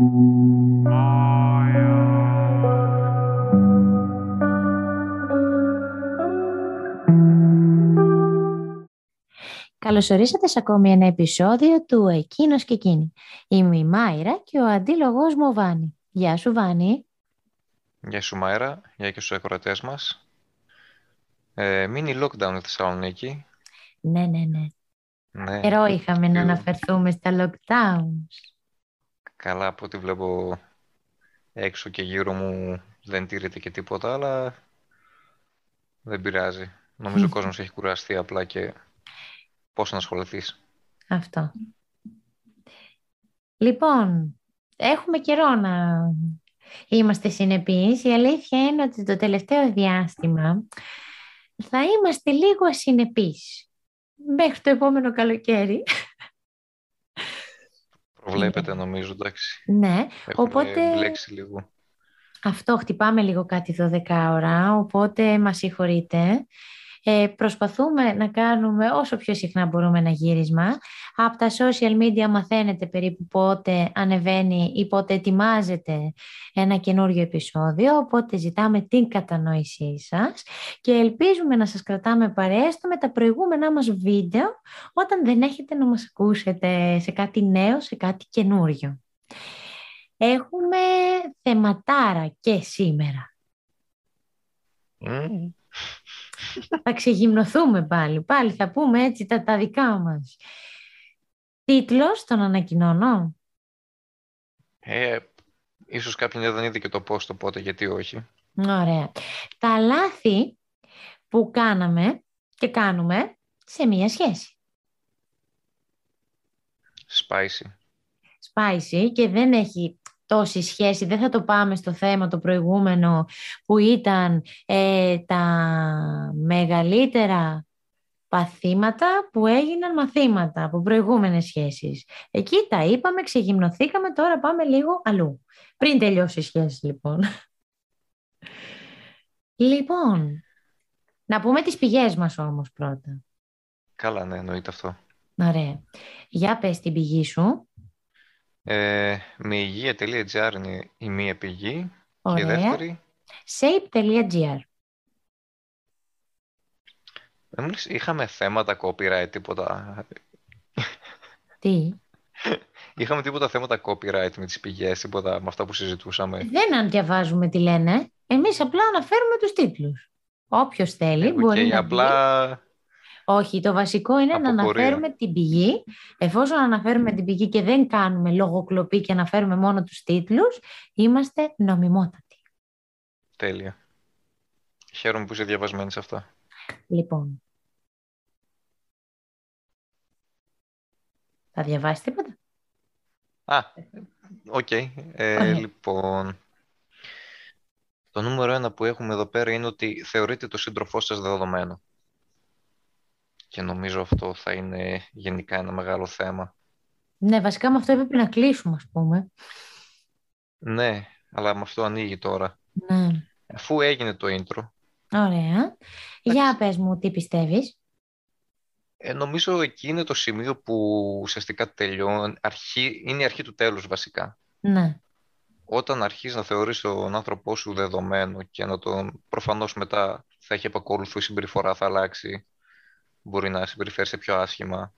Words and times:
Καλωσορίσατε 0.00 0.16
σε 10.46 10.58
ακόμη 10.58 10.90
ένα 10.90 11.06
επεισόδιο 11.06 11.84
του 11.84 12.08
«Εκείνος 12.08 12.64
και 12.64 12.74
εκείνη». 12.74 13.12
Είμαι 13.48 13.78
η 13.78 13.84
Μάιρα 13.84 14.40
και 14.44 14.58
ο 14.58 14.66
αντίλογος 14.66 15.34
μου 15.34 15.46
ο 15.46 15.52
Βάνη. 15.52 15.98
Γεια 16.10 16.36
σου 16.36 16.52
Βάνη. 16.52 17.06
Γεια 18.08 18.20
σου 18.20 18.36
Μάιρα, 18.36 18.80
γεια 18.96 19.10
και 19.10 19.20
στους 19.20 19.36
ακροατές 19.36 19.80
μας. 19.80 20.26
Ε, 21.54 21.86
μίνι 21.86 22.18
lockdown 22.22 22.52
στη 22.52 22.60
Θεσσαλονίκη. 22.60 23.44
Ναι, 24.00 24.26
ναι, 24.26 24.44
ναι. 24.44 24.66
Ναι. 25.30 25.60
Καιρό 25.60 25.86
είχαμε 25.86 26.28
να 26.28 26.40
αναφερθούμε 26.40 27.10
στα 27.10 27.30
lockdowns. 27.30 28.59
Καλά, 29.42 29.66
από 29.66 29.84
ό,τι 29.84 29.98
βλέπω 29.98 30.58
έξω 31.52 31.90
και 31.90 32.02
γύρω 32.02 32.32
μου 32.32 32.82
δεν 33.04 33.26
τηρείται 33.26 33.58
και 33.58 33.70
τίποτα, 33.70 34.12
αλλά 34.12 34.54
δεν 36.00 36.20
πειράζει. 36.20 36.72
Νομίζω 36.96 37.24
ο 37.24 37.28
κόσμος 37.28 37.58
έχει 37.58 37.70
κουραστεί 37.70 38.16
απλά 38.16 38.44
και 38.44 38.74
πώς 39.72 39.90
να 39.90 39.96
ασχοληθείς. 39.96 40.60
Αυτό. 41.08 41.52
Λοιπόν, 43.56 44.40
έχουμε 44.76 45.18
καιρό 45.18 45.54
να 45.54 46.00
είμαστε 46.88 47.28
συνεπείς. 47.28 48.04
Η 48.04 48.12
αλήθεια 48.12 48.66
είναι 48.66 48.82
ότι 48.82 49.04
το 49.04 49.16
τελευταίο 49.16 49.72
διάστημα 49.72 50.62
θα 51.62 51.82
είμαστε 51.82 52.30
λίγο 52.30 52.66
ασυνεπείς. 52.68 53.68
Μέχρι 54.36 54.60
το 54.60 54.70
επόμενο 54.70 55.12
καλοκαίρι. 55.12 55.82
Προβλέπετε 58.30 58.74
νομίζω, 58.74 59.12
εντάξει. 59.12 59.62
Ναι, 59.66 60.06
Έχουμε 60.26 60.48
οπότε 60.48 60.92
μπλέξει 60.96 61.32
λίγο. 61.32 61.70
αυτό 62.42 62.76
χτυπάμε 62.76 63.22
λίγο 63.22 63.44
κάτι 63.44 63.76
12 63.78 64.00
ώρα, 64.30 64.76
οπότε 64.76 65.38
μας 65.38 65.56
συγχωρείτε. 65.56 66.46
Ε, 67.04 67.26
προσπαθούμε 67.36 68.12
να 68.12 68.28
κάνουμε 68.28 68.90
όσο 68.90 69.16
πιο 69.16 69.34
συχνά 69.34 69.66
μπορούμε 69.66 69.98
ένα 69.98 70.10
γύρισμα. 70.10 70.78
Από 71.14 71.36
τα 71.36 71.48
social 71.48 71.96
media 72.00 72.28
μαθαίνετε 72.28 72.86
περίπου 72.86 73.26
πότε 73.26 73.90
ανεβαίνει 73.94 74.72
ή 74.76 74.86
πότε 74.86 75.14
ετοιμάζεται 75.14 76.12
ένα 76.54 76.76
καινούριο 76.76 77.22
επεισόδιο, 77.22 77.96
οπότε 77.96 78.36
ζητάμε 78.36 78.80
την 78.80 79.08
κατανόησή 79.08 79.98
σας 79.98 80.42
και 80.80 80.92
ελπίζουμε 80.92 81.56
να 81.56 81.66
σας 81.66 81.82
κρατάμε 81.82 82.28
παρέστο 82.28 82.88
με 82.88 82.96
τα 82.96 83.10
προηγούμενά 83.10 83.72
μας 83.72 83.90
βίντεο 83.90 84.46
όταν 84.92 85.24
δεν 85.24 85.42
έχετε 85.42 85.74
να 85.74 85.86
μας 85.86 86.06
ακούσετε 86.10 86.98
σε 86.98 87.10
κάτι 87.10 87.42
νέο, 87.42 87.80
σε 87.80 87.96
κάτι 87.96 88.26
καινούριο. 88.30 89.00
Έχουμε 90.16 90.76
θεματάρα 91.42 92.36
και 92.40 92.60
σήμερα. 92.62 93.34
Μμμ. 94.98 95.50
Θα 96.82 96.92
ξεγυμνοθούμε 96.92 97.86
πάλι. 97.86 98.22
Πάλι 98.22 98.52
θα 98.52 98.70
πούμε 98.70 99.04
έτσι 99.04 99.26
τα, 99.26 99.42
τα 99.42 99.58
δικά 99.58 99.98
μας. 99.98 100.36
Τίτλος, 101.64 102.24
τον 102.24 102.40
ανακοινώνω. 102.40 103.36
Ε, 104.78 105.18
ίσως 105.86 106.14
κάποιοι 106.14 106.48
δεν 106.48 106.64
είδε 106.64 106.78
και 106.78 106.88
το 106.88 107.00
πώς 107.00 107.26
το 107.26 107.34
πότε, 107.34 107.60
γιατί 107.60 107.86
όχι. 107.86 108.26
Ωραία. 108.54 109.12
Τα 109.58 109.78
λάθη 109.78 110.58
που 111.28 111.50
κάναμε 111.52 112.22
και 112.54 112.68
κάνουμε 112.68 113.36
σε 113.66 113.86
μία 113.86 114.08
σχέση. 114.08 114.54
Spicy. 117.28 117.66
Spicy 118.52 119.10
και 119.12 119.28
δεν 119.28 119.52
έχει 119.52 119.99
τόση 120.30 120.62
σχέση. 120.62 121.04
Δεν 121.04 121.18
θα 121.18 121.28
το 121.28 121.42
πάμε 121.42 121.76
στο 121.76 121.92
θέμα 121.92 122.28
το 122.28 122.38
προηγούμενο 122.38 123.26
που 123.64 123.78
ήταν 123.78 124.42
ε, 124.66 125.18
τα 125.18 125.44
μεγαλύτερα 126.34 127.66
παθήματα 128.28 129.28
που 129.32 129.46
έγιναν 129.46 129.94
μαθήματα 129.94 130.64
από 130.64 130.82
προηγούμενες 130.82 131.44
σχέσεις. 131.44 132.04
Εκεί 132.30 132.56
τα 132.68 132.84
είπαμε, 132.84 133.22
ξεγυμνοθήκαμε, 133.22 134.12
τώρα 134.12 134.38
πάμε 134.38 134.64
λίγο 134.64 135.00
αλλού. 135.04 135.44
Πριν 135.76 135.98
τελειώσει 135.98 136.38
η 136.38 136.42
σχέση 136.42 136.86
λοιπόν. 136.86 137.20
Λοιπόν, 139.56 140.42
να 141.24 141.40
πούμε 141.40 141.62
τις 141.62 141.76
πηγές 141.76 142.16
μας 142.16 142.38
όμως 142.38 142.72
πρώτα. 142.72 143.18
Καλά, 143.94 144.24
ναι, 144.24 144.36
εννοείται 144.36 144.70
αυτό. 144.70 144.96
Ωραία. 145.34 145.82
Για 146.28 146.58
πες 146.58 146.80
την 146.80 146.92
πηγή 146.92 147.24
σου. 147.24 147.68
Ε, 148.64 149.16
με 149.36 149.56
υγεία.gr 149.56 150.52
είναι 150.54 150.90
η 150.98 151.08
μία 151.08 151.38
πηγή 151.38 151.72
και 152.22 152.40
η 152.40 152.44
Ωραία. 152.44 152.46
δεύτερη. 152.46 153.00
shape.gr 153.60 154.58
Δεν 157.48 157.64
μου 157.64 157.70
λες, 157.70 157.84
είχαμε 157.84 158.26
θέματα 158.26 158.78
copyright, 158.80 159.26
τίποτα. 159.30 160.06
Τι; 161.58 161.92
Είχαμε 162.96 163.22
τίποτα 163.22 163.48
θέματα 163.48 163.80
copyright 163.84 164.34
με 164.36 164.46
τις 164.46 164.60
πηγές, 164.60 165.00
τίποτα 165.00 165.40
με 165.40 165.48
αυτά 165.48 165.64
που 165.64 165.72
συζητούσαμε. 165.72 166.48
Δεν 166.52 166.74
αν 166.74 166.90
διαβάζουμε 166.90 167.48
τι 167.48 167.58
λένε. 167.58 168.12
Εμείς 168.26 168.60
απλά 168.60 168.82
αναφέρουμε 168.94 169.36
τους 169.40 169.52
τίτλους. 169.52 170.10
Όποιος 170.48 170.94
θέλει 170.94 171.26
Ε, 171.26 171.32
μπορεί 171.32 171.64
οκ, 171.64 171.68
να 171.72 171.78
απλά 171.78 172.46
μπει. 172.46 172.69
Όχι, 173.32 173.60
το 173.60 173.72
βασικό 173.72 174.18
είναι 174.18 174.38
να 174.38 174.50
Απορία. 174.50 174.82
αναφέρουμε 174.82 175.10
την 175.16 175.32
πηγή. 175.32 175.84
Εφόσον 176.18 176.58
αναφέρουμε 176.58 177.12
την 177.12 177.24
πηγή 177.24 177.48
και 177.48 177.62
δεν 177.62 177.88
κάνουμε 177.88 178.32
λογοκλοπή 178.32 179.00
και 179.00 179.12
αναφέρουμε 179.12 179.56
μόνο 179.56 179.82
τους 179.82 180.02
τίτλους, 180.02 180.58
είμαστε 180.94 181.54
νομιμότατοι. 181.56 182.42
τέλεια. 183.36 183.76
Χαίρομαι 184.92 185.24
που 185.26 185.32
είσαι 185.32 185.44
διαβασμένος 185.44 185.92
σε 185.92 185.98
αυτά. 185.98 186.34
Λοιπόν. 186.86 187.42
Θα 191.52 191.62
διαβάσεις 191.62 192.04
τίποτα; 192.04 192.38
Α, 193.44 193.58
οκ. 194.48 194.70
Ε, 194.70 194.90
Ωραία. 195.14 195.58
λοιπόν, 195.58 196.38
το 198.10 198.22
νούμερο 198.22 198.52
ένα 198.52 198.72
που 198.72 198.84
έχουμε 198.84 199.14
εδώ 199.14 199.26
πέρα 199.26 199.52
είναι 199.52 199.66
ότι 199.66 200.02
θεωρείτε 200.04 200.48
το 200.48 200.58
σύντροφό 200.58 201.00
σας 201.00 201.20
δεδομένο. 201.20 201.82
Και 203.50 203.62
νομίζω 203.62 204.00
αυτό 204.00 204.34
θα 204.34 204.52
είναι 204.52 205.02
γενικά 205.12 205.56
ένα 205.56 205.72
μεγάλο 205.72 206.06
θέμα. 206.06 206.54
Ναι, 207.16 207.40
βασικά 207.40 207.70
με 207.70 207.76
αυτό 207.76 207.92
έπρεπε 207.92 208.16
να 208.16 208.26
κλείσουμε, 208.26 208.76
ας 208.76 208.86
πούμε. 208.92 209.30
Ναι, 210.58 211.06
αλλά 211.32 211.54
με 211.54 211.60
αυτό 211.60 211.82
ανοίγει 211.82 212.18
τώρα. 212.18 212.58
Ναι. 212.72 213.08
Αφού 213.46 213.80
έγινε 213.80 214.14
το 214.14 214.26
intro, 214.26 214.68
Ωραία. 215.12 215.76
Για 216.22 216.56
πες 216.58 216.76
μου 216.76 216.98
τι 216.98 217.10
πιστεύεις; 217.10 217.78
ε, 218.96 219.12
νομίζω 219.12 219.60
εκεί 219.60 219.88
είναι 219.88 220.04
το 220.04 220.14
σημείο 220.14 220.56
που 220.56 220.74
ουσιαστικά 221.22 221.74
τελειώνει, 221.74 222.34
αρχή, 222.40 223.02
είναι 223.06 223.22
η 223.22 223.24
αρχή 223.24 223.42
του 223.42 223.54
τέλους 223.54 223.86
βασικά. 223.86 224.38
Ναι. 224.60 225.00
Όταν 225.64 226.02
αρχίζεις 226.02 226.36
να 226.36 226.42
θεωρείς 226.42 226.80
τον 226.80 227.14
άνθρωπό 227.14 227.56
σου 227.56 227.74
δεδομένο 227.74 228.42
και 228.42 228.64
να 228.64 228.78
τον 228.78 229.24
προφανώς 229.28 229.74
μετά 229.74 230.24
θα 230.38 230.54
έχει 230.54 230.66
επακολουθού 230.66 231.18
η 231.18 231.22
συμπεριφορά, 231.22 231.74
θα 231.74 231.86
αλλάξει, 231.86 232.46
μπορεί 233.22 233.50
να 233.50 233.66
συμπεριφέρει 233.66 234.18
πιο 234.18 234.36
άσχημα. 234.36 234.94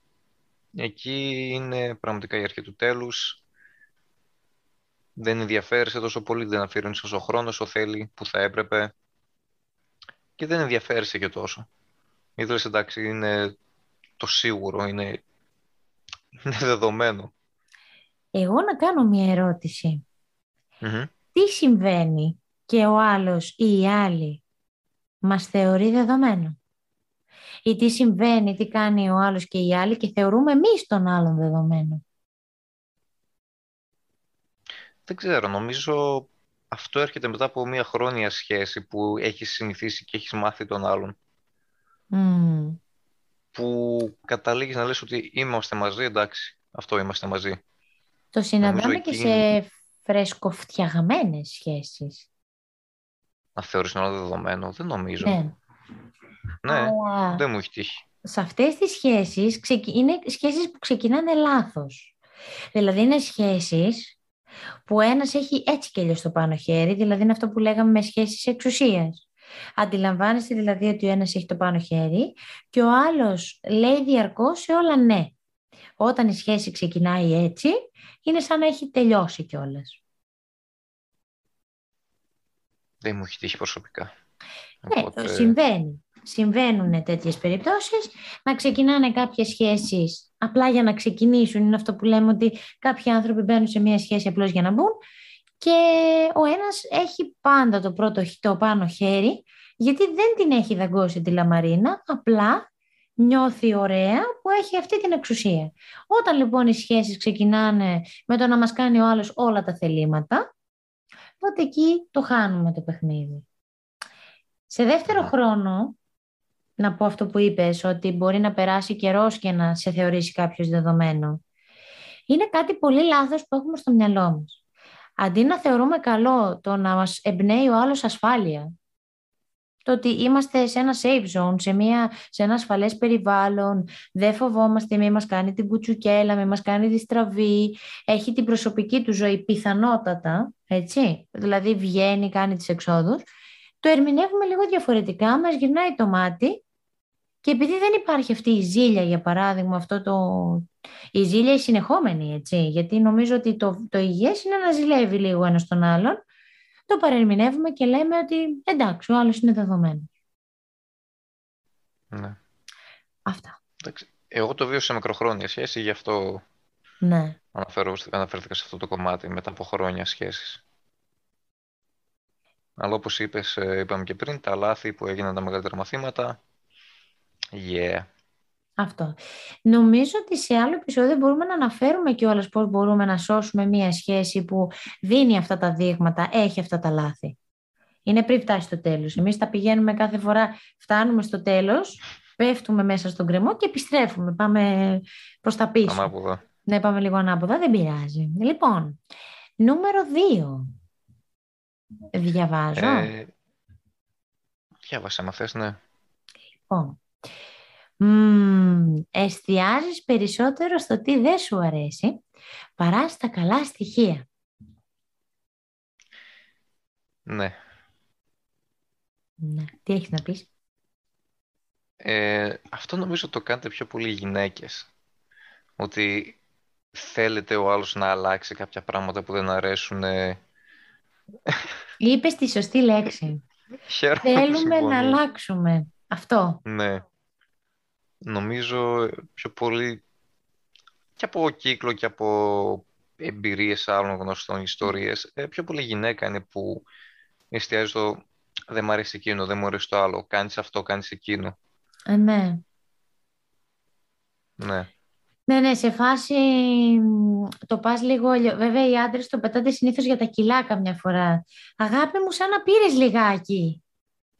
Εκεί 0.76 1.50
είναι 1.52 1.94
πραγματικά 1.94 2.38
η 2.38 2.42
αρχή 2.42 2.62
του 2.62 2.74
τέλους. 2.74 3.44
Δεν 5.12 5.40
ενδιαφέρεσαι 5.40 6.00
τόσο 6.00 6.22
πολύ, 6.22 6.44
δεν 6.44 6.60
αφιερώνεις 6.60 7.00
τόσο 7.00 7.18
χρόνο 7.18 7.48
όσο 7.48 7.66
θέλει, 7.66 8.10
που 8.14 8.26
θα 8.26 8.40
έπρεπε. 8.40 8.94
Και 10.34 10.46
δεν 10.46 10.60
ενδιαφέρεσαι 10.60 11.18
και 11.18 11.28
τόσο. 11.28 11.68
Ήθελες 12.34 12.64
εντάξει, 12.64 13.08
είναι 13.08 13.56
το 14.16 14.26
σίγουρο, 14.26 14.84
είναι, 14.84 15.24
είναι 16.30 16.56
δεδομένο. 16.58 17.34
Εγώ 18.30 18.60
να 18.60 18.76
κάνω 18.76 19.04
μια 19.04 19.32
ερώτηση. 19.32 20.06
Μμμ. 20.78 21.04
Τι 21.32 21.48
συμβαίνει 21.48 22.42
και 22.64 22.86
ο 22.86 23.00
άλλος 23.00 23.54
ή 23.56 23.80
η 23.80 23.88
άλλη 23.88 24.42
μας 25.18 25.46
θεωρεί 25.46 25.90
δεδομένο; 25.90 26.58
Ή 27.62 27.76
τι 27.76 27.90
συμβαίνει, 27.90 28.56
τι 28.56 28.68
κάνει 28.68 29.10
ο 29.10 29.16
άλλος 29.16 29.48
και 29.48 29.58
η 29.58 29.74
άλλη 29.74 29.96
και 29.96 30.12
θεωρούμε 30.14 30.52
εμείς 30.52 30.86
τον 30.86 31.06
άλλον 31.06 31.36
δεδομένο. 31.36 32.04
Δεν 35.04 35.16
ξέρω, 35.16 35.48
νομίζω 35.48 36.26
αυτό 36.68 37.00
έρχεται 37.00 37.28
μετά 37.28 37.44
από 37.44 37.66
μια 37.66 37.84
χρόνια 37.84 38.30
σχέση 38.30 38.82
που 38.82 39.18
έχεις 39.18 39.52
συνηθίσει 39.52 40.04
και 40.04 40.16
έχεις 40.16 40.32
μάθει 40.32 40.66
τον 40.66 40.86
άλλον. 40.86 41.18
Μμμ. 42.06 42.76
Που 43.50 44.18
καταλήγεις 44.24 44.76
να 44.76 44.84
λες 44.84 45.02
ότι 45.02 45.30
είμαστε 45.34 45.76
μαζί, 45.76 46.04
εντάξει, 46.04 46.58
αυτό 46.70 46.98
είμαστε 46.98 47.26
μαζί. 47.26 47.64
Το 48.30 48.42
συναντάμε 48.42 48.94
και 48.94 49.10
εκεί 49.10 49.14
σε 49.18 49.70
φρεσκοφτιαγμένες 50.02 51.48
σχέσεις. 51.48 52.30
Να 53.52 53.62
θεωρείς 53.62 53.92
τον 53.92 54.02
άλλο 54.02 54.20
δεδομένο, 54.20 54.72
δεν 54.72 54.86
νομίζω. 54.86 55.28
Ναι. 55.28 55.54
Ναι, 56.62 56.72
Αλλά 56.72 57.34
δεν 57.38 57.50
μου 57.50 57.58
έχει 57.58 57.70
τύχει. 57.70 58.04
σε 58.22 58.40
αυτές 58.40 58.74
τις 58.76 58.90
σχέσεις 58.90 59.60
ξεκι- 59.60 59.94
είναι 59.94 60.18
σχέσεις 60.26 60.70
που 60.70 60.78
ξεκινάνε 60.78 61.34
λάθος. 61.34 62.16
Δηλαδή 62.72 63.00
είναι 63.00 63.18
σχέσεις 63.18 64.18
που 64.84 65.00
ένας 65.00 65.34
έχει 65.34 65.62
έτσι 65.66 65.90
και 65.90 66.00
αλλιώς 66.00 66.20
το 66.20 66.30
πάνω 66.30 66.56
χέρι, 66.56 66.94
δηλαδή 66.94 67.22
είναι 67.22 67.32
αυτό 67.32 67.48
που 67.48 67.58
λέγαμε 67.58 67.90
με 67.90 68.02
σχέσεις 68.02 68.46
εξουσίας. 68.46 69.28
Αντιλαμβάνεστε 69.74 70.54
δηλαδή 70.54 70.86
ότι 70.86 71.06
ο 71.06 71.10
ένας 71.10 71.34
έχει 71.34 71.46
το 71.46 71.56
πάνω 71.56 71.78
χέρι 71.78 72.34
και 72.70 72.82
ο 72.82 72.90
άλλος 72.92 73.60
λέει 73.68 74.04
διαρκώς 74.04 74.60
σε 74.60 74.72
όλα 74.74 74.96
ναι. 74.96 75.26
Όταν 75.96 76.28
η 76.28 76.34
σχέση 76.34 76.70
ξεκινάει 76.70 77.32
έτσι, 77.44 77.68
είναι 78.22 78.40
σαν 78.40 78.58
να 78.58 78.66
έχει 78.66 78.90
τελειώσει 78.90 79.44
κιόλας. 79.44 80.02
Δεν 82.98 83.16
μου 83.16 83.24
έχει 83.24 83.38
τύχει 83.38 83.56
προσωπικά. 83.56 84.12
Ναι, 84.80 85.26
συμβαίνει. 85.26 86.01
Συμβαίνουν 86.22 87.02
τέτοιες 87.02 87.38
περιπτώσεις, 87.38 88.10
να 88.42 88.54
ξεκινάνε 88.54 89.12
κάποιες 89.12 89.48
σχέσεις 89.48 90.32
απλά 90.38 90.68
για 90.68 90.82
να 90.82 90.92
ξεκινήσουν. 90.92 91.66
Είναι 91.66 91.76
αυτό 91.76 91.94
που 91.94 92.04
λέμε 92.04 92.32
ότι 92.32 92.58
κάποιοι 92.78 93.12
άνθρωποι 93.12 93.42
μπαίνουν 93.42 93.66
σε 93.66 93.80
μια 93.80 93.98
σχέση 93.98 94.28
απλώς 94.28 94.50
για 94.50 94.62
να 94.62 94.70
μπουν 94.70 94.90
και 95.58 95.70
ο 96.34 96.44
ένας 96.44 96.82
έχει 96.90 97.36
πάντα 97.40 97.80
το 97.80 97.92
πρώτο 97.92 98.22
το 98.40 98.56
πάνω 98.56 98.86
χέρι 98.86 99.44
γιατί 99.76 100.04
δεν 100.04 100.34
την 100.36 100.50
έχει 100.50 100.74
δαγκώσει 100.74 101.22
τη 101.22 101.30
λαμαρίνα, 101.30 102.02
απλά 102.06 102.72
νιώθει 103.14 103.74
ωραία 103.74 104.20
που 104.42 104.50
έχει 104.50 104.76
αυτή 104.76 105.00
την 105.00 105.12
εξουσία. 105.12 105.72
Όταν 106.06 106.36
λοιπόν 106.36 106.66
οι 106.66 106.74
σχέσεις 106.74 107.18
ξεκινάνε 107.18 108.00
με 108.26 108.36
το 108.36 108.46
να 108.46 108.58
μας 108.58 108.72
κάνει 108.72 109.00
ο 109.00 109.08
άλλος 109.08 109.32
όλα 109.34 109.64
τα 109.64 109.76
θελήματα, 109.76 110.56
τότε 111.38 111.62
εκεί 111.62 112.08
το 112.10 112.20
χάνουμε 112.20 112.72
το 112.72 112.80
παιχνίδι. 112.80 113.46
Σε 114.66 114.84
δεύτερο 114.84 115.22
χρόνο, 115.22 115.96
να 116.74 116.94
πω 116.94 117.04
αυτό 117.04 117.26
που 117.26 117.38
είπες, 117.38 117.84
ότι 117.84 118.12
μπορεί 118.12 118.38
να 118.38 118.52
περάσει 118.52 118.96
καιρός 118.96 119.38
και 119.38 119.52
να 119.52 119.74
σε 119.74 119.90
θεωρήσει 119.90 120.32
κάποιος 120.32 120.68
δεδομένο. 120.68 121.40
Είναι 122.26 122.48
κάτι 122.52 122.74
πολύ 122.74 123.04
λάθος 123.04 123.46
που 123.48 123.56
έχουμε 123.56 123.76
στο 123.76 123.92
μυαλό 123.92 124.30
μας. 124.30 124.64
Αντί 125.14 125.44
να 125.44 125.58
θεωρούμε 125.58 125.98
καλό 125.98 126.60
το 126.62 126.76
να 126.76 126.94
μας 126.94 127.20
εμπνέει 127.22 127.68
ο 127.68 127.80
άλλος 127.80 128.04
ασφάλεια, 128.04 128.72
το 129.82 129.92
ότι 129.92 130.08
είμαστε 130.08 130.66
σε 130.66 130.78
ένα 130.78 130.94
safe 131.02 131.26
zone, 131.38 131.54
σε, 131.60 131.72
μια, 131.72 132.10
σε 132.30 132.42
ένα 132.42 132.54
ασφαλές 132.54 132.96
περιβάλλον, 132.96 133.88
δεν 134.12 134.34
φοβόμαστε, 134.34 134.96
μη 134.96 135.10
μας 135.10 135.26
κάνει 135.26 135.52
την 135.52 135.68
κουτσουκέλα, 135.68 136.34
μη 136.34 136.44
μας 136.44 136.62
κάνει 136.62 136.88
τη 136.88 136.98
στραβή, 136.98 137.76
έχει 138.04 138.32
την 138.32 138.44
προσωπική 138.44 139.02
του 139.02 139.12
ζωή 139.12 139.44
πιθανότατα, 139.44 140.52
έτσι, 140.66 141.28
δηλαδή 141.30 141.74
βγαίνει, 141.74 142.28
κάνει 142.28 142.56
τις 142.56 142.68
εξόδους, 142.68 143.22
το 143.82 143.88
ερμηνεύουμε 143.88 144.44
λίγο 144.44 144.66
διαφορετικά, 144.68 145.38
μας 145.38 145.54
γυρνάει 145.54 145.94
το 145.94 146.06
μάτι 146.06 146.64
και 147.40 147.50
επειδή 147.50 147.78
δεν 147.78 147.92
υπάρχει 147.92 148.32
αυτή 148.32 148.50
η 148.50 148.60
ζήλια, 148.60 149.02
για 149.02 149.20
παράδειγμα, 149.20 149.76
αυτό 149.76 150.02
το... 150.02 150.16
η 151.10 151.22
ζήλια 151.22 151.52
η 151.52 151.58
συνεχόμενη, 151.58 152.34
έτσι, 152.34 152.68
γιατί 152.68 152.98
νομίζω 153.00 153.34
ότι 153.34 153.56
το, 153.56 153.86
το 153.88 153.98
υγιές 153.98 154.44
είναι 154.44 154.56
να 154.56 154.72
ζηλεύει 154.72 155.18
λίγο 155.18 155.44
ένας 155.44 155.66
τον 155.66 155.82
άλλον, 155.82 156.24
το 156.86 156.96
παρερμηνεύουμε 156.96 157.70
και 157.70 157.86
λέμε 157.86 158.18
ότι 158.18 158.62
εντάξει, 158.64 159.12
ο 159.12 159.18
άλλος 159.18 159.38
είναι 159.38 159.52
δεδομένο. 159.52 160.10
Ναι. 162.08 162.36
Αυτά. 163.22 163.62
Εγώ 164.28 164.54
το 164.54 164.66
βίωσα 164.66 164.86
σε 164.86 164.92
μικροχρόνια 164.92 165.48
σχέση, 165.48 165.80
γι' 165.80 165.90
αυτό 165.90 166.42
ναι. 166.98 167.40
αναφέρω, 167.52 167.96
αναφέρθηκα 168.10 168.54
σε 168.54 168.62
αυτό 168.64 168.76
το 168.76 168.88
κομμάτι 168.88 169.28
μετά 169.28 169.50
από 169.50 169.64
χρόνια 169.64 170.04
σχέσης. 170.04 170.66
Αλλά 172.74 172.94
όπως 172.94 173.20
είπες, 173.20 173.56
ε, 173.56 173.78
είπαμε 173.78 174.04
και 174.04 174.14
πριν, 174.14 174.40
τα 174.40 174.56
λάθη 174.56 174.92
που 174.92 175.06
έγιναν 175.06 175.34
τα 175.34 175.40
μεγαλύτερα 175.40 175.76
μαθήματα, 175.76 176.42
yeah, 177.50 178.00
αυτό. 178.74 179.14
Νομίζω 179.62 180.12
ότι 180.22 180.38
σε 180.38 180.54
άλλο 180.54 180.74
επεισόδιο 180.74 181.16
μπορούμε 181.16 181.44
να 181.44 181.54
αναφέρουμε 181.54 182.12
κιόλας 182.12 182.48
πώς 182.48 182.70
μπορούμε 182.70 183.04
να 183.04 183.18
σώσουμε 183.18 183.66
μία 183.66 183.92
σχέση 183.92 184.44
που 184.44 184.68
δίνει 185.00 185.36
αυτά 185.36 185.58
τα 185.58 185.72
δείγματα, 185.72 186.28
έχει 186.32 186.60
αυτά 186.60 186.78
τα 186.78 186.90
λάθη. 186.90 187.38
Είναι 188.02 188.22
πριν 188.22 188.40
φτάσει 188.40 188.66
στο 188.66 188.80
τέλος. 188.80 189.16
Εμείς 189.16 189.36
τα 189.36 189.48
πηγαίνουμε 189.48 189.94
κάθε 189.94 190.18
φορά, 190.18 190.56
φτάνουμε 190.78 191.22
στο 191.22 191.42
τέλος, 191.42 192.00
πέφτουμε 192.36 192.82
μέσα 192.82 193.08
στον 193.08 193.26
κρεμό 193.26 193.56
και 193.56 193.66
επιστρέφουμε. 193.66 194.34
Πάμε 194.34 195.00
προς 195.40 195.56
τα 195.56 195.70
πίσω. 195.70 196.00
Ανάποδα. 196.00 196.42
Ναι, 196.62 196.80
πάμε 196.80 197.00
λίγο 197.00 197.16
ανάποδα, 197.16 197.58
δεν 197.58 197.70
πειράζει. 197.70 198.32
Λοιπόν, 198.40 199.00
νούμερο 199.56 200.02
2. 200.38 200.66
Διαβάζω. 202.12 202.86
Ε, 202.86 203.26
διάβασε, 204.88 205.22
μα 205.22 205.32
θες, 205.32 205.54
ναι. 205.54 205.78
Λοιπόν, 206.52 207.00
Μ, 207.96 209.00
εστιάζεις 209.10 210.04
περισσότερο 210.04 210.78
στο 210.78 211.02
τι 211.02 211.18
δεν 211.18 211.38
σου 211.38 211.56
αρέσει 211.58 212.24
παρά 212.74 213.08
στα 213.08 213.28
καλά 213.28 213.64
στοιχεία. 213.64 214.28
Ναι. 217.22 217.54
Ναι. 219.34 219.64
Τι 219.82 219.92
έχεις 219.92 220.10
να 220.10 220.22
πεις; 220.22 220.50
Ε, 221.96 222.54
αυτό 222.70 222.96
νομίζω 222.96 223.28
το 223.28 223.42
κάνετε 223.42 223.68
πιο 223.68 223.86
πολύ 223.86 224.08
οι 224.08 224.12
γυναίκες. 224.12 224.86
Ότι 225.76 226.40
θέλετε 226.90 227.56
ο 227.56 227.72
άλλος 227.72 227.94
να 227.94 228.06
αλλάξει 228.06 228.54
κάποια 228.54 228.82
πράγματα 228.82 229.22
που 229.22 229.32
δεν 229.32 229.48
αρέσουν. 229.50 230.02
Είπες 231.96 232.34
τη 232.34 232.48
σωστή 232.48 232.82
λέξη. 232.82 233.42
Θέλουμε 234.22 234.80
να 234.80 234.98
αλλάξουμε. 234.98 235.86
Αυτό. 236.06 236.60
Ναι 236.64 237.04
νομίζω 238.24 239.08
πιο 239.34 239.50
πολύ 239.50 240.04
και 241.16 241.24
από 241.24 241.50
κύκλο 241.50 241.92
και 241.92 242.06
από 242.06 242.86
εμπειρίες 243.16 243.88
άλλων 243.88 244.16
γνωστών 244.16 244.62
ιστορίες, 244.62 245.30
ε, 245.34 245.46
πιο 245.46 245.64
πολύ 245.64 245.82
γυναίκα 245.82 246.26
είναι 246.26 246.40
που 246.40 246.82
εστιάζει 247.48 247.88
στο 247.88 248.22
δεν 248.66 248.84
μου 248.84 248.92
αρέσει 248.92 249.16
εκείνο, 249.16 249.46
δεν 249.46 249.58
μου 249.58 249.66
αρέσει 249.66 249.88
το 249.88 250.02
άλλο, 250.02 250.24
κάνεις 250.24 250.58
αυτό, 250.58 250.82
κάνεις 250.82 251.10
εκείνο. 251.10 251.58
Ε, 252.04 252.16
ναι. 252.16 252.58
Ναι. 254.54 254.88
Ναι, 255.44 255.60
ναι, 255.60 255.74
σε 255.74 255.90
φάση 255.90 256.34
το 257.66 257.78
πας 257.78 258.02
λίγο, 258.02 258.28
βέβαια 258.56 258.88
οι 258.88 258.98
άντρες 258.98 259.28
το 259.28 259.38
πετάτε 259.38 259.70
συνήθως 259.70 260.04
για 260.04 260.16
τα 260.16 260.24
κιλά 260.24 260.62
καμιά 260.64 260.94
φορά. 260.94 261.44
Αγάπη 261.76 262.18
μου, 262.18 262.30
σαν 262.30 262.48
να 262.48 262.62
πήρες 262.62 262.94
λιγάκι. 262.94 263.82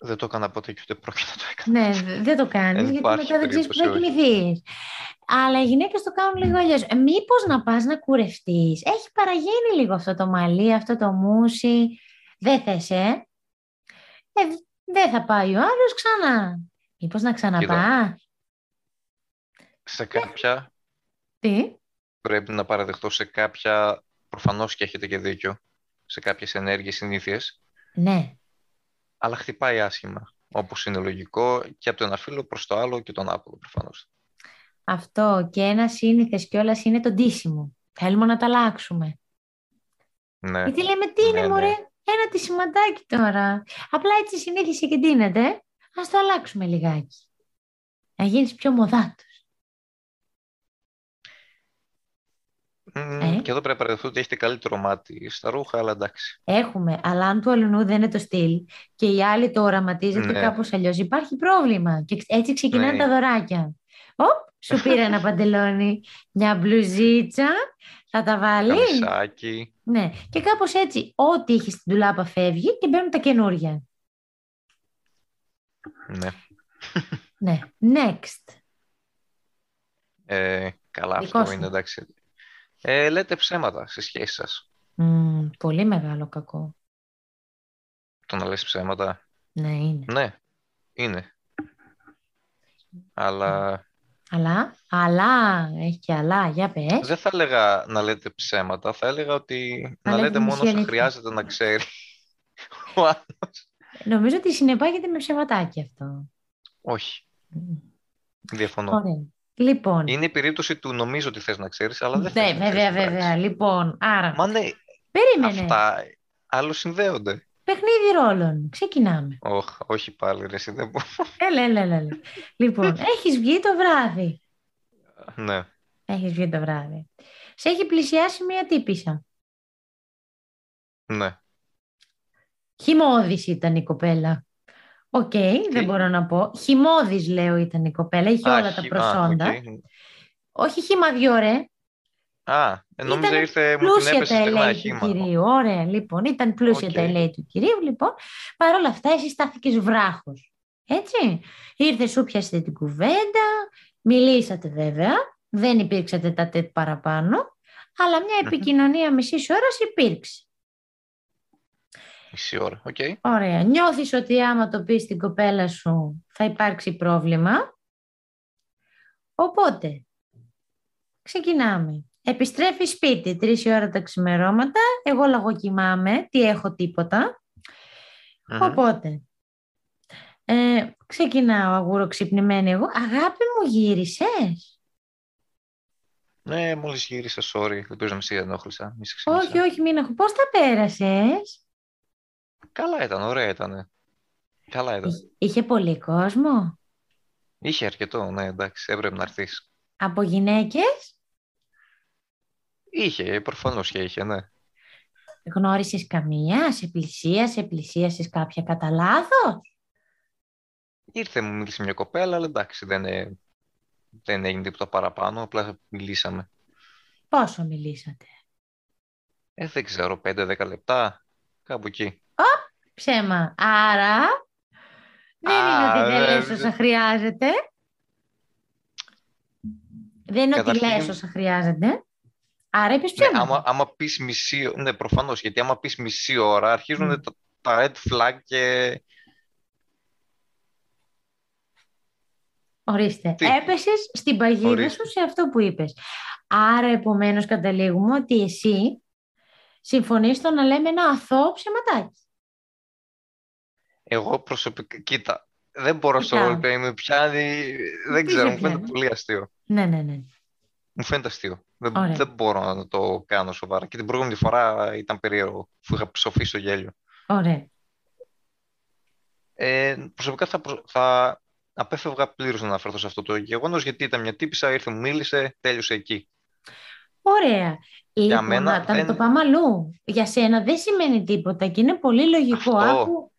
Δεν 0.04 0.16
το 0.16 0.24
έκανα 0.24 0.50
ποτέ 0.50 0.72
και 0.72 0.80
ούτε 0.82 0.94
πρόκειται 0.94 1.30
να 1.30 1.36
το 1.36 1.42
έκανα. 1.50 1.88
Ναι, 1.88 2.22
δεν 2.22 2.36
το 2.36 2.46
κάνεις, 2.46 2.90
γιατί 2.90 3.08
μετά 3.08 3.38
δεν 3.38 3.48
ξέρεις 3.48 3.66
που 3.66 3.74
θα 3.74 3.90
κοιμηθείς. 3.90 4.62
Αλλά 5.26 5.62
οι 5.62 5.64
γυναίκες 5.64 6.02
το 6.02 6.12
κάνουν 6.12 6.42
λίγο 6.42 6.58
αλλιώς. 6.58 6.82
Ε, 6.82 6.94
Μήπως 6.94 7.44
να 7.46 7.62
πας 7.62 7.84
να 7.84 7.96
κουρευτείς. 7.96 8.82
Έχει 8.84 9.12
παραγίνει 9.12 9.80
λίγο 9.80 9.94
αυτό 9.94 10.14
το 10.14 10.26
μαλλί, 10.26 10.74
αυτό 10.74 10.96
το 10.96 11.12
μουσι. 11.12 12.00
Δεν 12.38 12.60
θες, 12.60 12.90
ε; 12.90 13.26
ε 14.32 14.42
δεν 14.84 15.10
θα 15.10 15.24
πάει 15.24 15.54
ο 15.54 15.58
άλλος 15.58 15.94
ξανά. 15.94 16.60
Μήπως 16.98 17.22
να 17.22 17.32
ξαναπά; 17.32 18.16
Σε 19.84 20.04
κάποια. 20.04 20.71
Τι; 21.42 21.76
Πρέπει 22.20 22.52
να 22.52 22.64
παραδεχτώ 22.64 23.10
σε 23.10 23.24
κάποια. 23.24 24.02
Προφανώς 24.28 24.74
και 24.74 24.84
έχετε 24.84 25.06
και 25.06 25.18
δίκιο. 25.18 25.56
Σε 26.06 26.20
κάποιες 26.20 26.54
ενέργειες 26.54 26.94
συνήθειες. 26.94 27.62
Ναι 27.94 28.36
αλλά 29.22 29.36
χτυπάει 29.36 29.80
άσχημα. 29.80 30.32
Όπως 30.52 30.86
είναι 30.86 30.98
λογικό 30.98 31.62
και 31.78 31.88
από 31.88 31.98
το 31.98 32.04
ένα 32.04 32.16
φύλλο 32.16 32.44
προς 32.44 32.66
το 32.66 32.76
άλλο 32.76 33.00
και 33.00 33.12
τον 33.12 33.28
άπλο 33.28 33.56
προφανώς. 33.56 34.08
Αυτό 34.84 35.48
και 35.52 35.62
ένα 35.62 35.88
σύνηθες 35.88 36.48
κιόλας 36.48 36.84
είναι 36.84 37.00
το 37.00 37.12
ντύσιμο. 37.12 37.76
Θέλουμε 37.92 38.26
να 38.26 38.36
τα 38.36 38.46
αλλάξουμε. 38.46 39.18
Ναι. 40.38 40.62
Γιατί 40.62 40.82
λέμε 40.82 41.06
τι 41.06 41.22
είναι, 41.28 41.40
ναι, 41.40 41.48
μωρέ, 41.48 41.66
ναι. 41.66 41.72
ένα 42.04 42.28
τη 42.30 42.38
σηματάκι 42.38 43.04
τώρα. 43.06 43.62
Απλά 43.90 44.10
έτσι 44.20 44.38
συνήθισε 44.38 44.86
και 44.86 44.96
ντύνεται. 44.96 45.46
Α 45.94 46.02
το 46.10 46.18
αλλάξουμε 46.18 46.66
λιγάκι. 46.66 47.28
Να 48.14 48.24
γίνεις 48.24 48.54
πιο 48.54 48.70
μοδάτος. 48.70 49.31
Ε; 52.94 53.40
Και 53.42 53.50
εδώ 53.50 53.60
πρέπει 53.60 53.68
να 53.68 53.76
παραδεχθώ 53.76 54.08
ότι 54.08 54.18
έχετε 54.18 54.36
καλύτερο 54.36 54.76
μάτι 54.76 55.30
στα 55.30 55.50
ρούχα, 55.50 55.78
αλλά 55.78 55.90
εντάξει. 55.90 56.40
Έχουμε, 56.44 57.00
αλλά 57.02 57.26
αν 57.26 57.40
του 57.40 57.50
αλουνού 57.50 57.84
δεν 57.84 57.96
είναι 57.96 58.08
το 58.08 58.18
στυλ 58.18 58.66
και 58.94 59.06
οι 59.06 59.22
άλλοι 59.24 59.50
το 59.50 59.62
οραματίζεται 59.62 60.32
ναι. 60.32 60.40
κάπως 60.40 60.72
αλλιώς, 60.72 60.98
υπάρχει 60.98 61.36
πρόβλημα. 61.36 62.02
Και 62.06 62.24
έτσι 62.26 62.52
ξεκινάνε 62.52 62.92
ναι. 62.92 62.98
τα 62.98 63.08
δωράκια. 63.08 63.72
Οπ, 64.16 64.52
σου 64.58 64.82
πήρε 64.82 65.02
ένα 65.02 65.20
παντελόνι, 65.26 66.00
μια 66.30 66.54
μπλουζίτσα, 66.54 67.48
θα 68.10 68.22
τα 68.22 68.38
βάλεις; 68.38 69.00
Καμισάκι. 69.00 69.74
Ναι, 69.82 70.10
και 70.28 70.40
κάπως 70.40 70.74
έτσι, 70.74 71.12
ό,τι 71.14 71.54
έχεις 71.54 71.72
στην 71.72 71.92
τουλάπα 71.92 72.24
φεύγει 72.24 72.78
και 72.78 72.88
μπαίνουν 72.88 73.10
τα 73.10 73.18
καινούργια. 73.18 73.82
Ναι. 76.06 76.28
ναι, 77.38 77.58
next. 77.94 78.54
Ε, 80.26 80.70
καλά, 80.90 81.16
αυτό 81.16 81.52
είναι 81.52 81.66
εντάξει. 81.66 82.06
Ε, 82.84 83.10
λέτε 83.10 83.36
ψέματα 83.36 83.86
στη 83.86 84.00
σχέση 84.00 84.34
σας. 84.34 84.70
πολύ 85.58 85.84
μεγάλο 85.84 86.28
κακό. 86.28 86.76
Το 88.26 88.36
να 88.36 88.44
λες 88.46 88.64
ψέματα. 88.64 89.20
Ναι, 89.52 89.76
είναι. 89.76 90.04
Ναι, 90.12 90.38
είναι. 90.92 91.36
Αλλά... 93.14 93.84
Αλλά, 94.30 94.76
αλλά, 94.88 95.68
έχει 95.78 95.98
και 95.98 96.14
αλλά, 96.14 96.48
για 96.48 96.72
πες. 96.72 97.06
Δεν 97.06 97.16
θα 97.16 97.30
έλεγα 97.32 97.84
να 97.88 98.02
λέτε 98.02 98.30
ψέματα, 98.30 98.92
θα 98.92 99.06
έλεγα 99.06 99.34
ότι 99.34 99.82
Θα 100.02 100.10
να 100.10 100.16
λέτε 100.16 100.26
λέτε 100.28 100.38
μόνος 100.38 100.60
μισή 100.60 100.62
όσα 100.62 100.76
αλήθεια. 100.76 100.84
χρειάζεται 100.84 101.30
να 101.30 101.42
ξέρει 101.42 101.84
ο 102.96 103.00
άλλος. 103.00 103.68
Νομίζω 104.04 104.36
ότι 104.36 104.52
συνεπάγεται 104.52 105.06
με 105.06 105.18
ψεματάκι 105.18 105.80
αυτό. 105.80 106.24
Όχι, 106.80 107.26
διαφωνώ. 108.52 108.92
Ωραία. 108.92 109.22
Λοιπόν, 109.54 110.06
Είναι 110.06 110.24
η 110.24 110.28
περίπτωση 110.28 110.76
του 110.78 110.92
νομίζω 110.92 111.28
ότι 111.28 111.40
θες 111.40 111.58
να 111.58 111.68
ξέρεις, 111.68 112.02
αλλά 112.02 112.18
δεν 112.18 112.30
θες 112.32 112.52
ναι, 112.52 112.58
να 112.58 112.70
ξέρεις 112.70 112.72
βέβαια, 112.72 112.92
την 112.92 112.94
πράξη. 113.02 113.14
βέβαια. 113.16 113.36
Λοιπόν, 113.36 113.96
άρα, 114.00 114.34
Μα 114.36 114.46
ναι, 114.46 114.60
περίμενε. 115.10 115.60
αυτά 115.60 116.02
άλλο 116.46 116.72
συνδέονται. 116.72 117.46
Παιχνίδι 117.64 118.12
ρόλων. 118.14 118.68
Ξεκινάμε. 118.70 119.38
Όχ, 119.40 119.78
όχι 119.86 120.10
πάλι, 120.16 120.46
ρε, 120.46 120.54
εσύ 120.54 120.70
δεν 120.70 120.88
μπορώ. 120.88 121.06
Έλα, 121.36 121.62
έλα, 121.62 121.80
έλα. 121.80 121.94
έλα. 121.96 122.18
Λοιπόν, 122.56 122.96
έχεις 123.16 123.38
βγει 123.38 123.60
το 123.60 123.68
βράδυ. 123.76 124.40
Ναι, 125.36 125.66
Έχεις 126.04 126.32
βγει 126.32 126.48
το 126.48 126.60
βράδυ. 126.60 127.08
Σε 127.54 127.68
έχει 127.68 127.84
πλησιάσει 127.86 128.44
μία 128.44 128.66
τύπησα. 128.66 129.24
ναι. 131.06 131.36
Χυμώδης 132.82 133.46
ήταν 133.46 133.76
η 133.76 133.82
κοπέλα. 133.82 134.44
Οκ, 135.14 135.32
δεν 135.70 135.84
μπορώ 135.84 136.08
να 136.08 136.26
πω. 136.26 136.52
Χυμώδης, 136.58 137.28
λέω, 137.28 137.56
ήταν 137.56 137.84
η 137.84 137.90
κοπέλα. 137.90 138.30
Είχε 138.30 138.50
Α, 138.50 138.56
όλα 138.58 138.74
τα 138.74 138.80
χι- 138.82 138.94
α, 138.94 138.96
προσόντα. 138.96 139.46
οκ. 139.48 139.80
Όχι 140.52 140.82
χυμαδιό, 140.82 141.34
ρε. 141.34 141.66
Α, 142.44 142.72
ε, 142.96 143.04
νόμιζα 143.04 143.28
Ήταν 143.28 143.40
ήρθε, 143.40 143.70
μου 143.72 143.78
την 143.78 143.86
Πλούσια 143.86 144.12
έπεσε 144.16 144.34
τα 144.34 144.40
στεγνά 144.40 144.60
ελέη 144.60 144.72
του 144.72 144.78
χήμα. 144.80 144.98
κυρίου. 145.00 145.42
Ωραία, 145.42 145.84
λοιπόν. 145.84 146.24
Ήταν 146.24 146.54
πλούσια 146.54 146.88
Οκ. 146.88 146.94
τα 146.94 147.00
ελέη 147.00 147.30
του 147.30 147.46
κυρίου, 147.48 147.80
λοιπόν. 147.82 148.14
Παρ' 148.56 148.74
όλα 148.74 148.88
αυτά, 148.88 149.12
εσύ 149.12 149.28
στάθηκες 149.30 149.78
βράχος. 149.78 150.52
Έτσι. 150.84 151.40
Ήρθες, 151.76 152.10
σου 152.10 152.24
πιάσε 152.24 152.60
την 152.60 152.72
κουβέντα. 152.72 153.46
Μιλήσατε 154.00 154.68
βέβαια. 154.68 155.12
Δεν 155.48 155.78
υπήρξε 155.78 156.10
τετ 156.10 156.25
α 156.25 156.30
τετ 156.30 156.70
παραπάνω. 156.72 157.36
Αλλά 157.98 158.16
μια 158.24 158.36
Μμμ. 158.42 158.46
επικοινωνία 158.46 159.12
μισής 159.12 159.50
ώρας 159.50 159.78
υπήρξε. 159.90 160.42
Μισή 162.32 162.58
ώρα, 162.62 162.82
οκ. 162.84 162.96
Ωραία. 163.20 163.62
Νιώθεις 163.62 164.12
ότι 164.12 164.42
άμα 164.42 164.68
το 164.68 164.82
πεις 164.82 165.02
στην 165.02 165.18
κοπέλα 165.18 165.68
σου 165.68 166.24
θα 166.32 166.44
υπάρξει 166.44 166.96
πρόβλημα; 166.96 167.52
Οπότε, 169.34 170.04
ξεκινάμε. 171.22 172.04
Επιστρέφει 172.22 172.84
σπίτι, 172.84 173.36
τρεις 173.36 173.64
η 173.64 173.72
ώρα 173.72 173.88
τα 173.88 174.00
ξημερώματα. 174.00 174.80
Εγώ 175.02 175.24
λαγοκοιμάμαι, 175.24 176.26
τι 176.30 176.42
έχω 176.42 176.74
τίποτα. 176.74 177.42
Μμμ. 178.48 178.62
Οπότε, 178.62 179.22
ε, 180.44 180.86
ξεκινάω 181.06 181.72
αγουροξυπνημένη 181.72 182.70
εγώ. 182.70 182.84
Αγάπη 182.92 183.44
μου 183.60 183.68
γύρισες; 183.70 184.80
Ναι, 186.42 186.74
μόλις 186.74 187.06
γύρισα, 187.06 187.42
sorry. 187.54 187.82
Ελπίζω 187.90 188.08
να 188.08 188.12
μην 188.12 188.20
σε 188.20 188.36
ενόχλησα. 188.36 188.94
Μη 188.98 189.06
σε 189.06 189.14
ξύπνησα. 189.14 189.48
Όχι, 189.48 189.58
όχι, 189.58 189.80
μην 189.80 189.96
έχω. 189.96 190.14
Πώς 190.14 190.32
τα 190.32 190.58
πέρασες; 190.58 191.66
Καλά 192.72 193.04
ήταν, 193.04 193.22
ωραία 193.22 193.48
ήταν. 193.48 193.90
Καλά 194.70 194.96
ήταν. 194.96 195.10
Είχε- 195.10 195.30
Είχε 195.38 195.62
πολύ 195.62 195.98
κόσμο. 195.98 196.78
Είχε 197.58 197.86
αρκετό, 197.86 198.30
ναι, 198.30 198.44
εντάξει, 198.44 198.92
έπρεπε 198.92 199.16
να 199.16 199.22
έρθεις. 199.22 199.70
Από 199.96 200.22
γυναίκες; 200.22 201.16
Είχε, 202.90 203.40
προφανώς 203.40 203.90
και 203.90 204.02
είχε, 204.02 204.24
ναι. 204.24 204.36
Γνώρισες 205.54 206.06
καμία, 206.06 206.72
σε 206.72 206.86
πλησίασε, 206.88 207.62
πλησίασες 207.62 208.28
κάποια 208.28 208.62
κατά 208.62 208.90
λάθος; 208.90 209.76
Ήρθε, 211.12 211.40
μου 211.40 211.52
μίλησε 211.52 211.82
μια 211.82 211.92
κοπέλα, 211.92 212.36
αλλά 212.36 212.46
εντάξει, 212.46 212.86
δεν, 212.86 213.04
ε, 213.04 213.38
δεν 214.24 214.44
έγινε 214.44 214.62
τίποτα 214.62 214.88
παραπάνω, 214.88 215.42
απλά 215.42 215.78
μιλήσαμε. 215.88 216.50
Πόσο 217.28 217.64
μιλήσατε; 217.64 218.26
Ε, 219.54 219.66
δεν 219.66 219.84
ξέρω, 219.84 220.20
5-10 220.20 220.66
λεπτά, 220.66 221.24
κάπου 221.62 221.86
εκεί. 221.86 222.22
Ψέμα. 222.94 223.54
Άρα, 223.56 224.18
δεν 225.38 225.54
είναι 225.54 225.62
Α, 225.72 225.90
ότι 226.02 226.10
δεν 226.12 226.24
δεν- 226.26 226.38
λες 226.38 226.48
όσα 226.50 226.72
χρειάζεται. 226.72 227.46
Δεν 230.24 230.42
είναι 230.44 230.54
ότι 230.60 230.64
Καταρχήν- 230.70 230.98
λες 230.98 231.08
όσα 231.08 231.28
χρειάζεται. 231.28 232.04
Άρα 232.70 232.94
είπες 232.94 233.12
Ναι, 233.18 233.24
ψέματα. 233.26 233.40
άμα, 233.44 233.62
άμα 233.66 233.94
πεις 233.94 234.18
μισή, 234.18 234.72
ναι, 234.76 234.92
προφανώς, 234.92 235.40
γιατί 235.40 235.60
άμα 235.60 235.78
πεις 235.78 235.96
μισή 235.96 236.36
ώρα 236.36 236.72
αρχίζουν 236.72 237.06
Μμ. 237.06 237.20
τα, 237.20 237.34
τα 237.60 237.84
red 237.86 238.10
flag 238.12 238.38
και 238.44 239.02
Ορίστε. 242.84 243.34
Τι; 243.38 243.46
Έπεσες 243.46 244.10
στην 244.12 244.36
παγίδα 244.36 244.68
Ορίστε. 244.68 245.04
σου 245.04 245.10
σε 245.10 245.20
αυτό 245.20 245.48
που 245.48 245.60
είπες. 245.60 245.96
Άρα, 246.46 246.86
επομένως, 246.86 247.46
καταλήγουμε 247.46 248.14
ότι 248.16 248.42
εσύ 248.42 249.02
συμφωνείς 249.80 250.36
στο 250.36 250.50
να 250.50 250.62
λέμε 250.64 250.88
ένα 250.88 251.04
αθώο 251.04 251.52
ψεματάκι. 251.52 252.21
Εγώ 254.12 254.38
προσωπικά, 254.38 254.98
κοίτα, 254.98 255.48
δεν 255.72 255.96
μπορώ 255.96 256.20
στο 256.20 256.36
Κοιτάω. 256.36 256.52
roleplay, 256.54 256.78
με 256.78 256.92
πιάνει, 256.92 257.76
δεν 258.08 258.20
Τι 258.20 258.24
ξέρω, 258.26 258.48
σε 258.48 258.52
μου 258.54 258.60
φαίνεται 258.60 258.78
πιάνει; 258.78 258.90
πολύ 258.92 259.06
αστείο. 259.06 259.50
Ναι, 259.64 259.86
ναι, 259.86 260.02
ναι. 260.02 260.20
Μου 260.92 261.04
φαίνεται 261.04 261.28
αστείο. 261.28 261.64
Δεν, 261.76 261.96
Ωραία. 261.96 262.14
δεν 262.14 262.28
μπορώ 262.28 262.74
να 262.74 262.88
το 262.88 263.24
κάνω 263.26 263.52
σοβαρά. 263.52 263.86
Και 263.86 263.96
την 263.96 264.06
προηγούμενη 264.06 264.36
φορά 264.36 264.94
ήταν 264.96 265.20
περίεργο, 265.20 265.68
που 265.86 265.94
είχα 265.94 266.10
ψοφήσει 266.10 266.48
στο 266.48 266.58
γέλιο. 266.58 266.90
Ωραία. 267.26 267.66
Ε, 269.54 269.96
προσωπικά 270.14 270.46
θα, 270.46 270.60
προ- 270.60 270.84
θα 270.86 271.36
απέφευγα 271.74 272.28
πλήρως 272.34 272.60
να 272.60 272.66
αναφερθώ 272.66 272.98
σε 272.98 273.06
αυτό 273.06 273.22
το 273.22 273.36
γεγονός, 273.36 273.82
γιατί 273.82 274.04
ήταν 274.04 274.20
μια 274.20 274.36
τύπησα, 274.36 274.72
ήρθε, 274.72 274.90
μου 274.90 275.00
μίλησε, 275.00 275.56
τέλειωσε 275.60 275.94
εκεί. 275.94 276.28
Ωραία. 277.22 277.78
Λοιπόν, 278.12 278.44
μένα 278.44 278.78
να 278.78 278.84
τα 278.84 278.94
δεν- 278.94 279.06
το 279.06 279.14
πάμε 279.14 279.40
αλλού. 279.40 279.94
Για 280.04 280.26
σένα 280.26 280.62
δεν 280.62 280.76
σημαίνει 280.78 281.24
τίποτα 281.24 281.66
και 281.66 281.80
είναι 281.80 281.94
πολύ 281.94 282.28
λογικό. 282.28 282.76
Αυτό. 282.76 283.00
Άκου. 283.00 283.31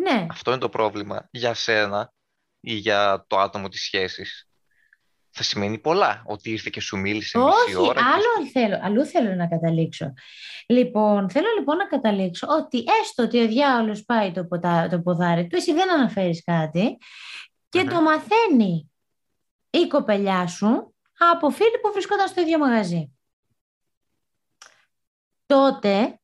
Ναι. 0.00 0.26
Αυτό 0.30 0.50
είναι 0.50 0.60
το 0.60 0.68
πρόβλημα. 0.68 1.28
Για 1.30 1.54
σένα 1.54 2.12
ή 2.60 2.74
για 2.74 3.24
το 3.26 3.38
άτομο 3.38 3.68
της 3.68 3.82
σχέσης. 3.82 4.48
Θα 5.30 5.42
σημαίνει 5.42 5.78
πολλά. 5.78 6.22
Ότι 6.26 6.50
ήρθε 6.50 6.70
και 6.72 6.80
σου 6.80 6.96
μίλησε 6.98 7.38
Όχι, 7.38 7.52
μισή 7.66 7.76
ώρα. 7.76 7.92
και 8.00 8.06
άλλο 8.06 8.50
θέλω, 8.52 8.78
αλλού 8.82 9.06
θέλω 9.06 9.34
να 9.34 9.46
καταλήξω. 9.46 10.12
Λοιπόν, 10.66 11.30
θέλω 11.30 11.46
λοιπόν 11.58 11.76
να 11.76 11.86
καταλήξω 11.86 12.46
ότι 12.50 12.84
έστω 13.02 13.22
ότι 13.22 13.42
ο 13.42 13.46
διάολος 13.48 14.04
πάει 14.04 14.32
το, 14.32 14.44
ποτα, 14.44 14.88
το 14.88 15.00
ποδάρι 15.00 15.46
του, 15.46 15.56
εσύ 15.56 15.72
δεν 15.72 15.92
αναφέρεις 15.92 16.42
κάτι 16.44 16.98
και 17.68 17.82
Μμμ. 17.82 17.88
το 17.88 18.00
μαθαίνει 18.02 18.90
η 19.70 19.86
κοπελιά 19.86 20.46
σου 20.46 20.94
από 21.32 21.50
φίλοι 21.50 21.78
που 21.82 21.92
βρισκόταν 21.92 22.28
στο 22.28 22.40
ίδιο 22.40 22.58
μαγαζί. 22.58 23.12
Τότε 25.46 26.20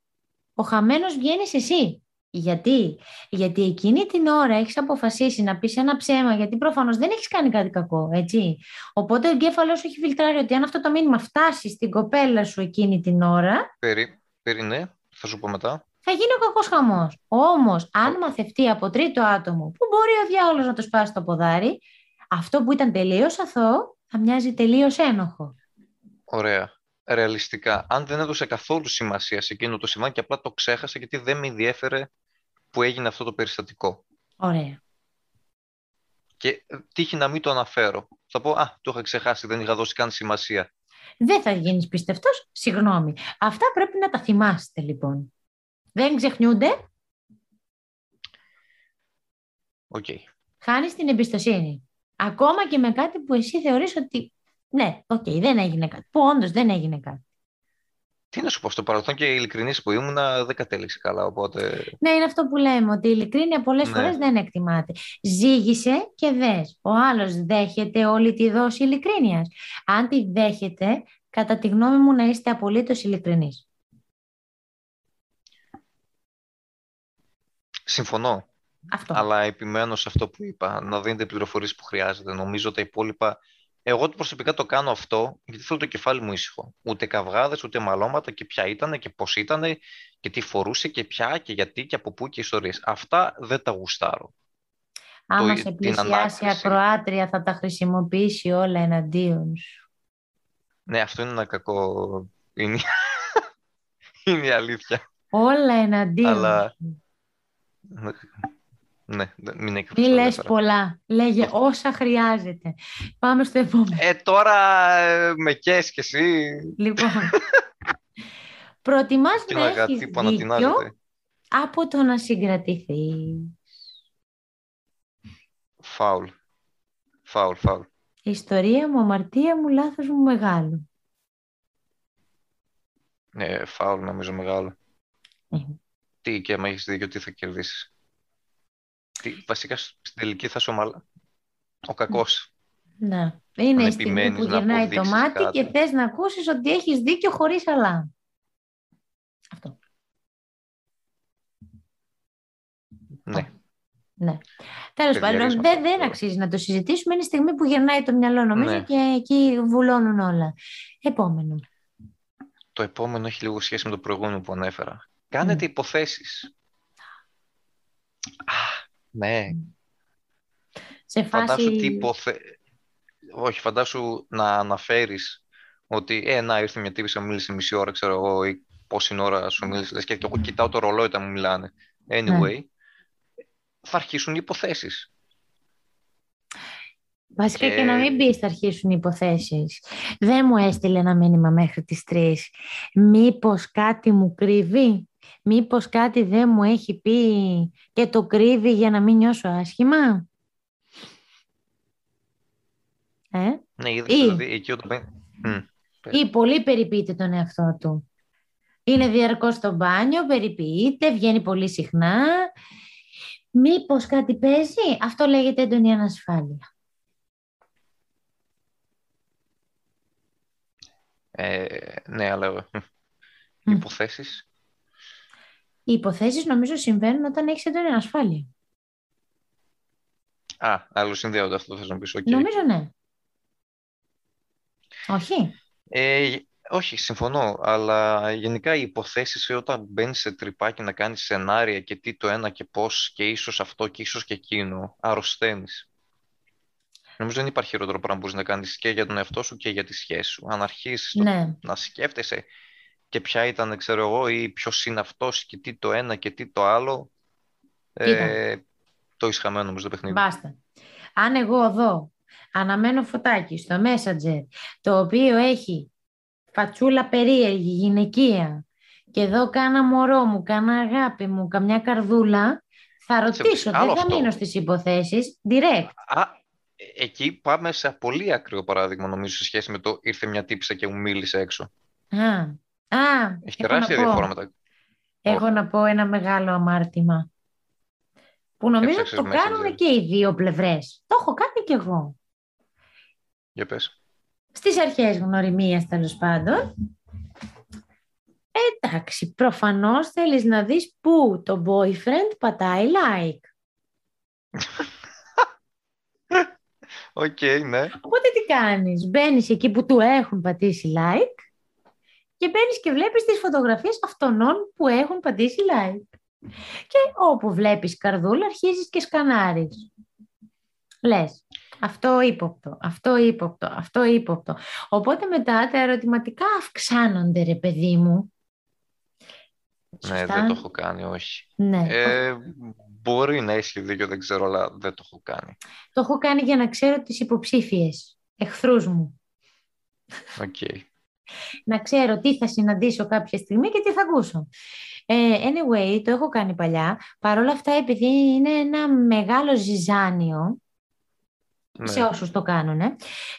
ο 0.54 0.62
χαμένος 0.62 1.16
βγαίνεις 1.16 1.54
εσύ. 1.54 2.03
Γιατί; 2.36 2.98
Γιατί 3.30 3.62
εκείνη 3.64 4.06
την 4.06 4.26
ώρα 4.26 4.54
έχεις 4.56 4.78
αποφασίσει 4.78 5.42
να 5.42 5.58
πεις 5.58 5.76
ένα 5.76 5.96
ψέμα, 5.96 6.34
γιατί 6.34 6.56
προφανώς 6.56 6.96
δεν 6.96 7.10
έχεις 7.12 7.28
κάνει 7.28 7.50
κάτι 7.50 7.70
κακό, 7.70 8.10
έτσι. 8.12 8.58
Οπότε 8.92 9.28
ο 9.28 9.30
εγκέφαλος 9.30 9.78
σου 9.78 9.86
έχει 9.86 9.98
φιλτράρει 10.00 10.36
ότι 10.36 10.54
αν 10.54 10.62
αυτό 10.62 10.80
το 10.80 10.90
μήνυμα 10.90 11.18
φτάσει 11.18 11.68
στην 11.68 11.90
κοπέλα 11.90 12.44
σου 12.44 12.60
εκείνη 12.60 13.00
την 13.00 13.22
ώρα, 13.22 13.76
Περί, 13.78 14.20
περί, 14.42 14.62
ναι, 14.62 14.82
θα 15.14 15.26
σου 15.26 15.38
πω 15.38 15.48
μετά. 15.48 15.86
θα 16.00 16.10
γίνει 16.12 16.32
ο 16.36 16.44
κακός 16.44 16.66
χαμός. 16.66 17.18
Όμως, 17.28 17.88
αν 17.92 18.16
μαθευτεί 18.20 18.68
από 18.68 18.90
τρίτο 18.90 19.22
άτομο, 19.22 19.64
που 19.78 19.86
μπορεί 19.90 20.12
ο 20.24 20.26
διάολος 20.28 20.66
να 20.66 20.72
το 20.72 20.82
σπάσει 20.82 21.12
το 21.12 21.22
ποδάρι, 21.22 21.80
αυτό 22.30 22.62
που 22.62 22.72
ήταν 22.72 22.92
τελείως 22.92 23.38
αθώο, 23.38 23.96
θα 24.06 24.18
μοιάζει 24.18 24.54
τελείως 24.54 24.98
ένοχο. 24.98 25.54
Ωραία. 26.24 26.72
Ρεαλιστικά, 27.06 27.86
αν 27.88 28.06
δεν 28.06 28.18
έδωσε 28.20 28.46
καθόλου 28.46 28.88
σημασία 28.88 29.40
σε 29.40 29.52
εκείνο 29.52 29.76
το 29.76 29.86
συμβάν 29.86 30.12
και 30.12 30.20
απλά 30.20 30.40
το 30.40 30.52
ξέχασα 30.52 30.98
γιατί 30.98 31.16
δεν 31.16 31.38
με 31.38 31.46
ενδιέφερε 31.46 32.08
που 32.74 32.82
έγινε 32.82 33.08
αυτό 33.08 33.24
το 33.24 33.32
περιστατικό. 33.32 34.04
Ωραία. 34.36 34.82
Και 36.36 36.64
ε, 36.66 36.78
τύχει 36.94 37.16
να 37.16 37.28
μην 37.28 37.42
το 37.42 37.50
αναφέρω. 37.50 38.08
Θα 38.26 38.40
πω, 38.40 38.50
Α, 38.50 38.78
το 38.80 38.90
είχα 38.90 39.02
ξεχάσει, 39.02 39.46
δεν 39.46 39.60
είχα 39.60 39.74
δώσει 39.74 39.94
καν 39.94 40.10
σημασία. 40.10 40.72
Δεν 41.18 41.42
θα 41.42 41.52
γίνεις 41.52 41.88
πιστευτός, 41.88 42.48
συγγνώμη. 42.52 43.14
Αυτά 43.38 43.66
πρέπει 43.74 43.98
να 43.98 44.10
τα 44.10 44.20
θυμάστε 44.20 44.80
λοιπόν. 44.80 45.32
Δεν 45.92 46.16
ξεχνιούνται, 46.16 46.88
Οκ. 49.88 50.06
χάνεις 50.58 50.94
την 50.94 51.08
εμπιστοσύνη. 51.08 51.88
Ακόμα 52.16 52.68
και 52.68 52.78
με 52.78 52.92
κάτι 52.92 53.20
που 53.20 53.34
εσύ 53.34 53.60
θεωρείς 53.62 53.96
ότι 53.96 54.32
ναι, 54.68 55.02
οκ, 55.06 55.24
δεν 55.24 55.58
έγινε 55.58 55.88
κάτι. 55.88 56.06
Που 56.10 56.20
όντως 56.20 56.50
δεν 56.50 56.70
έγινε 56.70 57.00
κάτι. 57.00 57.23
Τι 58.34 58.42
να 58.42 58.48
σου 58.48 58.60
πω, 58.60 58.70
στο 58.70 58.82
παρελθόν 58.82 59.14
και 59.14 59.34
ειλικρινής 59.34 59.82
που 59.82 59.90
ήμουνα 59.90 60.44
δεν 60.44 60.56
κατέληξε 60.56 60.98
καλά, 60.98 61.24
οπότε 61.24 61.84
Ναι, 61.98 62.10
είναι 62.10 62.24
αυτό 62.24 62.46
που 62.46 62.56
λέμε, 62.56 62.92
ότι 62.92 63.08
η 63.08 63.12
ειλικρίνεια 63.14 63.62
πολλές 63.62 63.88
Ναι. 63.88 63.94
φορές 63.94 64.16
δεν 64.16 64.36
εκτιμάται. 64.36 64.92
Ζύγισε 65.22 66.12
και 66.14 66.30
δες. 66.30 66.78
Ο 66.82 66.90
άλλος 66.90 67.44
δέχεται 67.44 68.06
όλη 68.06 68.34
τη 68.34 68.50
δόση 68.50 68.84
ειλικρίνειας. 68.84 69.48
Αν 69.86 70.08
τη 70.08 70.30
δέχεται, 70.32 71.02
κατά 71.30 71.58
τη 71.58 71.68
γνώμη 71.68 71.96
μου 71.96 72.12
να 72.12 72.24
είστε 72.24 72.50
απολύτως 72.50 73.02
ειλικρινείς. 73.02 73.68
συμφωνώ. 77.84 78.48
Αυτό. 78.92 79.14
Αλλά 79.16 79.40
επιμένω 79.42 79.96
σε 79.96 80.08
αυτό 80.08 80.28
που 80.28 80.44
είπα, 80.44 80.80
να 80.80 81.00
δίνετε 81.00 81.26
πληροφορίες 81.26 81.74
που 81.74 81.84
χρειάζεται. 81.84 82.34
Νομίζω 82.34 82.72
τα 82.72 82.80
υπόλοιπα 82.80 83.38
Εγώ 83.86 84.08
προσωπικά 84.08 84.54
το 84.54 84.66
κάνω 84.66 84.90
αυτό 84.90 85.40
γιατί 85.44 85.62
θέλω 85.62 85.78
το 85.78 85.86
κεφάλι 85.86 86.20
μου 86.20 86.32
ήσυχο. 86.32 86.74
Ούτε 86.82 87.06
καυγάδες, 87.06 87.64
ούτε 87.64 87.78
μαλώματα 87.78 88.30
και 88.30 88.44
ποια 88.44 88.66
ήταν 88.66 88.98
και 88.98 89.08
πώς 89.08 89.36
ήταν 89.36 89.64
και 90.20 90.30
τι 90.30 90.40
φορούσε 90.40 90.88
και 90.88 91.04
ποια 91.04 91.38
και 91.38 91.52
γιατί 91.52 91.86
και 91.86 91.94
από 91.94 92.12
πού 92.12 92.28
και 92.28 92.40
ιστορίες. 92.40 92.82
Αυτά 92.84 93.34
δεν 93.38 93.62
τα 93.62 93.70
γουστάρω. 93.70 94.34
Άμα 95.26 95.56
σε 95.56 95.72
πλησιάσει 95.72 96.48
ακροάτρια 96.48 97.28
θα 97.28 97.42
τα 97.42 97.52
χρησιμοποιήσει 97.52 98.50
όλα 98.50 98.80
εναντίον 98.80 99.56
σου. 99.56 99.90
Ναι, 100.82 101.00
αυτό 101.00 101.22
είναι 101.22 101.30
ένα 101.30 101.44
κακό... 101.44 102.26
Είναι, 102.54 102.78
είναι 104.24 104.46
η 104.46 104.50
αλήθεια. 104.50 105.12
Όλα 105.30 105.74
εναντίον 105.74 106.28
Αλλά... 106.28 106.76
Ναι, 109.14 109.32
μην 109.56 109.76
έκρυψε. 109.76 110.00
Μην 110.00 110.12
λες 110.12 110.42
πολλά. 110.46 111.00
Λέγε 111.06 111.48
όσα 111.50 111.92
χρειάζεται. 111.92 112.74
Πάμε 113.18 113.44
στο 113.44 113.58
επόμενο. 113.58 113.96
Ε, 114.00 114.14
τώρα 114.14 114.96
ε, 114.96 115.32
με 115.36 115.52
κες 115.52 115.92
και 115.92 116.00
εσύ. 116.00 116.44
Λοιπόν, 116.78 117.10
προτιμάς 118.82 119.44
να 119.52 119.66
έχεις 119.66 119.98
δίκιο 119.98 120.74
από 121.48 121.88
το 121.88 122.02
να 122.02 122.18
συγκρατηθείς. 122.18 123.58
Φάουλ. 125.82 126.26
Φάουλ, 127.22 127.54
φάουλ. 127.54 127.82
Ιστορία 128.22 128.88
μου, 128.88 129.00
αμαρτία 129.00 129.56
μου, 129.56 129.68
λάθος 129.68 130.08
μου 130.08 130.22
μεγάλο. 130.22 130.88
Ναι, 133.30 133.64
φάουλ 133.64 134.04
νομίζω 134.04 134.32
μεγάλο. 134.32 134.76
Ε. 135.48 135.58
Τι 136.20 136.40
και 136.40 136.52
άμα 136.52 136.68
έχεις 136.68 136.84
δίκιο, 136.84 137.08
τι 137.08 137.18
θα 137.18 137.30
κερδίσεις; 137.30 137.93
Τι, 139.22 139.44
βασικά 139.46 139.76
στην 139.76 140.14
τελική 140.14 140.48
θα 140.48 140.58
σου 140.58 140.72
μαλα... 140.72 141.04
ο 141.86 141.94
κακός. 141.94 142.54
Ναι. 142.98 143.38
Είναι 143.56 143.82
η 143.84 143.90
στιγμή 143.90 144.32
που 144.34 144.42
γυρνάει 144.42 144.88
το 144.88 145.04
μάτι 145.04 145.44
και 145.52 145.64
θες 145.64 145.92
να 145.92 146.04
ακούσεις 146.04 146.48
ότι 146.48 146.72
έχεις 146.72 146.98
δίκιο 146.98 147.30
χωρίς 147.30 147.68
αλλά. 147.68 148.08
Αυτό. 149.50 149.78
Ναι. 153.24 153.52
Ναι. 154.14 154.38
Τέλος 154.94 155.18
πάντων, 155.18 155.60
δεν, 155.60 155.82
δεν 155.82 156.02
αξίζει 156.02 156.36
να 156.36 156.48
το 156.48 156.58
συζητήσουμε. 156.58 157.14
Είναι 157.14 157.22
η 157.22 157.26
στιγμή 157.26 157.54
που 157.54 157.64
γυρνάει 157.64 158.02
το 158.02 158.12
μυαλό, 158.12 158.44
νομίζω, 158.44 158.74
ναι. 158.74 158.82
και 158.82 159.14
εκεί 159.16 159.60
βουλώνουν 159.66 160.18
όλα. 160.18 160.54
Επόμενο. 161.00 161.58
Το 162.72 162.82
επόμενο 162.82 163.26
έχει 163.26 163.44
λίγο 163.44 163.60
σχέση 163.60 163.84
με 163.84 163.90
το 163.90 163.98
προηγούμενο 163.98 164.40
που 164.40 164.52
ανέφερα. 164.52 165.10
Κάνετε 165.28 165.64
mm. 165.64 165.68
υποθέσεις. 165.68 166.56
Α, 168.44 168.83
ναι. 169.14 169.48
Σε 171.06 171.22
φάση... 171.22 171.46
Φαντάσου 171.46 171.70
τι 171.70 171.86
υποθε... 171.86 172.40
Όχι, 173.34 173.60
φαντάσου 173.60 174.26
να 174.28 174.58
αναφέρεις 174.58 175.44
ότι 175.86 176.22
ε, 176.26 176.40
να 176.40 176.58
ήρθε 176.58 176.80
μια 176.80 176.92
τύπη 176.92 177.18
μου 177.18 177.26
μίλησε 177.26 177.52
μισή 177.52 177.74
ώρα, 177.74 177.90
ξέρω 177.90 178.12
εγώ, 178.12 178.44
ή 178.44 178.64
πόση 178.86 179.18
ώρα 179.18 179.50
σου 179.50 179.66
μίλησε, 179.66 180.02
και 180.02 180.18
εγώ 180.22 180.38
κοιτάω 180.40 180.68
το 180.68 180.78
ρολόι 180.78 181.04
όταν 181.04 181.22
μου 181.22 181.30
μιλάνε. 181.30 181.72
Anyway, 182.08 182.40
ναι 182.40 182.60
θα 183.84 183.96
αρχίσουν 183.96 184.34
οι 184.34 184.38
υποθέσεις. 184.42 185.12
Βασικά 187.36 187.68
και... 187.68 187.82
να 187.82 187.96
μην 187.96 188.16
πεις 188.16 188.36
θα 188.36 188.46
αρχίσουν 188.46 188.90
οι 188.90 188.94
υποθέσεις. 188.98 189.84
Δεν 190.18 190.46
μου 190.46 190.56
έστειλε 190.56 190.98
ένα 190.98 191.14
μήνυμα 191.14 191.50
μέχρι 191.50 191.84
τις 191.84 192.04
τρεις. 192.04 192.50
Μήπως 192.94 193.70
κάτι 193.70 194.12
μου 194.12 194.34
κρύβει; 194.34 195.08
Μήπως 195.42 195.88
κάτι 195.88 196.22
δεν 196.22 196.48
μου 196.48 196.62
έχει 196.62 197.00
πει 197.00 197.72
και 197.92 198.06
το 198.06 198.26
κρύβει 198.26 198.72
για 198.72 198.90
να 198.90 199.00
μην 199.00 199.16
νιώσω 199.16 199.48
άσχημα; 199.48 200.26
Ε; 203.30 203.50
Ναι, 203.74 203.90
ή... 203.90 204.02
δηλαδή 204.02 204.52
εκεί 204.52 204.72
όταν... 204.72 205.08
Ή 206.10 206.30
πολύ 206.30 206.62
περιποιείται 206.62 207.14
τον 207.14 207.32
εαυτό 207.32 207.76
του. 207.80 208.10
Είναι 208.84 209.08
διαρκώς 209.08 209.54
στο 209.54 209.72
μπάνιο, 209.72 210.26
περιποιείται, 210.26 211.12
βγαίνει 211.12 211.40
πολύ 211.42 211.68
συχνά 211.68 212.26
Μήπως 213.56 214.06
κάτι 214.06 214.34
παίζει, 214.34 214.98
αυτό 215.00 215.26
λέγεται 215.26 215.62
έντονη 215.62 215.92
ανασφάλεια. 215.92 216.76
Ε, 221.30 221.66
ναι, 222.06 222.30
αλλά 222.30 222.68
οι 223.64 223.72
υποθέσεις. 223.72 224.48
Οι 225.84 225.92
υποθέσεις 225.92 226.44
νομίζω 226.44 226.76
συμβαίνουν 226.76 227.24
όταν 227.24 227.48
έχεις 227.48 227.64
έντονη 227.64 227.88
ανασφάλεια. 227.88 228.46
Α, 230.58 230.86
άλλο 230.92 231.14
συνδέονται 231.14 231.54
αυτό 231.54 231.76
θες 231.76 231.88
να 231.88 231.98
πεις. 231.98 232.16
Okay. 232.16 232.22
Νομίζω 232.24 232.62
ναι. 232.66 232.88
Όχι. 235.06 235.54
Ε, 235.88 236.36
όχι, 236.70 236.96
συμφωνώ, 236.96 237.58
αλλά 237.62 238.32
γενικά 238.32 238.74
οι 238.74 238.80
υποθέσεις 238.80 239.50
όταν 239.50 239.84
μπαίνεις 239.88 240.18
σε 240.18 240.32
τρυπάκι 240.32 240.82
να 240.82 240.92
κάνεις 240.92 241.22
σενάρια 241.22 241.80
και 241.80 241.96
τι 241.96 242.16
το 242.16 242.28
ένα 242.28 242.50
και 242.50 242.64
πώς 242.64 243.12
και 243.14 243.28
ίσως 243.28 243.60
αυτό 243.60 243.88
και 243.88 244.02
ίσως 244.02 244.24
και 244.24 244.34
εκείνο, 244.34 244.96
αρρωσταίνεις. 245.00 245.88
Νομίζω 247.18 247.38
δεν 247.40 247.46
υπάρχει 247.46 247.70
χειρότερο 247.70 247.98
πράγμα 247.98 248.14
που 248.14 248.20
μπορείς 248.20 248.44
να 248.46 248.52
κάνεις 248.52 248.78
και 248.78 248.88
για 248.88 249.06
τον 249.06 249.16
εαυτό 249.16 249.42
σου 249.42 249.56
και 249.56 249.68
για 249.68 249.84
τη 249.84 249.92
σχέση 249.92 250.30
σου. 250.30 250.46
Αν 250.50 250.62
αρχίσεις 250.62 251.14
ναι. 251.14 251.56
να 251.60 251.76
σκέφτεσαι 251.76 252.44
και 253.14 253.20
ποια 253.20 253.46
ήταν, 253.46 253.76
ξέρω 253.76 254.00
εγώ, 254.00 254.28
ή 254.28 254.48
ποιος 254.48 254.86
είναι 254.86 255.00
αυτός 255.00 255.46
και 255.46 255.56
τι 255.56 255.74
το 255.74 255.92
ένα 255.92 256.16
και 256.16 256.30
τι 256.30 256.46
το 256.46 256.64
άλλο, 256.64 257.10
ε, 257.92 258.56
το 259.16 259.26
ισχαμένο 259.26 259.64
νομίζω 259.64 259.84
το 259.84 259.90
παιχνίδι. 259.90 260.14
Μπάστα. 260.14 260.54
Αν 261.14 261.34
εγώ 261.34 261.64
εδώ 261.64 262.12
αναμένω 262.52 263.02
φωτάκι 263.02 263.58
στο 263.58 263.82
Messenger, 263.84 264.46
το 264.80 264.98
οποίο 264.98 265.36
έχει 265.36 265.90
φατσούλα 266.52 267.08
περίεργη, 267.08 267.70
γυναικεία, 267.70 268.64
και 269.10 269.20
εδώ 269.20 269.50
κάνα 269.50 269.84
μωρό 269.84 270.24
μου, 270.24 270.42
κάνα 270.42 270.78
αγάπη 270.78 271.26
μου, 271.26 271.48
καμιά 271.48 271.78
καρδούλα, 271.78 272.64
θα 273.06 273.20
ρωτήσω, 273.20 273.70
δεν 273.70 273.96
θα 273.96 274.06
μείνω 274.08 274.30
στις 274.30 274.54
υποθέσεις, 274.54 275.40
direct. 275.48 275.88
Α, 276.06 276.22
εκεί 276.96 277.32
πάμε 277.32 277.72
σε 277.72 277.90
πολύ 277.90 278.32
ακραίο 278.32 278.64
παράδειγμα, 278.64 279.08
νομίζω, 279.08 279.36
σε 279.36 279.44
σχέση 279.44 279.70
με 279.70 279.78
το 279.78 279.98
ήρθε 280.02 280.26
μια 280.26 280.44
τύψα 280.44 280.74
και 280.74 280.86
μου 280.86 280.96
μίλησε 280.96 281.38
έξω. 281.38 281.72
Α, 282.08 282.62
α 282.94 283.38
Έχει 283.44 283.56
τεράστια 283.56 283.96
διαφορά 283.96 284.28
μετά. 284.28 284.52
Έχω 285.22 285.50
να 285.50 285.66
πω 285.66 285.84
ένα 285.84 286.06
μεγάλο 286.06 286.52
αμάρτημα. 286.52 287.30
Που 288.56 288.70
νομίζω 288.70 289.00
ότι 289.00 289.16
το 289.16 289.22
κάνουν 289.22 289.74
και 289.74 289.94
οι 289.94 290.06
δύο 290.06 290.34
πλευρές. 290.34 291.02
Το 291.06 291.16
έχω 291.20 291.34
κάνει 291.34 291.66
κι 291.66 291.72
εγώ. 291.72 292.16
Για 293.52 293.66
πες 293.66 294.04
στις 294.54 294.78
αρχές 294.78 295.18
γνωριμίας 295.18 295.86
τέλος 295.86 296.16
πάντων. 296.16 296.74
Εντάξει, 298.80 299.34
προφανώς 299.34 300.10
θέλεις 300.10 300.44
να 300.44 300.64
δεις 300.64 300.94
πού 301.00 301.42
το 301.44 301.62
boyfriend 301.66 302.36
πατάει 302.38 302.86
like. 302.86 303.40
Okay, 307.12 307.62
ναι. 307.64 307.80
Οπότε 307.80 308.28
τι 308.34 308.44
κάνεις, 308.46 309.06
μπαίνεις 309.06 309.50
εκεί 309.50 309.70
που 309.70 309.86
του 309.86 310.00
έχουν 310.00 310.40
πατήσει 310.40 310.92
like 310.96 311.53
και 312.44 312.50
μπαίνεις 312.50 312.80
και 312.82 312.92
βλέπεις 312.92 313.24
τις 313.24 313.38
φωτογραφίες 313.38 313.98
αυτών 314.04 314.38
που 314.76 314.88
έχουν 314.88 315.20
πατήσει 315.20 315.60
like. 315.70 316.18
Και 316.86 316.98
όπου 317.14 317.54
βλέπεις 317.54 317.96
καρδούλα 317.96 318.46
αρχίζεις 318.46 318.88
και 318.90 319.00
σκανάρεις. 319.00 319.92
Λες, 321.02 321.46
αυτό 321.80 322.20
ύποπτο, 322.20 322.78
αυτό 322.80 323.16
ύποπτο, 323.16 323.68
αυτό 323.70 324.04
ύποπτο. 324.04 324.56
Οπότε 324.88 325.26
μετά 325.26 325.70
τα 325.72 325.78
ερωτηματικά 325.78 326.44
αυξάνονται, 326.58 327.42
ρε 327.42 327.54
παιδί 327.54 327.96
μου. 327.96 328.32
Ναι, 330.06 330.26
δεν 330.26 330.46
το 330.46 330.54
έχω 330.56 330.70
κάνει, 330.70 331.04
όχι. 331.04 331.46
Ναι. 331.54 331.86
Ε, 331.88 332.36
μπορεί 333.02 333.40
να 333.40 333.52
έχει 333.52 333.80
δίκιο, 333.80 334.06
δεν 334.06 334.18
ξέρω, 334.18 334.44
αλλά 334.44 334.70
δεν 334.74 334.94
το 334.94 335.02
έχω 335.06 335.20
κάνει. 335.22 335.56
Το 335.92 336.00
έχω 336.00 336.18
κάνει 336.18 336.42
για 336.42 336.56
να 336.56 336.68
ξέρω 336.68 337.02
τις 337.02 337.20
υποψήφιες, 337.20 338.18
εχθρούς 338.36 338.86
μου. 338.86 339.20
Okay. 340.38 340.80
Να 341.64 341.78
ξέρω 341.78 342.18
τι 342.18 342.36
θα 342.36 342.46
συναντήσω 342.46 343.06
κάποια 343.06 343.38
στιγμή 343.38 343.68
και 343.68 343.80
τι 343.84 343.92
θα 343.92 344.02
ακούσω. 344.02 344.48
Ε, 345.06 345.36
anyway, 345.38 346.00
το 346.04 346.10
έχω 346.10 346.28
κάνει 346.28 346.54
παλιά. 346.54 347.00
Παρ' 347.18 347.38
όλα 347.38 347.52
αυτά, 347.52 347.72
επειδή 347.72 348.06
είναι 348.06 348.50
ένα 348.50 348.88
μεγάλο 348.88 349.56
ζυζάνιο, 349.56 350.56
ναι. 351.78 351.86
σε 351.86 352.02
όσους 352.02 352.30
το 352.30 352.42
κάνουν. 352.42 352.80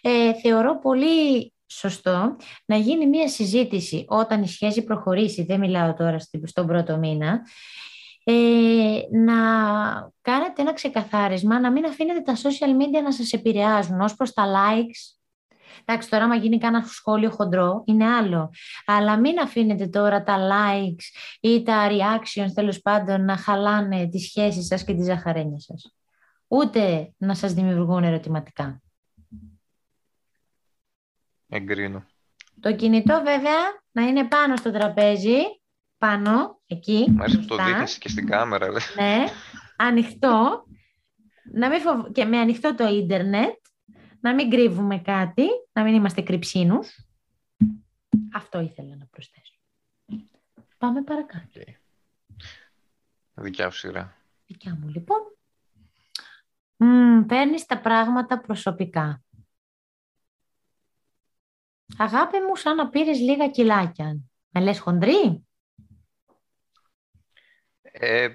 Ε, 0.02 0.34
θεωρώ 0.42 0.80
πολύ 0.80 1.54
σωστό 1.68 2.36
να 2.66 2.76
γίνει 2.76 3.08
μία 3.08 3.28
συζήτηση 3.28 4.06
όταν 4.08 4.44
η 4.44 4.48
σχέση 4.48 4.84
προχωρήσει, 4.84 5.44
δεν 5.44 5.60
μιλάω 5.60 5.94
τώρα 5.94 6.18
στον 6.44 6.68
πρώτο 6.68 6.98
μήνα, 6.98 7.42
ε, 8.24 8.34
να 9.12 9.36
κάνετε 10.22 10.62
ένα 10.62 10.74
ξεκαθάρισμα, 10.74 11.60
να 11.60 11.72
μην 11.72 11.86
αφήνετε 11.86 12.22
τα 12.22 12.36
social 12.36 12.82
media 12.82 13.04
να 13.04 13.12
σας 13.12 13.34
επηρεάζουν 13.34 14.02
ως 14.02 14.16
προς 14.16 14.34
τα 14.34 14.44
likes. 14.46 15.15
Εντάξει, 15.86 16.10
τώρα 16.10 16.24
άμα 16.24 16.36
γίνει 16.36 16.58
κάνα 16.58 16.84
σχόλιο 16.84 17.30
χοντρό, 17.30 17.84
είναι 17.86 18.06
άλλο. 18.06 18.52
Αλλά 18.86 19.20
μην 19.20 19.40
αφήνετε 19.40 19.88
τώρα 19.88 20.24
τα 20.24 20.38
likes 20.38 21.04
ή 21.40 21.64
τα 21.64 21.88
reactions, 21.90 22.52
τέλος 22.54 22.82
πάντων, 22.82 23.26
να 23.26 23.38
χαλάνε 23.38 24.08
τις 24.08 24.26
σχέσεις 24.26 24.66
σας 24.66 24.84
και 24.84 24.94
τη 24.94 25.04
ζαχαρένια 25.04 25.60
σας 25.60 25.96
ούτε 26.48 27.14
να 27.18 27.36
σας 27.36 27.54
δημιουργούν 27.54 28.04
ερωτηματικά. 28.04 28.82
Εγκρίνω. 31.48 32.06
Το 32.60 32.76
κινητό 32.76 33.22
βέβαια 33.24 33.84
να 33.92 34.02
είναι 34.02 34.28
πάνω 34.28 34.56
στο 34.56 34.72
τραπέζι, 34.72 35.38
πάνω, 35.98 36.60
εκεί. 36.66 37.06
Μ' 37.10 37.22
αρέσει 37.22 37.40
που 37.40 37.46
το 37.46 37.56
δείχνεις 37.56 37.98
και 37.98 38.10
στην 38.10 38.28
κάμερα. 38.28 38.72
Δε. 38.72 38.80
Ναι, 38.96 39.26
ανοιχτό. 39.78 40.66
Να 41.54 41.70
μην 41.70 41.80
φοβ... 41.80 42.12
Και 42.12 42.26
με 42.26 42.40
ανοιχτό 42.40 42.76
το 42.76 42.88
ίντερνετ, 42.88 43.56
να 44.26 44.34
μην 44.34 44.50
κρύβουμε 44.50 45.00
κάτι, 45.00 45.46
να 45.74 45.84
μην 45.84 45.94
είμαστε 45.94 46.22
κρυψίνους. 46.22 47.08
Αυτό 48.34 48.60
ήθελα 48.60 48.96
να 48.96 49.06
προσθέσω. 49.06 49.54
Πάμε 50.78 51.04
παρακάτω. 51.04 51.48
Okay. 51.54 51.74
Δικιά 53.34 53.70
σου 53.70 53.78
σειρά. 53.78 54.18
Δικιά 54.46 54.78
μου 54.80 54.88
λοιπόν. 54.88 55.18
Μ, 56.76 57.26
παίρνεις 57.26 57.66
τα 57.66 57.80
πράγματα 57.80 58.40
προσωπικά. 58.40 59.24
Αγάπη 61.98 62.40
μου, 62.40 62.56
σαν 62.56 62.76
να 62.76 62.90
πήρες 62.90 63.20
λίγα 63.20 63.50
κιλάκια. 63.50 64.18
Με 64.50 64.62
λες 64.62 64.80
χοντρή; 64.80 65.48
Ε, 67.82 68.28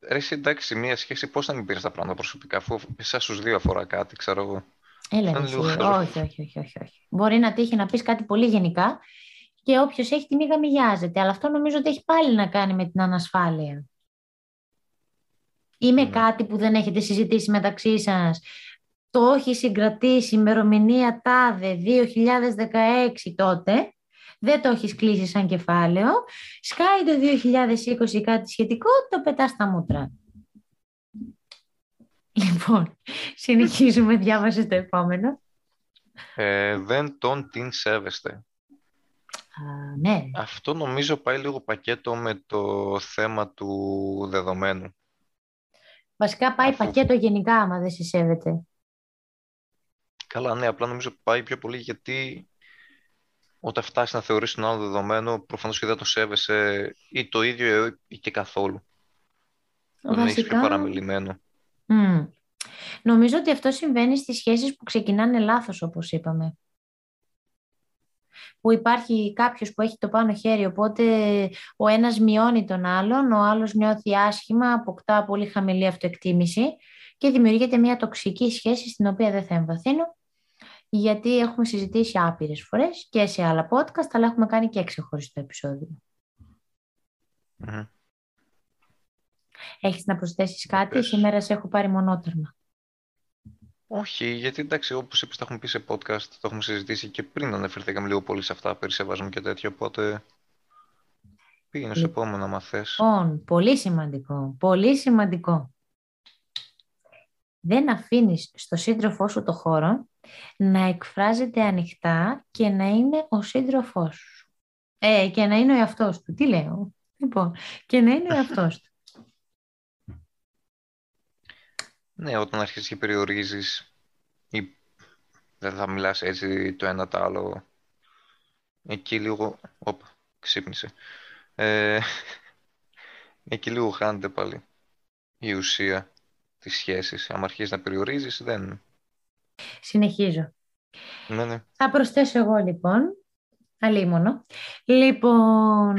ρε, 0.00 0.16
εσύ 0.16 0.34
εντάξει, 0.34 0.74
μία 0.74 0.96
σχέση 0.96 1.26
πώς 1.26 1.46
να 1.46 1.54
μην 1.54 1.66
πήρες 1.66 1.82
τα 1.82 1.90
πράγματα 1.90 2.14
προσωπικά, 2.14 2.56
αφού 2.56 2.80
εσάς 2.96 3.22
στους 3.22 3.40
δύο 3.40 3.56
αφορά 3.56 3.84
κάτι, 3.84 4.16
ξέρω 4.16 4.42
εγώ. 4.42 4.64
Έλα, 5.10 5.38
εσύ. 5.42 5.56
όχι, 5.56 6.18
όχι, 6.18 6.20
όχι, 6.20 6.58
όχι, 6.58 6.58
όχι. 6.58 7.06
Μπορεί 7.08 7.38
να 7.38 7.52
τύχει 7.52 7.76
να 7.76 7.86
πεις 7.86 8.02
κάτι 8.02 8.24
πολύ 8.24 8.46
γενικά 8.46 9.00
και 9.62 9.78
όποιος 9.78 10.10
έχει 10.10 10.26
τη 10.26 10.36
μήγα 10.36 10.58
μοιάζεται, 10.58 11.20
αλλά 11.20 11.30
αυτό 11.30 11.48
νομίζω 11.48 11.76
ότι 11.76 11.88
έχει 11.88 12.04
πάλι 12.04 12.34
να 12.34 12.46
κάνει 12.46 12.74
με 12.74 12.84
την 12.88 13.00
ανασφάλεια. 13.00 13.84
Ή 15.78 15.92
με 15.92 16.06
κάτι 16.06 16.44
που 16.44 16.56
δεν 16.56 16.74
έχετε 16.74 17.00
συζητήσει 17.00 17.50
μεταξύ 17.50 17.98
σας 17.98 18.40
το 19.10 19.32
έχει 19.32 19.54
συγκρατήσει 19.54 20.34
ημερομηνία 20.34 21.20
τάδε 21.22 21.78
2016 21.84 23.34
τότε, 23.36 23.94
δεν 24.38 24.62
το 24.62 24.68
έχεις 24.68 24.94
κλείσει 24.94 25.26
σαν 25.26 25.46
κεφάλαιο, 25.46 26.10
σκάει 26.60 27.04
το 27.04 27.12
2020 28.16 28.20
κάτι 28.20 28.50
σχετικό, 28.50 28.88
το 29.10 29.20
πετάς 29.20 29.50
στα 29.50 29.66
μούτρα. 29.66 30.12
Λοιπόν, 32.60 32.98
συνεχίζουμε, 33.34 34.16
διάβασε 34.16 34.66
το 34.66 34.74
επόμενο. 34.74 35.40
Ε, 36.34 36.76
δεν 36.76 37.18
τον 37.18 37.50
την 37.50 37.72
σέβεστε. 37.72 38.30
Α, 38.30 39.96
ναι. 39.98 40.22
Αυτό 40.34 40.74
νομίζω 40.74 41.16
πάει 41.16 41.38
λίγο 41.38 41.60
πακέτο 41.60 42.16
με 42.16 42.42
το 42.46 42.98
θέμα 43.00 43.52
του 43.52 44.28
δεδομένου. 44.30 44.94
Βασικά 46.16 46.54
πάει 46.54 46.72
πακέτο 46.72 47.12
γενικά 47.12 47.56
άμα 47.56 47.78
δεν 47.78 47.90
σε 47.90 48.02
σέβεται. 48.02 48.62
Καλά, 50.26 50.54
ναι, 50.54 50.66
απλά 50.66 50.86
νομίζω 50.86 51.10
πάει 51.22 51.42
πιο 51.42 51.58
πολύ 51.58 51.76
γιατί 51.76 52.48
όταν 53.60 53.84
φτάσεις 53.84 54.14
να 54.14 54.20
θεωρήσεις 54.20 54.54
τον 54.54 54.64
άλλο 54.64 54.80
δεδομένο, 54.80 55.40
προφανώς 55.40 55.78
και 55.78 55.86
δεν 55.86 55.96
το 55.96 56.04
σέβεσαι 56.04 56.92
ή 57.10 57.28
το 57.28 57.42
ίδιο 57.42 57.98
ή 58.06 58.18
και 58.18 58.30
καθόλου. 58.30 58.84
Βασικά... 60.02 60.22
Δεν 60.22 60.26
έχεις 60.26 60.46
πιο 60.46 60.60
παραμελημένο. 60.60 61.40
Mm. 61.86 62.28
Νομίζω 63.02 63.38
ότι 63.38 63.50
αυτό 63.50 63.70
συμβαίνει 63.70 64.18
στις 64.18 64.36
σχέσεις 64.36 64.76
που 64.76 64.84
ξεκινάνε 64.84 65.38
λάθος, 65.38 65.82
όπως 65.82 66.12
είπαμε. 66.12 66.54
Που 68.60 68.72
υπάρχει 68.72 69.32
κάποιος 69.32 69.72
που 69.74 69.82
έχει 69.82 69.96
το 69.98 70.08
πάνω 70.08 70.34
χέρι, 70.34 70.64
οπότε 70.64 71.04
ο 71.76 71.88
ένας 71.88 72.18
μειώνει 72.18 72.64
τον 72.64 72.84
άλλον, 72.84 73.32
ο 73.32 73.42
άλλος 73.42 73.74
νιώθει 73.74 74.16
άσχημα, 74.16 74.72
αποκτά 74.72 75.24
πολύ 75.24 75.46
χαμηλή 75.46 75.86
αυτοεκτίμηση 75.86 76.76
και 77.16 77.30
δημιουργείται 77.30 77.76
μια 77.76 77.96
τοξική 77.96 78.50
σχέση 78.50 78.88
στην 78.88 79.06
οποία 79.06 79.30
δεν 79.30 79.44
θα 79.44 79.54
εμβαθύνω 79.54 80.18
γιατί 80.90 81.38
έχουμε 81.38 81.64
συζητήσει 81.64 82.18
άπειρες 82.18 82.62
φορές 82.62 83.06
και 83.10 83.26
σε 83.26 83.44
άλλα 83.44 83.68
podcast, 83.70 84.08
αλλά 84.10 84.26
έχουμε 84.26 84.46
κάνει 84.46 84.68
και 84.68 84.84
ξεχωριστό 84.84 85.40
επεισόδιο. 85.40 85.88
Mm. 87.66 87.86
Έχεις 89.80 90.06
να 90.06 90.16
προσθέσεις 90.16 90.66
κάτι, 90.66 90.94
Πες. 90.94 91.06
σήμερα 91.06 91.40
σε 91.40 91.52
έχω 91.52 91.68
πάρει 91.68 91.88
μονότερμα. 91.88 92.54
Όχι, 93.92 94.26
γιατί 94.30 94.60
εντάξει, 94.60 94.94
όπως 94.94 95.22
είπες, 95.22 95.36
τα 95.36 95.44
έχουμε 95.44 95.58
πει 95.58 95.66
σε 95.66 95.84
podcast, 95.86 96.22
το 96.22 96.40
έχουμε 96.42 96.62
συζητήσει 96.62 97.08
και 97.08 97.22
πριν 97.22 97.54
αναφερθήκαμε 97.54 98.08
λίγο 98.08 98.22
πολύ 98.22 98.42
σε 98.42 98.52
αυτά, 98.52 98.76
περί 98.76 98.92
σεβασμού 98.92 99.28
και 99.28 99.40
τέτοιο. 99.40 99.70
Οπότε 99.74 100.24
πήγαινε 101.70 101.94
στο 101.94 102.06
λοιπόν, 102.06 102.28
επόμενο, 102.28 102.54
αν 102.54 102.60
θες. 102.60 102.96
Λοιπόν, 102.98 103.44
πολύ 103.44 103.76
σημαντικό. 103.76 104.56
Πολύ 104.58 104.96
σημαντικό. 104.96 105.74
Δεν 107.60 107.90
αφήνεις 107.90 108.50
στο 108.54 108.76
σύντροφό 108.76 109.28
σου 109.28 109.42
το 109.42 109.52
χώρο 109.52 110.08
να 110.56 110.84
εκφράζεται 110.84 111.62
ανοιχτά 111.62 112.46
και 112.50 112.68
να 112.68 112.88
είναι 112.88 113.26
ο 113.28 113.42
σύντροφός 113.42 114.16
σου. 114.16 114.48
Ε, 114.98 115.28
και 115.28 115.46
να 115.46 115.56
είναι 115.56 115.72
ο 115.72 115.76
εαυτός 115.76 116.22
του. 116.22 116.34
Τι 116.34 116.46
λέω; 116.46 116.94
Λοιπόν, 117.16 117.54
και 117.86 118.00
να 118.00 118.12
είναι 118.12 118.32
ο 118.32 118.36
εαυτός 118.36 118.80
του. 118.80 118.89
Ναι, 122.20 122.36
όταν 122.36 122.60
αρχίσεις 122.60 122.88
και 122.88 122.96
περιορίζεις 122.96 123.94
ή 124.50 124.76
δεν 125.58 125.72
θα 125.72 125.90
μιλάς 125.90 126.22
έτσι 126.22 126.74
το 126.74 126.86
ένα 126.86 127.08
το 127.08 127.18
άλλο, 127.18 127.66
εκεί 128.82 129.20
λίγο... 129.20 129.58
Όπα, 129.78 130.18
ξύπνησε. 130.38 130.92
Ε, 131.54 132.00
εκεί 133.54 133.70
λίγο 133.70 133.90
χάνεται 133.90 134.28
πάλι 134.28 134.62
η 135.38 135.52
ουσία 135.52 136.12
της 136.58 136.76
σχέσης. 136.76 137.30
Αν 137.30 137.44
αρχίσεις 137.44 137.70
να 137.70 137.80
περιορίζεις, 137.80 138.42
δεν, 138.42 138.82
Συνεχίζω. 139.80 140.52
Ναι, 141.28 141.44
ναι. 141.44 141.64
Θα 141.72 141.90
προσθέσω 141.90 142.38
εγώ 142.38 142.56
λοιπόν, 142.56 143.16
αλίμονο. 143.80 144.44
Λοιπόν, 144.84 145.96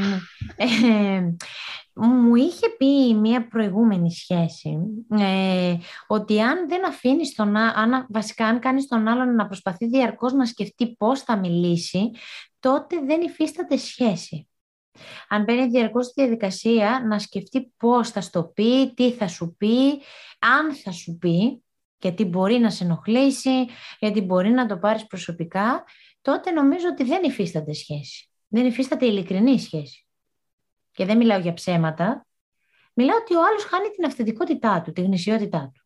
ε, 0.55 1.35
μου 1.93 2.35
είχε 2.35 2.69
πει 2.77 3.13
μια 3.13 3.47
προηγούμενη 3.47 4.11
σχέση 4.11 4.77
ε, 5.09 5.75
ότι 6.07 6.41
αν 6.41 6.67
δεν 6.69 6.87
αφήνεις 6.87 7.35
τον 7.35 7.55
αν, 7.55 8.05
βασικά 8.09 8.45
αν 8.45 8.59
κάνεις 8.59 8.87
τον 8.87 9.07
άλλον 9.07 9.35
να 9.35 9.47
προσπαθεί 9.47 9.87
διαρκώς 9.87 10.33
να 10.33 10.45
σκεφτεί 10.45 10.95
πώς 10.95 11.21
θα 11.21 11.37
μιλήσει, 11.37 12.11
τότε 12.59 12.99
δεν 13.05 13.21
υφίσταται 13.21 13.77
σχέση. 13.77 14.47
Αν 15.29 15.43
μπαίνει 15.43 15.67
διαρκώς 15.67 16.05
στη 16.05 16.21
διαδικασία 16.21 17.03
να 17.07 17.19
σκεφτεί 17.19 17.73
πώς 17.77 18.09
θα 18.09 18.21
στο 18.21 18.43
πει, 18.43 18.93
τι 18.93 19.11
θα 19.11 19.27
σου 19.27 19.55
πει, 19.57 20.01
αν 20.39 20.73
θα 20.83 20.91
σου 20.91 21.17
πει, 21.17 21.63
γιατί 22.01 22.25
μπορεί 22.25 22.57
να 22.57 22.69
σε 22.69 22.83
ενοχλήσει, 22.83 23.67
γιατί 23.99 24.21
μπορεί 24.21 24.49
να 24.49 24.65
το 24.65 24.77
πάρεις 24.77 25.05
προσωπικά, 25.05 25.83
τότε 26.21 26.51
νομίζω 26.51 26.87
ότι 26.87 27.03
δεν 27.03 27.23
υφίσταται 27.23 27.73
σχέση. 27.73 28.29
Δεν 28.47 28.65
υφίσταται 28.65 29.05
ειλικρινή 29.05 29.59
σχέση. 29.59 30.05
Και 30.91 31.05
δεν 31.05 31.17
μιλάω 31.17 31.39
για 31.39 31.53
ψέματα. 31.53 32.25
Μιλάω 32.93 33.17
ότι 33.17 33.35
ο 33.35 33.45
άλλος 33.45 33.63
χάνει 33.63 33.89
την 33.89 34.05
αυθεντικότητά 34.05 34.81
του, 34.81 34.91
τη 34.91 35.01
γνησιότητά 35.01 35.71
του. 35.73 35.85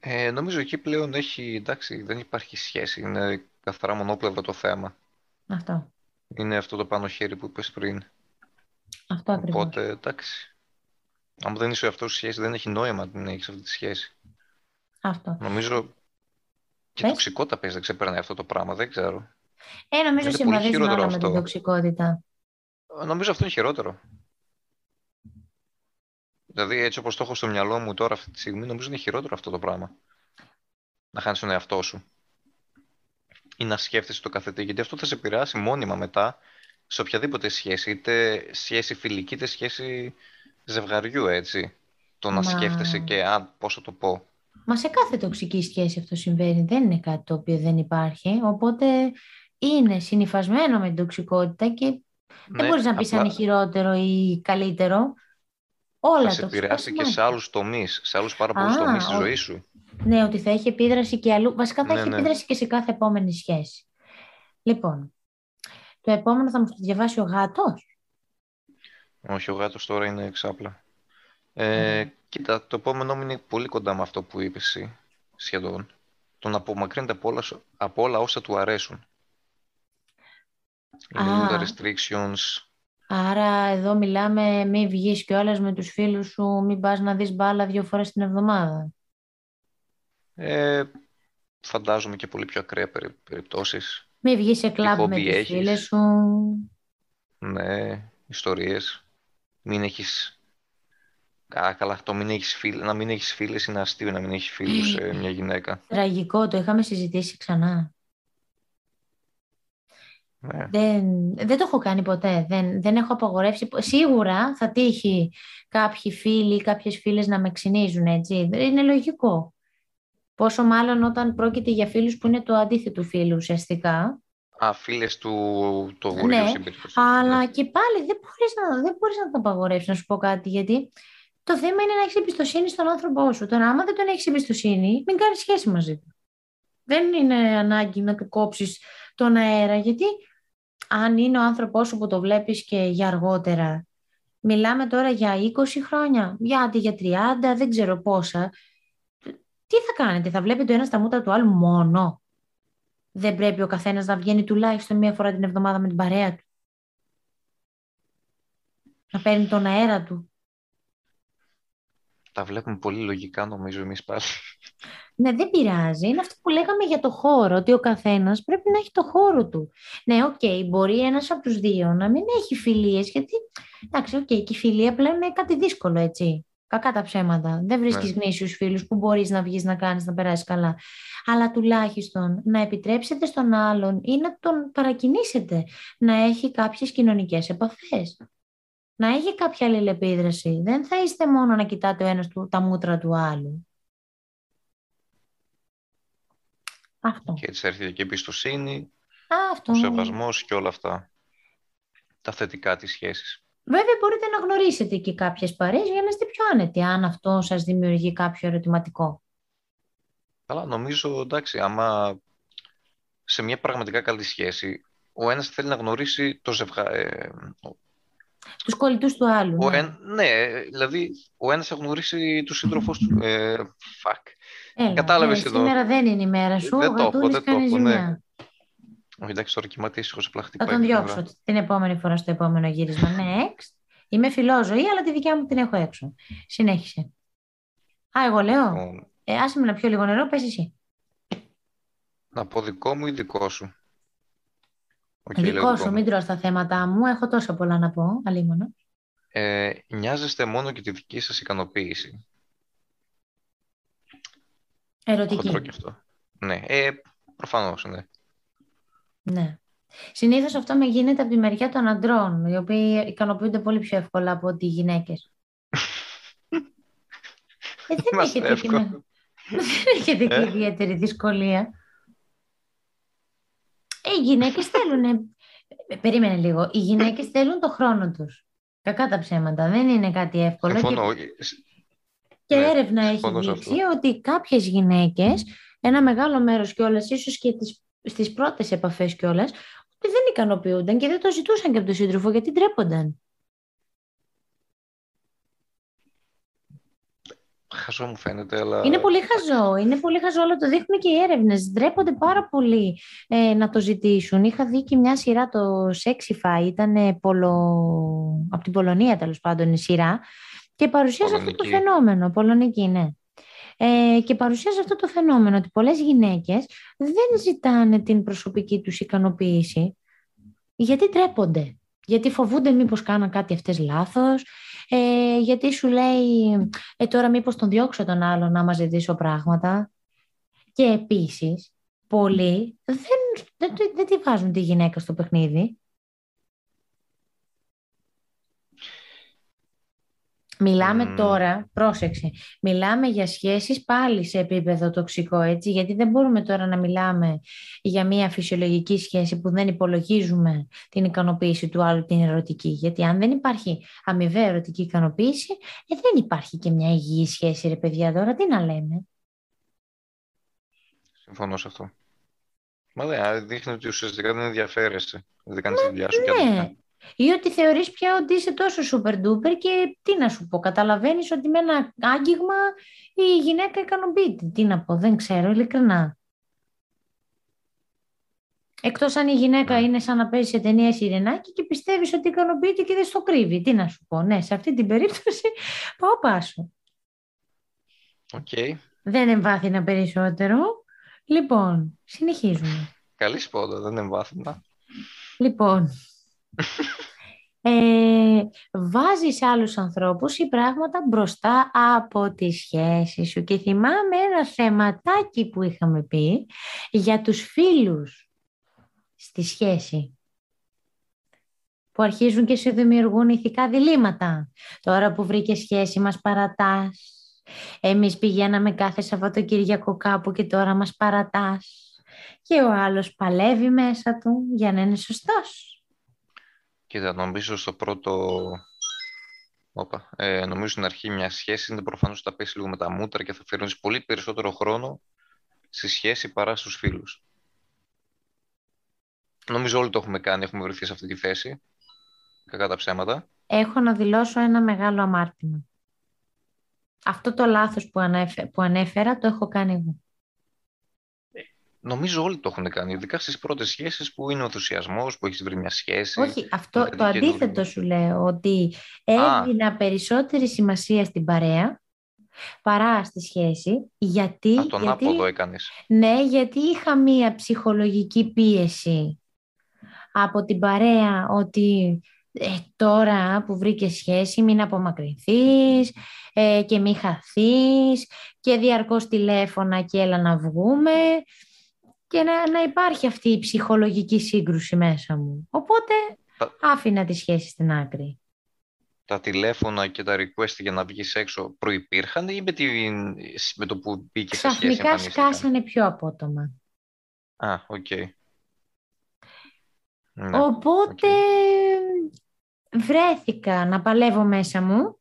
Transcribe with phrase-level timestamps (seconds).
[0.00, 3.00] Ε, νομίζω εκεί πλέον έχει, εντάξει, δεν υπάρχει σχέση.
[3.00, 4.96] Είναι καθαρά μονόπλευρο το θέμα.
[5.46, 5.92] Αυτό.
[6.28, 8.04] Είναι αυτό το πάνω χέρι που είπες πριν.
[9.08, 9.62] Αυτό ακριβώς.
[9.62, 10.56] Οπότε, εντάξει.
[11.44, 14.16] Αν δεν είσαι αυτός σχέσης, δεν έχει νόημα να έχεις αυτή τη σχέση.
[15.00, 15.36] Αυτό.
[15.40, 15.94] Νομίζω
[16.96, 19.28] και Πες; τοξικότητα παίζει, δεν ξεπερνάει αυτό το πράγμα, δεν ξέρω.
[19.88, 21.10] Ε, νομίζω συμβαδίζουν όλα αυτό.
[21.10, 22.24] με την τοξικότητα.
[23.04, 24.00] Νομίζω αυτό είναι χειρότερο.
[26.46, 29.34] Δηλαδή, έτσι όπως το έχω στο μυαλό μου τώρα αυτή τη στιγμή, νομίζω είναι χειρότερο
[29.34, 29.90] αυτό το πράγμα.
[31.10, 32.04] Να χάνεις τον εαυτό σου.
[33.56, 36.38] Ή να σκέφτεσαι το καθετή, γιατί αυτό θα σε επηρεάσει μόνιμα μετά
[36.86, 37.90] σε οποιαδήποτε σχέση.
[37.90, 40.14] Είτε σχέση φιλική, είτε σχέση
[40.64, 41.76] ζευγαριού, έτσι.
[42.18, 42.50] Το να Μα...
[42.50, 44.26] σκέφτεσαι και αν, πώς θα το πω.
[44.64, 46.64] Μα σε κάθε τοξική σχέση αυτό συμβαίνει.
[46.68, 48.40] Δεν είναι κάτι το οποίο δεν υπάρχει.
[48.44, 48.86] Οπότε
[49.58, 52.00] είναι συνυφασμένο με την τοξικότητα και ναι,
[52.48, 53.20] δεν μπορείς να πεις απλά...
[53.20, 55.14] αν είναι χειρότερο ή καλύτερο.
[56.00, 59.40] Όλα θα σε επηρεάσει και σε άλλους τομείς, σε άλλους πάρα πολλούς τομείς της ζωής
[59.40, 59.64] σου.
[60.04, 61.54] Ναι, ότι θα έχει επίδραση και αλλού.
[61.54, 62.14] Βασικά θα ναι, έχει ναι.
[62.16, 63.86] επίδραση και σε κάθε επόμενη σχέση.
[64.62, 65.14] Λοιπόν,
[66.00, 67.98] το επόμενο θα μου το διαβάσει ο γάτος;
[69.20, 70.84] Όχι, ο γάτος τώρα είναι εξάπλα.
[71.52, 72.04] Ε,
[72.36, 74.96] Κοίτα, το επόμενό μου είναι πολύ κοντά με αυτό που είπες εσύ,
[75.36, 75.86] σχεδόν.
[76.38, 77.42] τον απομακρύνεται από όλα,
[77.76, 79.04] από όλα όσα του αρέσουν.
[81.14, 82.34] Είναι τα restrictions.
[83.08, 87.66] Άρα εδώ μιλάμε μη βγεις κιόλας με τους φίλους σου, μην πας να δεις μπάλα
[87.66, 88.88] δύο φορές την εβδομάδα.
[90.34, 90.82] Ε,
[91.60, 94.08] φαντάζομαι και πολύ πιο ακραία περι, περιπτώσεις.
[94.20, 95.96] Μη βγεις σε κλαμπ με τους φίλους σου.
[97.38, 99.04] Ναι, ιστορίες.
[99.62, 100.35] Μην έχεις...
[101.48, 102.78] Α, καλά, αυτό μην έχεις φίλ...
[102.78, 105.80] να μην έχεις φίλες είναι αστείο να μην έχεις φίλους ε, μια γυναίκα.
[105.88, 107.90] Τραγικό, το είχαμε συζητήσει ξανά.
[110.38, 110.66] Ναι.
[110.70, 112.46] Δεν, δεν το έχω κάνει ποτέ.
[112.48, 113.68] Δεν, δεν έχω απαγορεύσει.
[113.76, 115.32] Σίγουρα θα τύχει
[115.68, 118.48] κάποιοι φίλοι ή κάποιες φίλες να με ξυνίζουν, έτσι.
[118.52, 119.54] Είναι λογικό.
[120.34, 124.20] Πόσο μάλλον όταν πρόκειται για φίλους που είναι το αντίθετο φίλου ουσιαστικά.
[124.58, 125.30] Α, φίλες του
[125.98, 126.52] το βορείου ναι,
[126.94, 127.46] αλλά ναι.
[127.46, 130.92] και πάλι δεν μπορείς, να, δεν μπορείς να το απαγορεύσεις, να σου πω κάτι, γιατί
[131.46, 133.46] το θέμα είναι να έχεις εμπιστοσύνη στον άνθρωπό σου.
[133.46, 136.14] Τώρα, άμα δεν τον έχεις εμπιστοσύνη, μην κάνεις σχέση μαζί του.
[136.84, 138.80] Δεν είναι ανάγκη να του κόψεις
[139.14, 140.04] τον αέρα, γιατί
[140.88, 143.86] αν είναι ο άνθρωπός σου που το βλέπεις και για αργότερα,
[144.40, 148.50] μιλάμε τώρα για 20 χρόνια, γιατί για 30, δεν ξέρω πόσα,
[149.66, 152.22] τι θα κάνετε, θα βλέπετε το ένας στα μούτρα του άλλου μόνο.
[153.10, 156.44] Δεν πρέπει ο καθένας να βγαίνει τουλάχιστον μία φορά την εβδομάδα με την παρέα του.
[159.10, 160.30] Να παίρνει τον αέρα του
[162.36, 164.20] τα βλέπουμε πολύ λογικά νομίζω εμείς πάλι.
[165.14, 166.08] Ναι, δεν πειράζει.
[166.08, 169.48] Είναι αυτό που λέγαμε για το χώρο, ότι ο καθένας πρέπει να έχει το χώρο
[169.48, 169.70] του.
[170.04, 173.32] Ναι, okay, μπορεί ένας από τους δύο να μην έχει φιλίες, γιατί,
[173.84, 176.46] εντάξει, okay, και η φιλία πλέον είναι κάτι δύσκολο, έτσι.
[176.66, 177.60] Κακά τα ψέματα.
[177.64, 178.22] Δεν βρίσκεις ναι.
[178.22, 180.78] γνήσιους φίλους που μπορείς να βγεις να κάνεις, να περάσεις καλά.
[181.24, 185.64] Αλλά τουλάχιστον να επιτρέψετε στον άλλον ή να τον παρακινήσετε
[185.98, 188.16] να έχει κάποιες κοινωνικές επαφές
[188.96, 190.60] να έχει κάποια αλληλεπίδραση.
[190.64, 193.66] Δεν θα είστε μόνο να κοιτάτε ο ένας του, τα μούτρα του άλλου.
[197.00, 197.32] Αυτό.
[197.32, 198.92] Και έτσι έρχεται και η εμπιστοσύνη,
[199.52, 199.72] Αυτό.
[199.72, 201.10] ο σεβασμός και όλα αυτά.
[202.20, 203.44] Τα θετικά της σχέσης.
[203.64, 207.64] Βέβαια μπορείτε να γνωρίσετε και κάποιες παρέες για να είστε πιο άνετοι, αν αυτό σας
[207.64, 209.22] δημιουργεί κάποιο ερωτηματικό.
[210.46, 212.18] Καλά, νομίζω, εντάξει, άμα
[213.24, 216.84] σε μια πραγματικά καλή σχέση, ο ένας θέλει να γνωρίσει το ζευγά,
[218.46, 219.56] ε, τους κολλητούς του άλλου.
[219.60, 219.76] Ο ναι.
[219.76, 223.18] Εν, ναι, δηλαδή ο ένας θα γνωρίσει τους σύντροφους του.
[223.22, 223.56] Ε,
[224.02, 224.22] fuck.
[224.94, 225.58] Κατάλαβες ναι, εδώ.
[225.58, 226.78] Σήμερα δεν είναι η μέρα σου.
[226.78, 227.78] Δεν το έχω, δεν το έχω.
[227.78, 228.18] Ναι.
[229.18, 230.64] Όχι, εντάξει, τώρα κοιμάται ήσυχος σε πλαχτικό.
[230.64, 233.08] Θα τον διώξω την επόμενη φορά στο επόμενο γύρισμα.
[233.18, 233.70] Next.
[234.08, 236.14] Είμαι φιλόζωη, αλλά τη δικιά μου την έχω έξω.
[236.46, 237.10] Συνέχισε.
[238.18, 238.74] Α, εγώ λέω.
[239.24, 240.74] Ε, άσε με να πιω λίγο νερό, πες εσύ.
[242.28, 243.74] Να πω δικό μου ή δικό σου;
[245.30, 247.06] Okay, Δικό σου, μην τρως τα θέματα μου.
[247.06, 248.74] Έχω τόσα πολλά να πω, αλίμονο.
[249.28, 252.26] Ε, νοιάζεστε μόνο για τη δική σας ικανοποίηση.
[255.04, 255.46] Ερωτική.
[255.46, 256.02] Χοντρό και αυτό.
[256.38, 256.90] Ναι, ε,
[257.36, 258.06] προφανώς, ναι.
[259.22, 259.58] Ναι.
[260.12, 264.30] Συνήθως αυτό με γίνεται από τη μεριά των αντρών, οι οποίοι ικανοποιούνται πολύ πιο εύκολα
[264.30, 265.32] από ότι οι γυναίκες.
[267.88, 268.96] ε, δεν έχετε, και, δεν
[269.96, 271.70] έχετε και ιδιαίτερη δυσκολία.
[274.06, 275.36] Ε, οι γυναίκες θέλουν.
[276.00, 276.70] Περίμενε λίγο.
[276.72, 278.44] Οι γυναίκες θέλουν το χρόνο τους.
[278.82, 279.68] Κακά τα ψέματα.
[279.68, 280.72] Δεν είναι κάτι εύκολο.
[280.72, 281.14] Συμφωνώ.
[281.14, 281.24] Και,
[282.46, 285.44] και ναι, έρευνα έχει δείξει ότι κάποιες γυναίκες,
[285.80, 287.54] ένα μεγάλο μέρος κιόλας, ίσως και
[288.02, 289.50] στις πρώτες επαφές κιόλας,
[289.98, 293.20] ότι δεν ικανοποιούνταν και δεν το ζητούσαν και από τον σύντροφο γιατί ντρέπονταν.
[297.86, 298.82] Χαζό μου φαίνεται, αλλά...
[298.84, 301.70] Είναι πολύ χαζό, είναι πολύ χαζό, αλλά το δείχνουν και οι έρευνες.
[301.72, 304.44] Ντρέπονται πάρα πολύ ε, να το ζητήσουν.
[304.44, 307.52] Είχα δει και μια σειρά, το Sexify, ήταν πολο...
[308.50, 310.20] από την Πολωνία τέλος πάντων η σειρά
[310.74, 313.08] και παρουσίασε αυτό το φαινόμενο, πολωνική, ναι.
[313.76, 319.96] Ε, και παρουσίασε αυτό το φαινόμενο ότι πολλές γυναίκες δεν ζητάνε την προσωπική τους ικανοποίηση
[320.76, 321.76] γιατί τρέπονται.
[322.08, 324.44] Γιατί φοβούνται μήπως κάναν κάτι αυτές λάθος,
[324.88, 326.52] ε, γιατί σου λέει
[326.96, 329.90] ε, τώρα μήπως τον διώξω τον άλλο να μας ζητήσω πράγματα.
[330.72, 331.72] Και επίσης,
[332.06, 332.98] πολλοί δεν,
[333.56, 335.78] δεν, δεν τη βάζουν τη γυναίκα στο παιχνίδι.
[340.58, 346.66] Μιλάμε τώρα, πρόσεξε, μιλάμε για σχέσεις πάλι σε επίπεδο τοξικό, έτσι, γιατί δεν μπορούμε τώρα
[346.66, 347.40] να μιλάμε
[347.82, 352.68] για μια φυσιολογική σχέση που δεν υπολογίζουμε την ικανοποίηση του άλλου, την ερωτική.
[352.68, 355.52] Γιατί αν δεν υπάρχει αμοιβαία ερωτική ικανοποίηση,
[355.86, 359.06] ε, δεν υπάρχει και μια υγιή σχέση, ρε παιδιά, τώρα τι να λέμε.
[361.12, 361.90] Συμφωνώ σε αυτό.
[362.94, 365.26] Μα δεν, δείχνει ότι ουσιαστικά δεν ενδιαφέρεσαι.
[365.44, 366.72] Δεν κάνεις τη δουλειά σου ναι.
[367.16, 371.30] Ή ότι θεωρείς πια ότι είσαι τόσο super duper και τι να σου πω, καταλαβαίνεις
[371.30, 372.54] ότι με ένα άγγιγμα
[373.14, 374.50] η γυναίκα ικανοποιείται.
[374.54, 376.16] Τι να πω, δεν ξέρω, ειλικρινά.
[378.82, 379.86] Εκτός αν η γυναίκα Ναι.
[379.86, 383.60] είναι σαν να παίζει σε ταινία σιρενάκι και πιστεύεις ότι ικανοποιείται και δεν στο κρύβει.
[383.60, 384.22] Τι να σου πω.
[384.22, 385.48] Ναι, σε αυτή την περίπτωση
[385.98, 386.70] πάω πάσο.
[388.32, 388.76] Οκ.
[389.02, 390.84] Δεν εμβάθυνα περισσότερο.
[391.24, 392.94] Λοιπόν, συνεχίζουμε.
[393.14, 394.62] Καλή σπόντα, δεν εμβάθυνα.
[395.38, 395.90] Λοιπόν,
[397.60, 403.44] ε, βάζεις άλλους ανθρώπους ή πράγματα μπροστά από τη σχέση σου.
[403.44, 406.46] Και θυμάμαι ένα θεματάκι που είχαμε πει
[406.90, 408.30] για τους φίλους
[409.16, 410.18] στη σχέση.
[411.92, 414.50] Που αρχίζουν και σου δημιουργούν ηθικά διλήμματα.
[414.80, 417.10] Τώρα που βρήκε σχέση μας παρατάς.
[417.80, 421.94] Εμείς πηγαίναμε κάθε Σαββατοκύριακο κάπου και τώρα μας παρατάς.
[422.42, 425.75] Και ο άλλος παλεύει μέσα του για να είναι σωστός.
[426.86, 428.40] Κοίτα, νομίζω στο πρώτο.
[429.72, 430.10] Όπα.
[430.16, 433.24] Ε, νομίζω στην αρχή μια σχέση είναι προφανώς ότι θα πέσει λίγο με τα μούτρα
[433.24, 435.00] και θα αφιερώνεις πολύ περισσότερο χρόνο
[435.68, 437.22] στη σχέση παρά στους φίλους.
[439.50, 441.62] Νομίζω όλοι το έχουμε κάνει, έχουμε βρεθεί σε αυτή τη θέση.
[442.44, 443.28] Κακά τα ψέματα.
[443.46, 445.60] Έχω να δηλώσω ένα μεγάλο αμάρτημα.
[447.04, 449.96] Αυτό το λάθος που, ανέφε- που ανέφερα το έχω κάνει εγώ.
[451.86, 455.42] Νομίζω όλοι το έχουν κάνει, ειδικά στις πρώτες σχέσεις που είναι ο ενθουσιασμός, που έχεις
[455.42, 456.20] βρει μια σχέση.
[456.20, 457.64] Όχι, αυτό κάτι το αντίθετο καινούριο.
[457.64, 459.40] σου λέω, ότι Α.
[459.42, 461.80] έδινα περισσότερη σημασία στην παρέα
[462.62, 463.90] παρά στη σχέση.
[463.98, 465.70] Γιατί, Α, τον γιατί, άποδο έκανες.
[465.86, 469.20] ναι, γιατί είχα μία ψυχολογική πίεση
[470.12, 472.00] από την παρέα ότι
[472.32, 472.46] ε,
[472.76, 475.92] τώρα που βρήκες σχέση μην απομακρυνθείς
[476.32, 480.92] ε, και μην χαθείς και διαρκώς τηλέφωνα και έλα να βγούμε
[482.06, 485.48] και να, να υπάρχει αυτή η ψυχολογική σύγκρουση μέσα μου.
[485.50, 485.94] Οπότε
[486.38, 488.20] Τα- άφηνα τη σχέση στην άκρη.
[489.04, 492.90] Τα τηλέφωνα και τα request για να βγεις έξω προπήρχαν ή με, τη,
[493.56, 496.50] με το που μπήκε σε σχέση Ξαφνικά εμφανίστηκαν; σκάσανε πιο απότομα.
[497.36, 497.90] Α, οκ.
[500.12, 500.38] Ναι.
[500.38, 501.08] Οπότε
[502.70, 504.98] βρέθηκα να παλεύω μέσα μου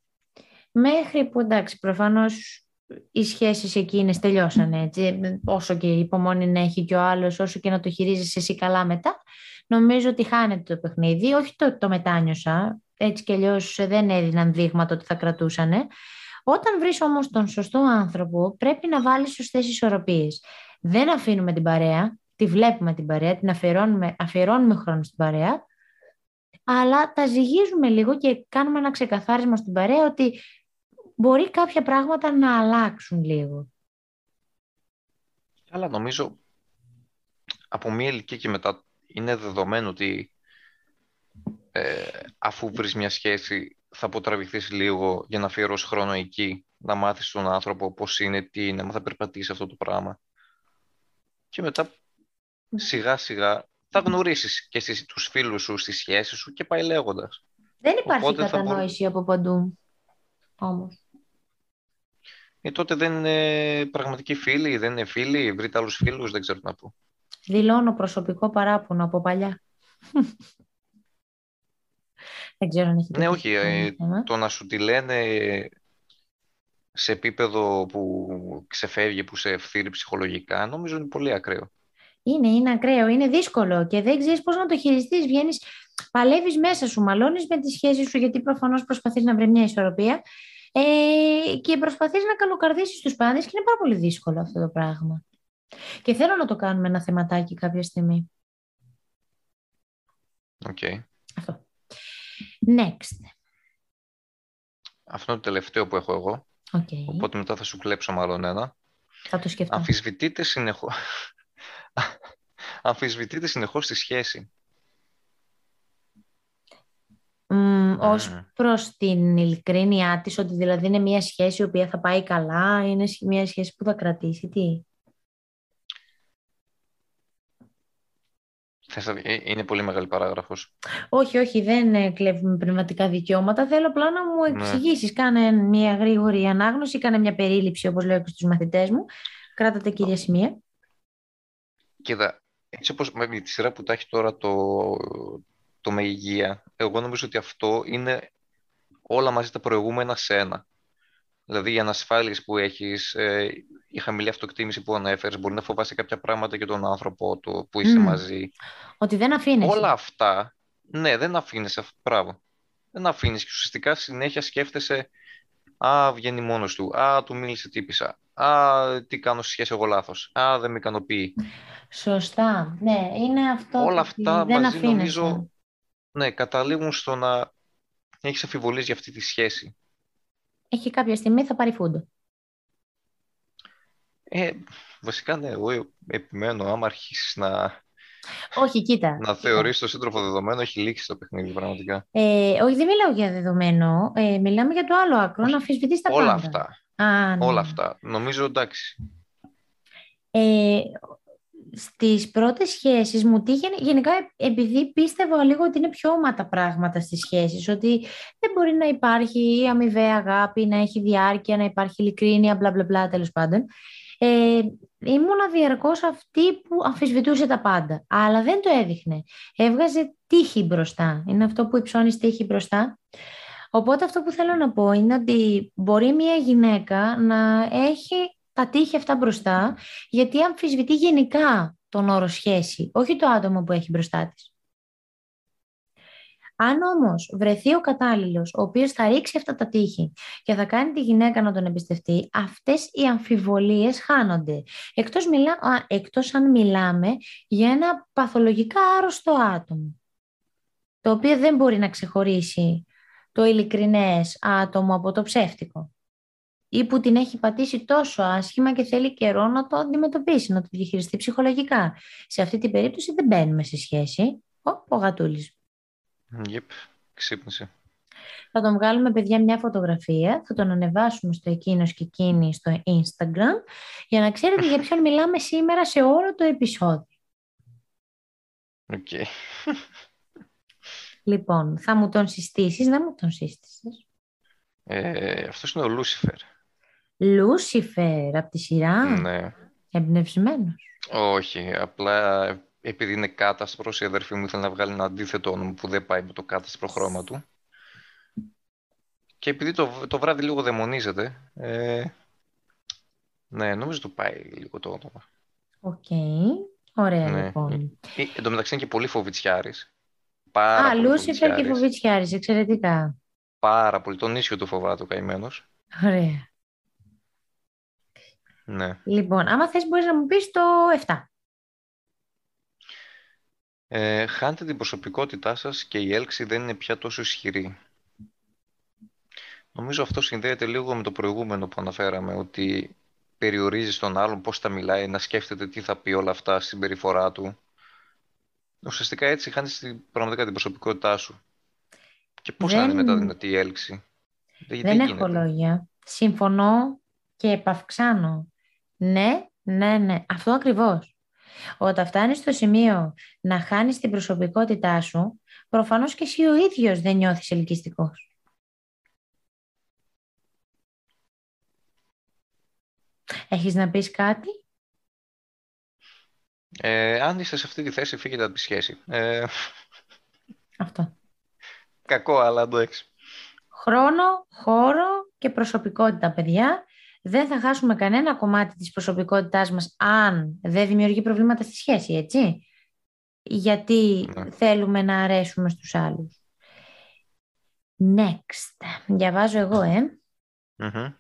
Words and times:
μέχρι 0.72 1.30
που 1.30 1.40
εντάξει 1.40 1.80
προφανώς 1.80 2.65
οι 3.12 3.24
σχέσεις 3.24 3.76
εκείνες 3.76 4.20
τελειώσανε 4.20 4.82
έτσι. 4.82 5.20
Όσο 5.46 5.78
και 5.78 5.88
υπομονή 5.88 6.48
να 6.48 6.60
έχει 6.60 6.86
και 6.86 6.96
ο 6.96 7.02
άλλος 7.02 7.40
όσο 7.40 7.60
και 7.60 7.70
να 7.70 7.80
το 7.80 7.90
χειρίζεσαι 7.90 8.40
εσύ 8.40 8.56
καλά 8.56 8.86
μετά 8.86 9.22
νομίζω 9.68 10.10
ότι 10.10 10.24
χάνεται 10.24 10.76
το 10.76 10.82
παιχνίδι. 10.82 11.34
Όχι 11.34 11.54
το, 11.56 11.78
το 11.78 11.88
μετάνιωσα 11.88 12.80
έτσι 12.98 13.24
κι 13.24 13.34
αλλιώς 13.34 13.76
δεν 13.88 14.10
έδιναν 14.10 14.54
δείγματα 14.54 14.96
ότι 14.96 15.06
θα 15.06 15.16
κρατούσανε. 15.16 15.88
Όταν 16.44 16.80
βρεις 16.80 17.02
όμως 17.02 17.30
τον 17.30 17.48
σωστό 17.48 17.80
άνθρωπο 17.80 18.56
πρέπει 18.58 18.88
να 18.88 19.02
βάλεις 19.02 19.34
σωστές 19.34 19.68
ισορροπίες. 19.68 20.44
Δεν 20.82 21.12
αφήνουμε 21.12 21.54
την 21.54 21.64
παρέα 21.64 22.18
τη 22.36 22.46
βλέπουμε 22.46 22.94
την 22.94 23.06
παρέα, 23.06 23.36
την 23.38 23.50
αφιερώνουμε, 23.50 24.16
αφιερώνουμε 24.18 24.76
χρόνο 24.76 25.04
στην 25.04 25.18
παρέα, 25.18 25.66
αλλά 26.64 27.14
τα 27.14 27.26
ζυγίζουμε 27.26 27.90
λίγο 27.90 28.18
και 28.18 28.46
κάνουμε 28.50 28.80
ένα 28.80 28.92
ξεκαθάρισμα 28.92 29.56
στην 29.56 29.74
παρέα 29.74 30.06
ότι 30.06 30.40
μπορεί 31.16 31.50
κάποια 31.50 31.84
πράγματα 31.84 32.32
να 32.32 32.60
αλλάξουν 32.60 33.24
λίγο. 33.24 33.68
Αλλά 35.70 35.88
νομίζω 35.88 36.38
από 37.68 37.92
μία 37.92 38.10
ηλικία 38.10 38.38
και 38.38 38.50
μετά 38.50 38.84
είναι 39.06 39.36
δεδομένο 39.36 39.90
ότι 39.90 40.32
ε, 41.72 42.10
αφού 42.38 42.72
βρεις 42.72 42.96
μια 42.96 43.10
σχέση 43.10 43.78
θα 43.90 44.06
αποτραβηχθείς 44.06 44.72
λίγο 44.72 45.26
για 45.30 45.40
να 45.40 45.46
αφιερώσεις 45.46 45.88
χρόνο 45.88 46.12
εκεί, 46.12 46.66
να 46.78 46.96
μάθεις 46.96 47.32
τον 47.32 47.48
άνθρωπο 47.48 47.94
πώς 47.94 48.20
είναι, 48.20 48.42
τι 48.42 48.68
είναι, 48.68 48.84
μα 48.84 48.92
θα 48.92 49.02
περπατήσεις 49.02 49.50
αυτό 49.50 49.66
το 49.66 49.76
πράγμα. 49.76 50.20
Και 51.50 51.62
μετά 51.62 51.90
σιγά 52.76 53.18
σιγά 53.18 53.68
θα 53.90 54.00
γνωρίσεις 54.00 54.68
και 54.68 54.80
στις, 54.80 55.06
τους 55.06 55.28
φίλους 55.28 55.64
σου, 55.64 55.78
στις 55.78 55.98
σχέσεις 55.98 56.38
σου 56.38 56.54
και 56.54 56.64
πάει 56.64 56.84
λέγοντας. 56.84 57.46
Δεν 57.78 57.98
υπάρχει 58.04 58.26
Οπότε 58.26 58.48
θα 58.48 58.58
κατανόηση 58.58 59.06
από 59.06 59.24
παντού, 59.24 59.80
όμως. 60.56 61.05
Ε, 62.68 62.72
τότε 62.72 62.96
δεν 62.96 63.12
είναι 63.14 63.86
πραγματικοί 63.86 64.36
φίλοι, 64.36 64.78
δεν 64.78 64.92
είναι 64.92 65.06
φίλοι, 65.06 65.52
βρείτε 65.52 65.78
άλλους 65.78 65.96
φίλους, 65.96 66.32
δεν 66.32 66.42
ξέρω 66.42 66.60
τι 66.60 66.66
να 66.66 66.74
πω. 66.74 66.94
Δηλώνω 67.46 67.94
προσωπικό 67.94 68.50
παράπονο 68.50 69.04
από 69.04 69.22
παλιά. 69.22 69.62
δεν 72.58 72.70
ξέρω 72.70 72.90
αν 72.90 72.98
έχετε 72.98 73.20
Ναι, 73.20 73.26
πει 73.26 73.32
όχι, 73.32 73.56
αυτό 73.56 73.68
ε, 73.68 73.90
το 73.92 73.96
θέμα. 74.00 74.24
το 74.24 74.38
να 74.38 74.50
σου 74.50 74.66
τη 74.66 74.78
λένε 74.78 75.24
σε 76.92 77.12
επίπεδο 77.12 77.86
που 77.86 78.28
ξεφεύγει, 78.68 79.24
που 79.24 79.36
σε 79.36 79.50
ευθύρει 79.50 79.90
ψυχολογικά, 79.90 80.66
νομίζω 80.66 80.96
είναι 80.98 81.08
πολύ 81.08 81.32
ακραίο. 81.32 81.72
Είναι, 82.24 82.48
είναι 82.48 82.72
ακραίο, 82.72 83.08
είναι 83.08 83.28
δύσκολο 83.28 83.88
και 83.88 84.02
δεν 84.02 84.20
ξέρεις 84.20 84.42
πώς 84.44 84.56
να 84.56 84.66
το 84.66 84.78
χειριστείς. 84.78 85.26
Βγαίνεις, 85.26 85.64
παλεύεις 86.12 86.58
μέσα 86.58 86.88
σου, 86.88 87.02
μαλώνεις 87.02 87.46
με 87.50 87.60
τη 87.60 87.70
σχέση 87.70 88.06
σου 88.06 88.18
γιατί 88.18 88.42
προφανώς 88.42 88.86
προσπαθείς 88.86 89.24
να 89.24 89.36
βρει 89.36 89.48
μια 89.48 89.64
ισορροπία 89.64 90.22
ε, 90.78 91.58
και 91.62 91.78
προσπαθείς 91.78 92.24
να 92.24 92.36
καλοκαρδίσεις 92.36 93.02
τους 93.02 93.16
πάντες 93.16 93.46
και 93.46 93.52
είναι 93.54 93.66
πάρα 93.66 93.78
πολύ 93.78 93.96
δύσκολο 93.96 94.40
αυτό 94.40 94.60
το 94.60 94.70
πράγμα. 94.70 95.24
Και 96.02 96.14
θέλω 96.14 96.36
να 96.36 96.46
το 96.46 96.56
κάνουμε 96.56 96.88
ένα 96.88 97.02
θεματάκι 97.02 97.54
κάποια 97.54 97.84
στιγμή. 97.84 98.32
Οκ. 100.68 100.78
Αυτό. 101.36 101.66
Next. 102.68 103.18
Αυτό 105.04 105.32
είναι 105.32 105.42
το 105.42 105.50
τελευταίο 105.50 105.88
που 105.88 105.96
έχω 105.96 106.14
εγώ, 106.14 106.48
Okay. 106.72 107.06
οπότε 107.08 107.38
μετά 107.38 107.56
θα 107.56 107.64
σου 107.64 107.78
κλέψω 107.78 108.12
μάλλον 108.12 108.44
ένα. 108.44 108.76
Θα 109.24 109.40
το 109.40 109.50
σκεφτώ. 109.50 109.76
Αμφισβητείτε 109.76 110.44
συνεχώς... 110.44 110.96
Αμφισβητείτε 112.82 113.48
συνεχώς 113.48 113.88
τη 113.88 113.94
σχέση. 113.94 114.52
Mm, 117.48 117.98
ως 118.00 118.30
Μμμ. 118.30 118.40
προς 118.54 118.98
την 118.98 119.38
ειλικρίνειά 119.38 120.22
της, 120.24 120.38
ότι 120.38 120.54
δηλαδή 120.56 120.86
είναι 120.88 121.00
μια 121.00 121.22
σχέση 121.22 121.62
η 121.62 121.66
οποία 121.66 121.88
θα 121.88 122.00
πάει 122.00 122.24
καλά, 122.24 122.88
είναι 122.88 123.06
σχ- 123.08 123.22
μια 123.26 123.46
σχέση 123.48 123.76
που 123.78 123.84
θα 123.84 123.94
κρατήσει, 123.94 124.50
τι; 124.50 124.82
Θες 128.88 129.06
να- 129.06 129.22
ε, 129.24 129.42
Είναι 129.44 129.64
πολύ 129.64 129.82
μεγάλη 129.82 130.08
παράγραφος. 130.08 130.76
Όχι, 131.10 131.38
όχι, 131.38 131.62
δεν 131.62 131.96
ε, 131.96 132.12
κλέβουμε 132.12 132.58
πνευματικά 132.58 133.10
δικαιώματα. 133.10 133.68
Θέλω 133.68 133.88
απλά 133.88 134.12
να 134.12 134.26
μου 134.26 134.42
Ναι. 134.42 134.64
εξηγήσεις. 134.64 135.14
Κάνε 135.14 135.52
μια 135.52 135.96
γρήγορη 135.96 136.46
ανάγνωση, 136.46 136.98
κάνε 136.98 137.18
μια 137.18 137.36
περίληψη, 137.36 137.88
όπως 137.88 138.06
λέω 138.06 138.18
και 138.22 138.30
στους 138.30 138.48
μαθητές 138.50 138.90
μου. 138.90 139.06
Κράτα 139.56 139.80
τα 139.80 139.90
κύρια 139.90 140.18
σημεία. 140.18 140.58
Κοίτα, 142.02 142.42
έτσι 142.70 142.92
όπως 142.92 143.12
με 143.12 143.28
τη 143.42 143.50
σειρά 143.50 143.72
που 143.72 143.84
τα 143.84 143.94
έχει 143.94 144.06
τώρα 144.10 144.38
το, 144.38 144.50
το 145.86 145.92
με 145.92 146.04
υγεία, 146.04 146.64
εγώ 146.76 147.02
νομίζω 147.02 147.28
ότι 147.28 147.38
αυτό 147.38 147.84
είναι 147.86 148.32
όλα 149.02 149.32
μαζί 149.32 149.52
τα 149.52 149.60
προηγούμενα 149.60 150.16
σε 150.16 150.38
ένα. 150.38 150.66
Δηλαδή 151.46 151.74
οι 151.74 151.80
ανασφάλειες 151.80 152.44
που 152.44 152.58
έχεις, 152.58 153.14
ε, 153.14 153.50
η 153.88 154.00
χαμηλή 154.00 154.30
αυτοκτίμηση 154.30 154.82
που 154.82 154.96
ανέφερες, 154.96 155.40
μπορεί 155.40 155.54
να 155.54 155.62
φοβάσαι 155.62 155.96
κάποια 155.96 156.20
πράγματα 156.20 156.56
για 156.56 156.66
τον 156.68 156.86
άνθρωπό 156.86 157.38
του 157.38 157.68
που 157.72 157.82
είσαι 157.82 158.00
Μμ. 158.00 158.04
μαζί. 158.04 158.50
Ότι 158.98 159.16
δεν 159.16 159.34
αφήνεσαι. 159.34 159.72
Όλα 159.72 159.92
αυτά, 159.92 160.56
ναι, 160.82 161.18
δεν 161.18 161.36
αφήνεις 161.36 161.78
αυτό. 161.78 161.98
Μπράβο. 162.04 162.42
Δεν 162.92 163.06
αφήνεις 163.08 163.44
και 163.44 163.50
ουσιαστικά 163.54 163.96
συνέχεια 163.96 164.42
σκέφτεσαι 164.42 165.10
«Α, 165.78 166.14
βγαίνει 166.14 166.42
μόνος 166.42 166.76
του. 166.76 166.98
Α, 166.98 167.24
του 167.24 167.36
μίλησε 167.36 167.70
τύπησα. 167.70 168.20
Α, 168.34 169.04
τι 169.08 169.20
κάνω 169.20 169.42
στη 169.42 169.52
σχέση 169.52 169.74
εγώ 169.74 169.86
λάθος. 169.86 170.32
Α, 170.34 170.60
δεν 170.60 170.72
με 170.72 170.78
ικανοποιεί. 170.78 171.36
Σωστά. 171.90 172.78
Ναι, 172.80 173.10
είναι 173.18 173.52
αυτό 173.52 173.80
Όλα 173.84 173.94
το 173.94 174.00
αυτά 174.00 174.42
ότι 174.42 174.52
δεν 174.52 174.62
μαζί 174.62 174.78
αφήνεσαι. 174.78 175.20
νομίζω 175.20 175.50
ναι, 176.16 176.32
καταλήγουν 176.32 176.92
στο 176.92 177.16
να 177.16 177.52
έχεις 178.22 178.44
αμφιβολίες 178.44 178.86
για 178.86 178.94
αυτή 178.94 179.12
τη 179.12 179.20
σχέση. 179.20 179.76
Έχει 180.70 180.90
κάποια 180.90 181.16
στιγμή 181.16 181.46
θα 181.46 181.56
πάρει 181.56 181.72
φούντο. 181.72 182.08
Ε, 184.24 184.52
βασικά 185.02 185.38
ναι, 185.38 185.48
εγώ 185.48 185.70
επιμένω 186.08 186.64
άμα 186.66 186.86
αρχίσεις 186.86 187.36
να, 187.36 187.82
Όχι, 188.56 188.82
κοίτα. 188.82 189.10
να 189.10 189.18
κοίτα. 189.18 189.36
θεωρείς 189.36 189.80
το 189.80 189.88
σύντροφο 189.88 190.22
δεδομένο 190.22 190.62
έχει 190.62 190.80
λήξει 190.82 191.08
το 191.08 191.16
παιχνίδι 191.16 191.54
πραγματικά. 191.54 192.08
Ε, 192.12 192.62
όχι, 192.64 192.76
δεν 192.76 192.88
μιλάω 192.88 193.12
για 193.12 193.32
δεδομένο. 193.32 194.12
Ε, 194.16 194.38
μιλάμε 194.38 194.74
για 194.74 194.84
το 194.86 194.96
άλλο 194.96 195.18
άκρο, 195.18 195.46
να 195.46 195.56
αμφισβητείς 195.56 196.02
τα 196.02 196.10
Όλα 196.14 196.26
πάντα. 196.26 196.48
αυτά, 196.48 196.78
Α, 197.04 197.36
ναι. 197.36 197.46
όλα 197.46 197.60
αυτά. 197.60 197.98
Νομίζω 198.02 198.46
εντάξει. 198.46 199.10
Ε, 200.32 200.80
στις 201.76 202.32
πρώτες 202.32 202.70
σχέσεις 202.70 203.24
μου 203.24 203.44
τύχαινε, 203.44 203.76
γενικά 203.80 204.12
ε- 204.12 204.46
επειδή 204.46 204.92
πίστευα 204.92 205.44
λίγο 205.44 205.64
ότι 205.64 205.78
είναι 205.78 205.90
πιο 205.90 206.12
όματα 206.12 206.36
τα 206.36 206.50
πράγματα 206.50 207.00
στις 207.00 207.20
σχέσεις, 207.20 207.68
ότι 207.68 208.00
δεν 208.40 208.52
μπορεί 208.56 208.74
να 208.74 208.86
υπάρχει 208.86 209.62
η 209.62 209.68
αμοιβαία 209.68 210.16
αγάπη, 210.16 210.66
να 210.66 210.78
έχει 210.78 211.02
διάρκεια, 211.02 211.58
να 211.58 211.64
υπάρχει 211.64 211.96
ειλικρίνεια, 211.98 212.56
μπλα 212.56 212.72
μπλα 212.72 212.84
μπλα 212.84 213.08
τέλος 213.08 213.32
πάντων. 213.32 213.66
Ε, 214.18 214.60
ήμουνα 215.00 215.50
διαρκώς 215.52 216.04
αυτή 216.04 216.54
που 216.54 216.76
αμφισβητούσε 216.84 217.48
τα 217.48 217.60
πάντα, 217.60 218.06
αλλά 218.08 218.44
δεν 218.44 218.62
το 218.62 218.70
έδειχνε. 218.82 219.24
Έβγαζε 219.56 220.16
τύχη 220.28 220.64
μπροστά. 220.64 221.24
Είναι 221.28 221.44
αυτό 221.44 221.68
που 221.68 221.78
υψώνεις 221.78 222.18
τύχη 222.18 222.44
μπροστά. 222.44 223.00
Οπότε 223.70 224.06
αυτό 224.06 224.22
που 224.22 224.32
θέλω 224.32 224.56
να 224.56 224.72
πω 224.72 224.92
είναι 224.92 225.14
ότι 225.14 225.72
μπορεί 225.76 226.14
μια 226.14 226.36
γυναίκα 226.36 227.18
να 227.20 227.70
έχει 227.72 228.16
τα 228.56 228.70
τύχη 228.70 228.96
αυτά 228.96 229.16
μπροστά, 229.16 229.78
γιατί 230.10 230.42
αμφισβητεί 230.42 230.94
γενικά 230.96 231.76
τον 231.90 232.10
όρο 232.10 232.28
σχέση, 232.28 232.90
όχι 232.94 233.16
το 233.16 233.28
άτομο 233.28 233.64
που 233.64 233.72
έχει 233.72 233.90
μπροστά 233.92 234.32
της. 234.36 234.54
Αν 236.56 236.82
όμως 236.82 237.34
βρεθεί 237.38 237.76
ο 237.76 237.82
κατάλληλος, 237.82 238.54
ο 238.58 238.62
οποίος 238.62 238.92
θα 238.92 239.08
ρίξει 239.08 239.38
αυτά 239.38 239.56
τα 239.56 239.68
τείχη 239.68 240.14
και 240.44 240.54
θα 240.54 240.66
κάνει 240.66 240.92
τη 240.92 241.02
γυναίκα 241.02 241.42
να 241.42 241.52
τον 241.52 241.66
εμπιστευτεί, 241.66 242.30
αυτές 242.34 242.90
οι 242.92 243.08
αμφιβολίες 243.08 244.02
χάνονται. 244.02 244.64
Εκτός, 244.94 245.28
μιλά, 245.28 245.52
α, 245.52 245.86
εκτός 245.88 246.34
αν 246.34 246.52
μιλάμε 246.52 247.08
για 247.48 247.72
ένα 247.72 248.08
παθολογικά 248.14 248.80
άρρωστο 248.98 249.32
άτομο, 249.32 250.00
το 251.02 251.12
οποίο 251.12 251.38
δεν 251.38 251.56
μπορεί 251.56 251.78
να 251.78 251.90
ξεχωρίσει 251.90 252.86
το 253.32 253.46
ειλικρινές 253.46 254.38
άτομο 254.42 254.96
από 254.96 255.12
το 255.12 255.22
ψεύτικο 255.22 255.95
ή 256.78 256.86
που 256.86 257.00
την 257.00 257.16
έχει 257.16 257.38
πατήσει 257.38 257.86
τόσο 257.86 258.24
άσχημα 258.24 258.74
και 258.74 258.84
θέλει 258.84 259.14
καιρό 259.14 259.48
να 259.48 259.68
το 259.68 259.78
αντιμετωπίσει, 259.78 260.54
να 260.54 260.62
το 260.62 260.68
διαχειριστεί 260.72 261.18
ψυχολογικά. 261.18 261.98
Σε 262.28 262.42
αυτή 262.42 262.58
την 262.58 262.72
περίπτωση 262.72 263.14
δεν 263.14 263.26
μπαίνουμε 263.26 263.64
στη 263.64 263.78
σχέση. 263.78 264.44
Ο, 264.62 264.72
ο 264.88 264.96
γατούλης. 264.96 265.58
Yep, 266.50 266.60
ξύπνησε. 267.14 267.70
Θα 268.52 268.62
τον 268.62 268.74
βγάλουμε, 268.74 269.12
παιδιά, 269.12 269.44
μια 269.44 269.58
φωτογραφία, 269.58 270.44
θα 270.48 270.54
τον 270.54 270.72
ανεβάσουμε 270.72 271.34
στο 271.34 271.52
εκείνος 271.52 271.94
και 271.94 272.04
εκείνη 272.04 272.54
στο 272.54 272.82
Instagram, 272.86 273.64
για 274.08 274.20
να 274.20 274.32
ξέρετε 274.32 274.68
για 274.68 274.80
ποιον 274.80 275.02
μιλάμε 275.02 275.40
σήμερα 275.40 275.86
σε 275.86 276.02
όλο 276.02 276.36
το 276.36 276.44
επεισόδιο. 276.44 277.08
Οκ. 278.86 279.08
Λοιπόν, 281.28 281.80
θα 281.80 281.96
μου 281.96 282.10
τον 282.10 282.28
συστήσεις, 282.28 282.88
να 282.88 283.02
μου 283.04 283.16
τον 283.16 283.32
σύστησες. 283.32 284.06
Ε, 284.84 285.48
αυτός 285.48 285.74
είναι 285.74 285.84
ο 285.84 285.88
Λούσιφερ. 285.88 286.55
Λούσιφερ, 287.18 288.36
από 288.38 288.50
τη 288.50 288.58
σειρά, 288.58 289.20
Ναι. 289.20 289.54
εμπνευσμένος. 289.92 290.76
Όχι, 291.12 291.74
απλά 291.76 292.48
επειδή 292.82 293.14
είναι 293.14 293.28
κάτασπρος, 293.28 294.02
η 294.02 294.06
αδερφή 294.06 294.36
μου 294.36 294.46
ήθελε 294.46 294.62
να 294.62 294.70
βγάλει 294.70 294.92
ένα 294.92 295.04
αντίθετο 295.04 295.52
όνομα 295.52 295.74
που 295.74 295.88
δεν 295.88 296.06
πάει 296.06 296.22
με 296.22 296.34
το 296.34 296.44
κάτασπρο 296.44 296.88
χρώμα 296.88 297.24
του. 297.24 297.44
Και 299.40 299.50
επειδή 299.50 299.72
το, 299.72 300.08
το 300.08 300.20
βράδυ 300.20 300.44
λίγο 300.44 300.62
δαιμονίζεται, 300.62 301.52
ε, 301.54 302.04
ναι, 303.48 303.76
νομίζω 303.76 304.00
το 304.02 304.10
πάει 304.10 304.34
λίγο 304.58 304.80
το 304.80 304.90
όνομα. 304.90 305.24
Οκ, 305.80 306.06
ωραία 306.96 307.30
Ναι. 307.30 307.46
λοιπόν. 307.46 307.72
Ε, 308.18 308.24
Εν 308.36 308.44
τω 308.44 308.50
μεταξύ 308.50 308.74
είναι 308.76 308.84
και 308.84 308.90
πολύ 308.90 309.08
φοβιτσιάρης. 309.08 309.94
Πάρα 310.52 310.88
Α, 310.88 310.90
πολύ 310.92 311.02
Λούσιφερ 311.02 311.34
και 311.34 311.46
φοβιτσιάρης. 311.48 311.78
Φοβιτσιάρης, 311.78 312.34
εξαιρετικά. 312.34 313.16
Πάρα 313.60 314.02
πολύ. 314.02 314.18
Τον 314.18 314.36
ίσκιο 314.36 314.58
του 314.58 314.66
φοβάται 314.66 315.04
ο 315.04 315.06
καημένος. 315.06 315.70
Ωραία. 316.04 316.50
Ναι. 318.66 319.00
Λοιπόν, 319.04 319.48
άμα 319.48 319.70
θες 319.70 319.88
μπορείς 319.88 320.06
να 320.06 320.16
μου 320.16 320.26
πεις 320.26 320.52
το 320.52 320.62
7. 321.06 321.30
Ε, 323.88 324.26
χάνετε 324.26 324.66
την 324.66 324.78
προσωπικότητά 324.78 325.56
σας 325.56 325.84
και 325.86 326.00
η 326.00 326.14
έλξη 326.14 326.44
δεν 326.44 326.62
είναι 326.62 326.76
πια 326.76 326.98
τόσο 326.98 327.22
ισχυρή. 327.22 327.78
Νομίζω 329.72 330.02
αυτό 330.04 330.22
συνδέεται 330.22 330.66
λίγο 330.66 330.96
με 330.96 331.04
το 331.04 331.12
προηγούμενο 331.12 331.68
που 331.68 331.82
αναφέραμε, 331.82 332.34
ότι 332.34 332.96
περιορίζεις 333.38 334.00
τον 334.00 334.18
άλλον 334.18 334.42
πώς 334.42 334.60
θα 334.60 334.70
μιλάει, 334.70 335.08
να 335.08 335.20
σκέφτεται 335.20 335.68
τι 335.68 335.82
θα 335.82 335.96
πει 335.96 336.14
όλα 336.14 336.32
αυτά 336.32 336.60
στην 336.60 336.80
περιφορά 336.80 337.32
του. 337.32 337.60
Ουσιαστικά 338.80 339.26
έτσι 339.28 339.52
χάνεις 339.52 339.80
την, 339.80 340.12
πραγματικά 340.12 340.44
την 340.44 340.52
προσωπικότητά 340.54 341.18
σου. 341.18 341.42
Και 342.42 342.52
πώς 342.52 342.74
να 342.74 342.84
είναι 342.84 342.94
Δεν- 342.94 343.06
μετά 343.06 343.18
δυνατή 343.18 343.48
η 343.48 343.56
έλξη; 343.56 344.04
Δεν, 344.68 344.82
Δεν 344.82 345.00
έχω 345.00 345.14
γίνεται. 345.14 345.32
λόγια. 345.32 345.88
Συμφωνώ 346.06 347.00
και 347.36 347.48
επαυξάνω. 347.52 348.54
Ναι, 349.12 349.46
ναι, 349.62 349.98
ναι. 349.98 350.26
Αυτό 350.28 350.52
ακριβώς. 350.52 351.16
Όταν 351.78 352.06
φτάνεις 352.08 352.38
στο 352.38 352.52
σημείο 352.52 353.14
να 353.42 353.60
χάνεις 353.60 354.00
την 354.00 354.12
προσωπικότητά 354.12 355.02
σου, 355.02 355.42
προφανώς 355.70 356.16
και 356.16 356.24
εσύ 356.24 356.46
ο 356.46 356.56
ίδιος 356.56 357.02
δεν 357.02 357.16
νιώθεις 357.16 357.52
ελκυστικός. 357.52 358.30
Έχεις 363.50 363.74
να 363.74 363.90
πεις 363.90 364.12
κάτι; 364.12 364.50
Ε, 366.82 367.22
αν 367.22 367.40
είστε 367.40 367.56
σε 367.56 367.68
αυτή 367.68 367.84
τη 367.84 367.92
θέση, 367.92 368.18
φύγετε 368.18 368.44
από 368.44 368.54
τη 368.54 368.60
σχέση. 368.60 368.98
Ε, 369.08 369.46
Αυτό. 370.78 371.18
κακό, 372.06 372.40
αλλά 372.40 372.62
εντάξει. 372.62 373.06
Χρόνο, 373.70 374.48
χώρο 374.50 375.08
και 375.38 375.50
προσωπικότητα, 375.50 376.32
παιδιά. 376.34 376.86
Δεν 377.28 377.48
θα 377.48 377.60
χάσουμε 377.60 377.96
κανένα 377.96 378.36
κομμάτι 378.36 378.76
της 378.76 378.92
προσωπικότητάς 378.92 379.72
μας 379.72 379.96
αν 379.98 380.60
δεν 380.62 380.88
δημιουργεί 380.88 381.22
προβλήματα 381.22 381.64
στη 381.64 381.74
σχέση, 381.76 382.14
έτσι; 382.14 382.68
Γιατί 383.42 384.30
Ναι. 384.36 384.52
θέλουμε 384.52 385.02
να 385.02 385.24
αρέσουμε 385.24 385.70
στους 385.70 385.96
άλλους. 385.96 386.40
Next. 388.16 388.86
Διαβάζω 389.08 389.60
εγώ, 389.60 389.82
ε. 389.82 390.20
Μμμ. 390.76 391.14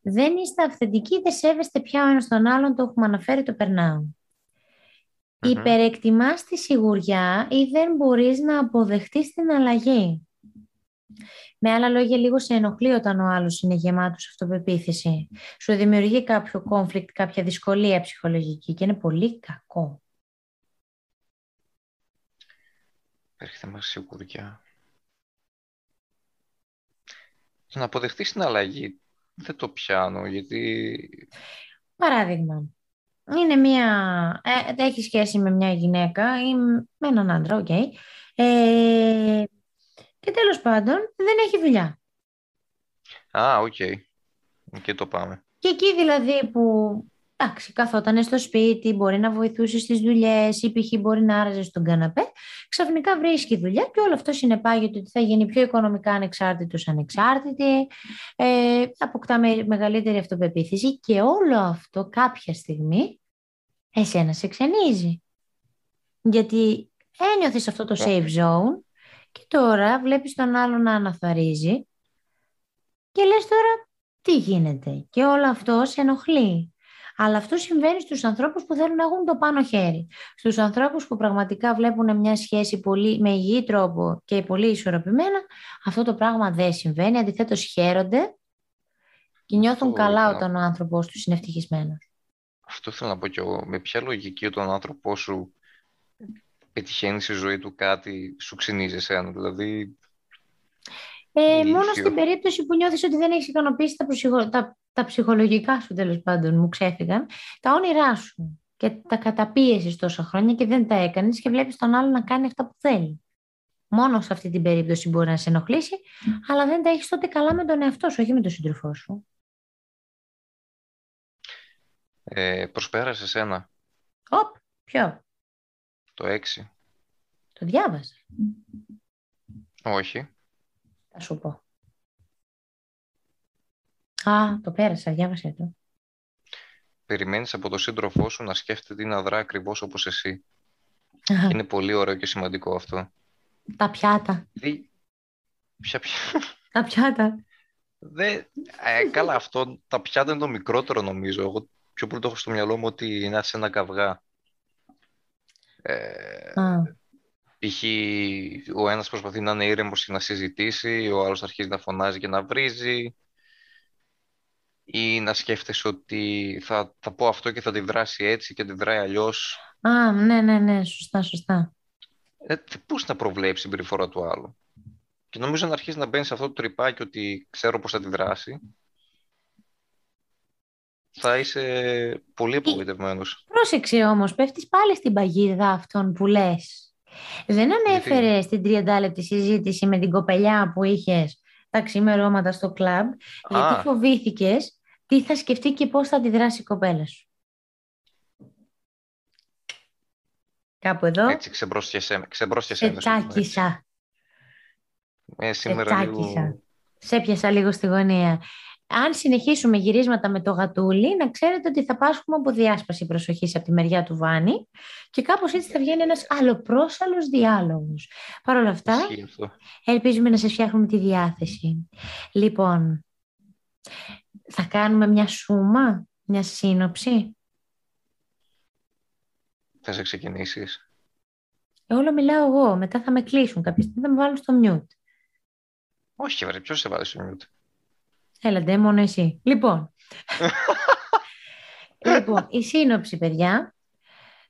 Δεν 0.00 0.36
είστε 0.36 0.62
αυθεντικοί, 0.62 1.20
δεν 1.22 1.32
σέβεστε 1.32 1.80
πια 1.80 2.04
ο 2.04 2.08
ένας 2.08 2.28
τον 2.28 2.46
άλλον, 2.46 2.74
το 2.74 2.82
έχουμε 2.82 3.06
αναφέρει, 3.06 3.42
το 3.42 3.54
περνάω. 3.54 3.96
Μμμ. 3.96 5.50
Υπερεκτιμάς 5.50 6.44
τη 6.44 6.56
σιγουριά 6.56 7.48
ή 7.50 7.64
δεν 7.64 7.96
μπορείς 7.96 8.38
να 8.38 8.58
αποδεχτείς 8.58 9.32
την 9.34 9.50
αλλαγή; 9.50 10.27
Με 11.58 11.70
άλλα 11.70 11.88
λόγια, 11.88 12.16
λίγο 12.16 12.38
σε 12.38 12.54
ενοχλεί 12.54 12.92
όταν 12.92 13.20
ο 13.20 13.26
άλλος 13.26 13.62
είναι 13.62 13.74
γεμάτος 13.74 14.28
αυτοπεποίθηση. 14.28 15.28
Σου 15.60 15.72
δημιουργεί 15.72 16.24
κάποιο 16.24 16.62
conflict, 16.70 17.04
κάποια 17.12 17.42
δυσκολία 17.42 18.00
ψυχολογική 18.00 18.74
και 18.74 18.84
είναι 18.84 18.94
πολύ 18.94 19.38
κακό. 19.38 20.02
Έρχεται 23.36 23.66
μας 23.66 23.86
σιγουριά. 23.86 24.62
Να 27.74 27.84
αποδεχτείς 27.84 28.32
την 28.32 28.42
αλλαγή 28.42 29.00
δεν 29.34 29.56
το 29.56 29.68
πιάνω, 29.68 30.26
γιατί 30.26 31.08
Παράδειγμα, 31.96 32.64
είναι 33.36 33.56
μια, 33.56 34.40
ε, 34.44 34.82
έχει 34.82 35.02
σχέση 35.02 35.38
με 35.38 35.50
μια 35.50 35.72
γυναίκα 35.72 36.42
ή 36.42 36.54
με 36.54 37.08
έναν 37.08 37.30
άντρα, 37.30 37.56
οκ. 37.56 37.68
Ε, 38.34 39.44
και 40.20 40.30
τέλος 40.30 40.60
πάντων 40.60 40.96
δεν 41.16 41.36
έχει 41.46 41.58
δουλειά. 41.58 42.00
Α, 43.30 43.58
οκ. 43.58 43.78
Εκεί 44.72 44.94
το 44.94 45.06
πάμε. 45.06 45.44
Και 45.58 45.68
εκεί 45.68 45.94
δηλαδή 45.94 46.46
που 46.46 46.62
εντάξει, 47.36 47.72
καθόταν 47.72 48.22
στο 48.22 48.38
σπίτι, 48.38 48.92
μπορεί 48.92 49.18
να 49.18 49.30
βοηθούσε 49.30 49.78
στις 49.78 50.00
δουλειές 50.00 50.62
ή 50.62 50.72
π.χ. 50.72 51.00
μπορεί 51.00 51.22
να 51.22 51.40
άραζε 51.40 51.62
στον 51.62 51.84
καναπέ, 51.84 52.22
ξαφνικά 52.68 53.18
βρίσκει 53.18 53.56
δουλειά 53.56 53.82
και 53.94 54.00
όλο 54.00 54.14
αυτό 54.14 54.32
συνεπάγεται 54.32 54.98
ότι 54.98 55.10
θα 55.10 55.20
γίνει 55.20 55.46
πιο 55.46 55.62
οικονομικά 55.62 56.12
ανεξάρτητος 56.12 56.88
ανεξάρτητη, 56.88 57.86
ε, 58.36 58.84
αποκτά 58.98 59.38
με- 59.38 59.64
μεγαλύτερη 59.66 60.18
αυτοπεποίθηση 60.18 60.98
και 60.98 61.20
όλο 61.20 61.58
αυτό 61.58 62.08
κάποια 62.08 62.54
στιγμή 62.54 63.20
εσένα 63.90 64.32
σε 64.32 64.48
ξενίζει. 64.48 65.22
Γιατί 66.22 66.90
ένιωθες 67.34 67.68
αυτό 67.68 67.84
το 67.84 67.94
safe 67.98 68.26
zone 68.38 68.82
και 69.38 69.44
τώρα 69.48 70.00
βλέπεις 70.00 70.34
τον 70.34 70.54
άλλο 70.54 70.78
να 70.78 70.94
αναθαρίζει 70.94 71.88
και 73.12 73.24
λες 73.24 73.46
τώρα 73.46 73.88
τι 74.22 74.28
τι 74.28 74.36
γίνεται. 74.36 75.06
Και 75.10 75.24
όλο 75.24 75.48
αυτό 75.48 75.82
σε 75.84 76.00
ενοχλεί. 76.00 76.74
Αλλά 77.16 77.36
αυτό 77.36 77.56
συμβαίνει 77.56 78.00
στους 78.00 78.24
ανθρώπους 78.24 78.64
που 78.64 78.74
θέλουν 78.74 78.96
να 78.96 79.04
έχουν 79.04 79.24
το 79.24 79.36
πάνω 79.36 79.64
χέρι. 79.64 80.08
Στους 80.36 80.58
ανθρώπους 80.58 81.06
που 81.06 81.16
πραγματικά 81.16 81.74
βλέπουν 81.74 82.16
μια 82.16 82.36
σχέση 82.36 82.80
πολύ, 82.80 83.20
με 83.20 83.30
υγιή 83.30 83.64
τρόπο 83.64 84.22
και 84.24 84.42
πολύ 84.42 84.70
ισορροπημένα, 84.70 85.40
αυτό 85.84 86.02
το 86.02 86.14
πράγμα 86.14 86.50
δεν 86.50 86.72
συμβαίνει. 86.72 87.18
Αντιθέτως 87.18 87.64
χαίρονται 87.64 88.34
και 89.46 89.56
νιώθουν 89.56 89.92
καλά 89.92 90.28
όταν 90.36 90.56
ο 90.56 90.58
άνθρωπός 90.58 91.06
τους 91.06 91.24
είναι 91.24 91.36
ευτυχισμένος. 91.36 92.10
Αυτό 92.68 92.90
θέλω 92.90 93.10
να 93.10 93.18
πω 93.18 93.28
κι 93.28 93.38
εγώ. 93.38 93.64
Με 93.66 93.78
ποια 93.80 94.00
λογική 94.00 94.46
όταν 94.46 94.68
ο 94.68 94.72
άνθρωπός 94.72 95.20
σου 95.20 95.54
πετυχαίνει 96.72 97.20
στη 97.20 97.32
ζωή 97.32 97.58
του 97.58 97.74
κάτι, 97.74 98.36
σου 98.40 98.56
ξυνίζει 98.56 98.96
εσένα. 98.96 99.30
Δηλαδή, 99.30 99.98
ε, 101.32 101.64
μόνο 101.64 101.92
στην 101.92 102.14
περίπτωση 102.14 102.66
που 102.66 102.76
νιώθεις 102.76 103.02
ότι 103.02 103.16
δεν 103.16 103.30
έχεις 103.30 103.48
ικανοποιήσει 103.48 103.96
τα, 103.96 104.48
τα, 104.48 104.76
τα 104.92 105.04
ψυχολογικά 105.04 105.80
σου 105.80 105.94
τέλος 105.94 106.20
πάντων 106.22 106.58
μου 106.58 106.68
ξέφυγαν, 106.68 107.26
τα 107.60 107.72
όνειρά 107.72 108.14
σου 108.14 108.60
και 108.76 108.90
τα 108.90 109.16
καταπίεσες 109.16 109.96
τόσα 109.96 110.22
χρόνια 110.22 110.54
και 110.54 110.66
δεν 110.66 110.86
τα 110.86 110.94
έκανες 110.94 111.40
και 111.40 111.50
βλέπεις 111.50 111.76
τον 111.76 111.94
άλλο 111.94 112.10
να 112.10 112.22
κάνει 112.22 112.46
αυτά 112.46 112.66
που 112.66 112.74
θέλει. 112.78 113.22
Μόνο 113.88 114.20
σε 114.20 114.32
αυτή 114.32 114.50
την 114.50 114.62
περίπτωση 114.62 115.08
μπορεί 115.08 115.28
να 115.28 115.36
σε 115.36 115.48
ενοχλήσει, 115.48 115.94
αλλά 116.48 116.66
δεν 116.66 116.82
τα 116.82 116.90
έχεις 116.90 117.08
τότε 117.08 117.26
καλά 117.26 117.54
με 117.54 117.64
τον 117.64 117.82
εαυτό 117.82 118.08
σου, 118.08 118.22
όχι 118.22 118.32
με 118.32 118.40
τον 118.40 118.50
σύντροφό 118.50 118.94
σου. 118.94 119.26
Ε, 122.24 122.66
προσπέρασες 122.66 123.34
ένα. 123.34 123.70
Οπ, 124.30 124.56
ποιο; 124.84 125.24
Το 126.18 126.26
6. 126.26 126.38
Το 127.52 127.66
διάβασα. 127.66 128.14
Όχι. 129.82 130.28
Θα 131.08 131.20
σου 131.20 131.38
πω. 131.38 131.62
Α, 134.30 134.60
το 134.62 134.70
πέρασα, 134.70 135.12
διάβασε 135.12 135.54
το. 135.58 135.76
Περιμένεις 137.06 137.54
από 137.54 137.68
τον 137.68 137.78
σύντροφό 137.78 138.28
σου 138.28 138.42
να 138.42 138.54
σκέφτεται 138.54 139.02
ή 139.02 139.06
να 139.06 139.22
δρά 139.22 139.38
ακριβώς 139.38 139.82
όπως 139.82 140.06
εσύ. 140.06 140.44
Είναι 141.50 141.64
πολύ 141.64 141.92
ωραίο 141.92 142.14
και 142.14 142.26
σημαντικό 142.26 142.74
αυτό. 142.74 143.10
Τα 143.76 143.90
πιάτα. 143.90 144.48
Δι... 144.52 144.90
Ποια 145.80 145.98
πια... 145.98 146.18
Τα 146.72 146.84
πιάτα. 146.84 147.44
Δε... 147.98 148.42
Ε, 148.82 149.04
καλά, 149.10 149.34
αυτό 149.34 149.80
τα 149.88 150.00
πιάτα 150.00 150.30
είναι 150.30 150.40
το 150.40 150.48
μικρότερο 150.48 151.02
νομίζω. 151.02 151.42
Εγώ 151.42 151.68
πιο 151.92 152.06
πολύ 152.06 152.20
το 152.20 152.28
έχω 152.28 152.36
στο 152.36 152.50
μυαλό 152.50 152.76
μου 152.76 152.86
ότι 152.86 153.24
είναι 153.24 153.42
σε 153.42 153.56
ένα 153.56 153.70
καυγά. 153.70 154.22
Ε, 155.88 156.52
π.χ. 157.58 157.82
ο 158.74 158.88
ένας 158.88 159.08
προσπαθεί 159.08 159.40
να 159.40 159.50
είναι 159.50 159.66
ήρεμος 159.66 160.04
και 160.04 160.12
να 160.12 160.20
συζητήσει, 160.20 161.10
ο 161.10 161.24
άλλος 161.24 161.42
αρχίζει 161.42 161.68
να 161.68 161.78
φωνάζει 161.78 162.18
και 162.18 162.28
να 162.28 162.42
βρίζει 162.42 163.14
ή 164.84 165.20
να 165.20 165.34
σκέφτεσαι 165.34 165.88
ότι 165.88 166.60
θα, 166.64 166.94
θα 166.98 167.12
πω 167.12 167.28
αυτό 167.28 167.50
και 167.50 167.60
θα 167.60 167.72
τη 167.72 167.80
δράσει 167.80 168.24
έτσι 168.24 168.54
και 168.54 168.64
τη 168.64 168.72
δράει 168.72 168.98
αλλιώς. 168.98 169.58
Α, 169.80 170.12
ναι, 170.12 170.40
ναι, 170.40 170.58
ναι, 170.58 170.84
σωστά, 170.84 171.22
σωστά. 171.22 171.72
Ε, 172.38 172.54
πώς 172.86 173.06
να 173.06 173.16
προβλέψει 173.16 173.62
την 173.62 173.70
περιφορά 173.70 174.08
του 174.08 174.24
άλλου; 174.24 174.56
Και 175.28 175.38
νομίζω 175.38 175.66
να 175.66 175.72
αρχίσει 175.72 175.98
να 175.98 176.06
μπαίνει 176.06 176.24
σε 176.24 176.34
αυτό 176.34 176.46
το 176.46 176.52
τρυπάκι 176.52 177.02
ότι 177.02 177.46
ξέρω 177.50 177.80
πώς 177.80 177.90
θα 177.90 178.00
τη 178.00 178.08
δράσει. 178.08 178.60
Θα 181.20 181.38
είσαι 181.38 182.22
πολύ 182.34 182.56
απογοητευμένος. 182.56 183.44
Πρόσεξε 183.48 184.04
όμως, 184.04 184.34
πέφτεις 184.34 184.68
πάλι 184.68 184.96
στην 184.96 185.12
παγίδα 185.12 185.70
αυτών 185.70 186.12
που 186.12 186.26
λες. 186.26 186.92
Δεν 187.46 187.70
ανέφερες 187.72 188.44
στην 188.44 188.62
30 188.64 189.00
λεπτή 189.00 189.22
συζήτηση 189.22 189.86
με 189.86 189.98
την 189.98 190.10
κοπελιά 190.10 190.72
που 190.74 190.84
είχες 190.84 191.42
τα 191.70 191.80
ξημερώματα 191.80 192.52
στο 192.52 192.72
κλαμπ, 192.72 193.12
γιατί 193.48 193.82
φοβήθηκες 193.82 194.80
τι 195.06 195.22
θα 195.22 195.36
σκεφτεί 195.36 195.72
και 195.72 195.86
πώς 195.86 196.08
θα 196.08 196.16
αντιδράσει 196.16 196.60
η 196.60 196.64
κοπέλα 196.64 197.06
σου. 197.06 197.28
Κάπου 200.78 201.06
εδώ. 201.06 201.28
Έτσι 201.28 201.50
ξεμπρόστιασε. 201.50 202.26
Σε 202.74 202.90
τσάκισα. 202.90 203.84
Ε, 205.36 205.52
σήμερα 205.52 205.98
σε 205.98 206.04
λίγο... 206.04 206.60
Σε 206.98 207.20
πιάσα 207.20 207.50
λίγο 207.50 207.72
στη 207.72 207.86
γωνία. 207.86 208.42
Αν 208.90 209.14
συνεχίσουμε 209.14 209.76
γυρίσματα 209.76 210.28
με 210.28 210.42
το 210.42 210.50
γατούλι, 210.50 211.16
να 211.16 211.30
ξέρετε 211.30 211.68
ότι 211.68 211.84
θα 211.84 211.96
πάσχουμε 211.96 212.36
από 212.36 212.50
διάσπαση 212.50 213.06
προσοχής 213.06 213.56
από 213.56 213.64
τη 213.64 213.72
μεριά 213.72 214.02
του 214.02 214.16
Βάνη 214.16 214.68
και 215.10 215.22
κάπως 215.22 215.52
έτσι 215.52 215.70
θα 215.70 215.78
βγαίνει 215.78 216.02
ένας 216.02 216.26
αλλοπρόσαλος 216.28 217.26
διάλογος. 217.26 218.12
Παρ' 218.42 218.56
όλα 218.56 218.70
αυτά, 218.70 218.98
ελπίζουμε 219.84 220.30
να 220.30 220.36
σας 220.36 220.52
φτιάχνουμε 220.52 220.86
τη 220.86 220.98
διάθεση. 220.98 221.88
Λοιπόν, 222.32 223.04
θα 224.48 224.62
κάνουμε 224.62 225.06
μια 225.06 225.26
σούμα, 225.26 226.06
μια 226.24 226.42
σύνοψη. 226.42 227.36
Θα 229.80 229.92
σε 229.92 230.02
ξεκινήσεις. 230.02 230.90
Ε, 231.86 231.94
όλο 231.94 232.12
μιλάω 232.12 232.46
εγώ. 232.46 232.76
Μετά 232.76 233.02
θα 233.02 233.10
με 233.10 233.22
κλείσουν 233.22 233.62
κάποια 233.62 233.82
στιγμή, 233.82 234.02
θα 234.02 234.08
με 234.08 234.16
βάλουν 234.16 234.36
στο 234.36 234.52
μιούτ. 234.52 234.90
Όχι, 236.16 236.46
βρε, 236.46 236.60
ποιος 236.60 236.80
σε 236.80 236.88
βάλει 236.88 237.04
στο 237.04 237.36
μιούτ. 238.42 238.56
Έλατε, 238.56 238.78
μόνο 238.78 239.00
εσύ. 239.00 239.40
Λοιπόν. 239.44 239.94
λοιπόν, 242.16 242.46
η 242.50 242.62
σύνοψη, 242.62 243.18
παιδιά. 243.18 243.74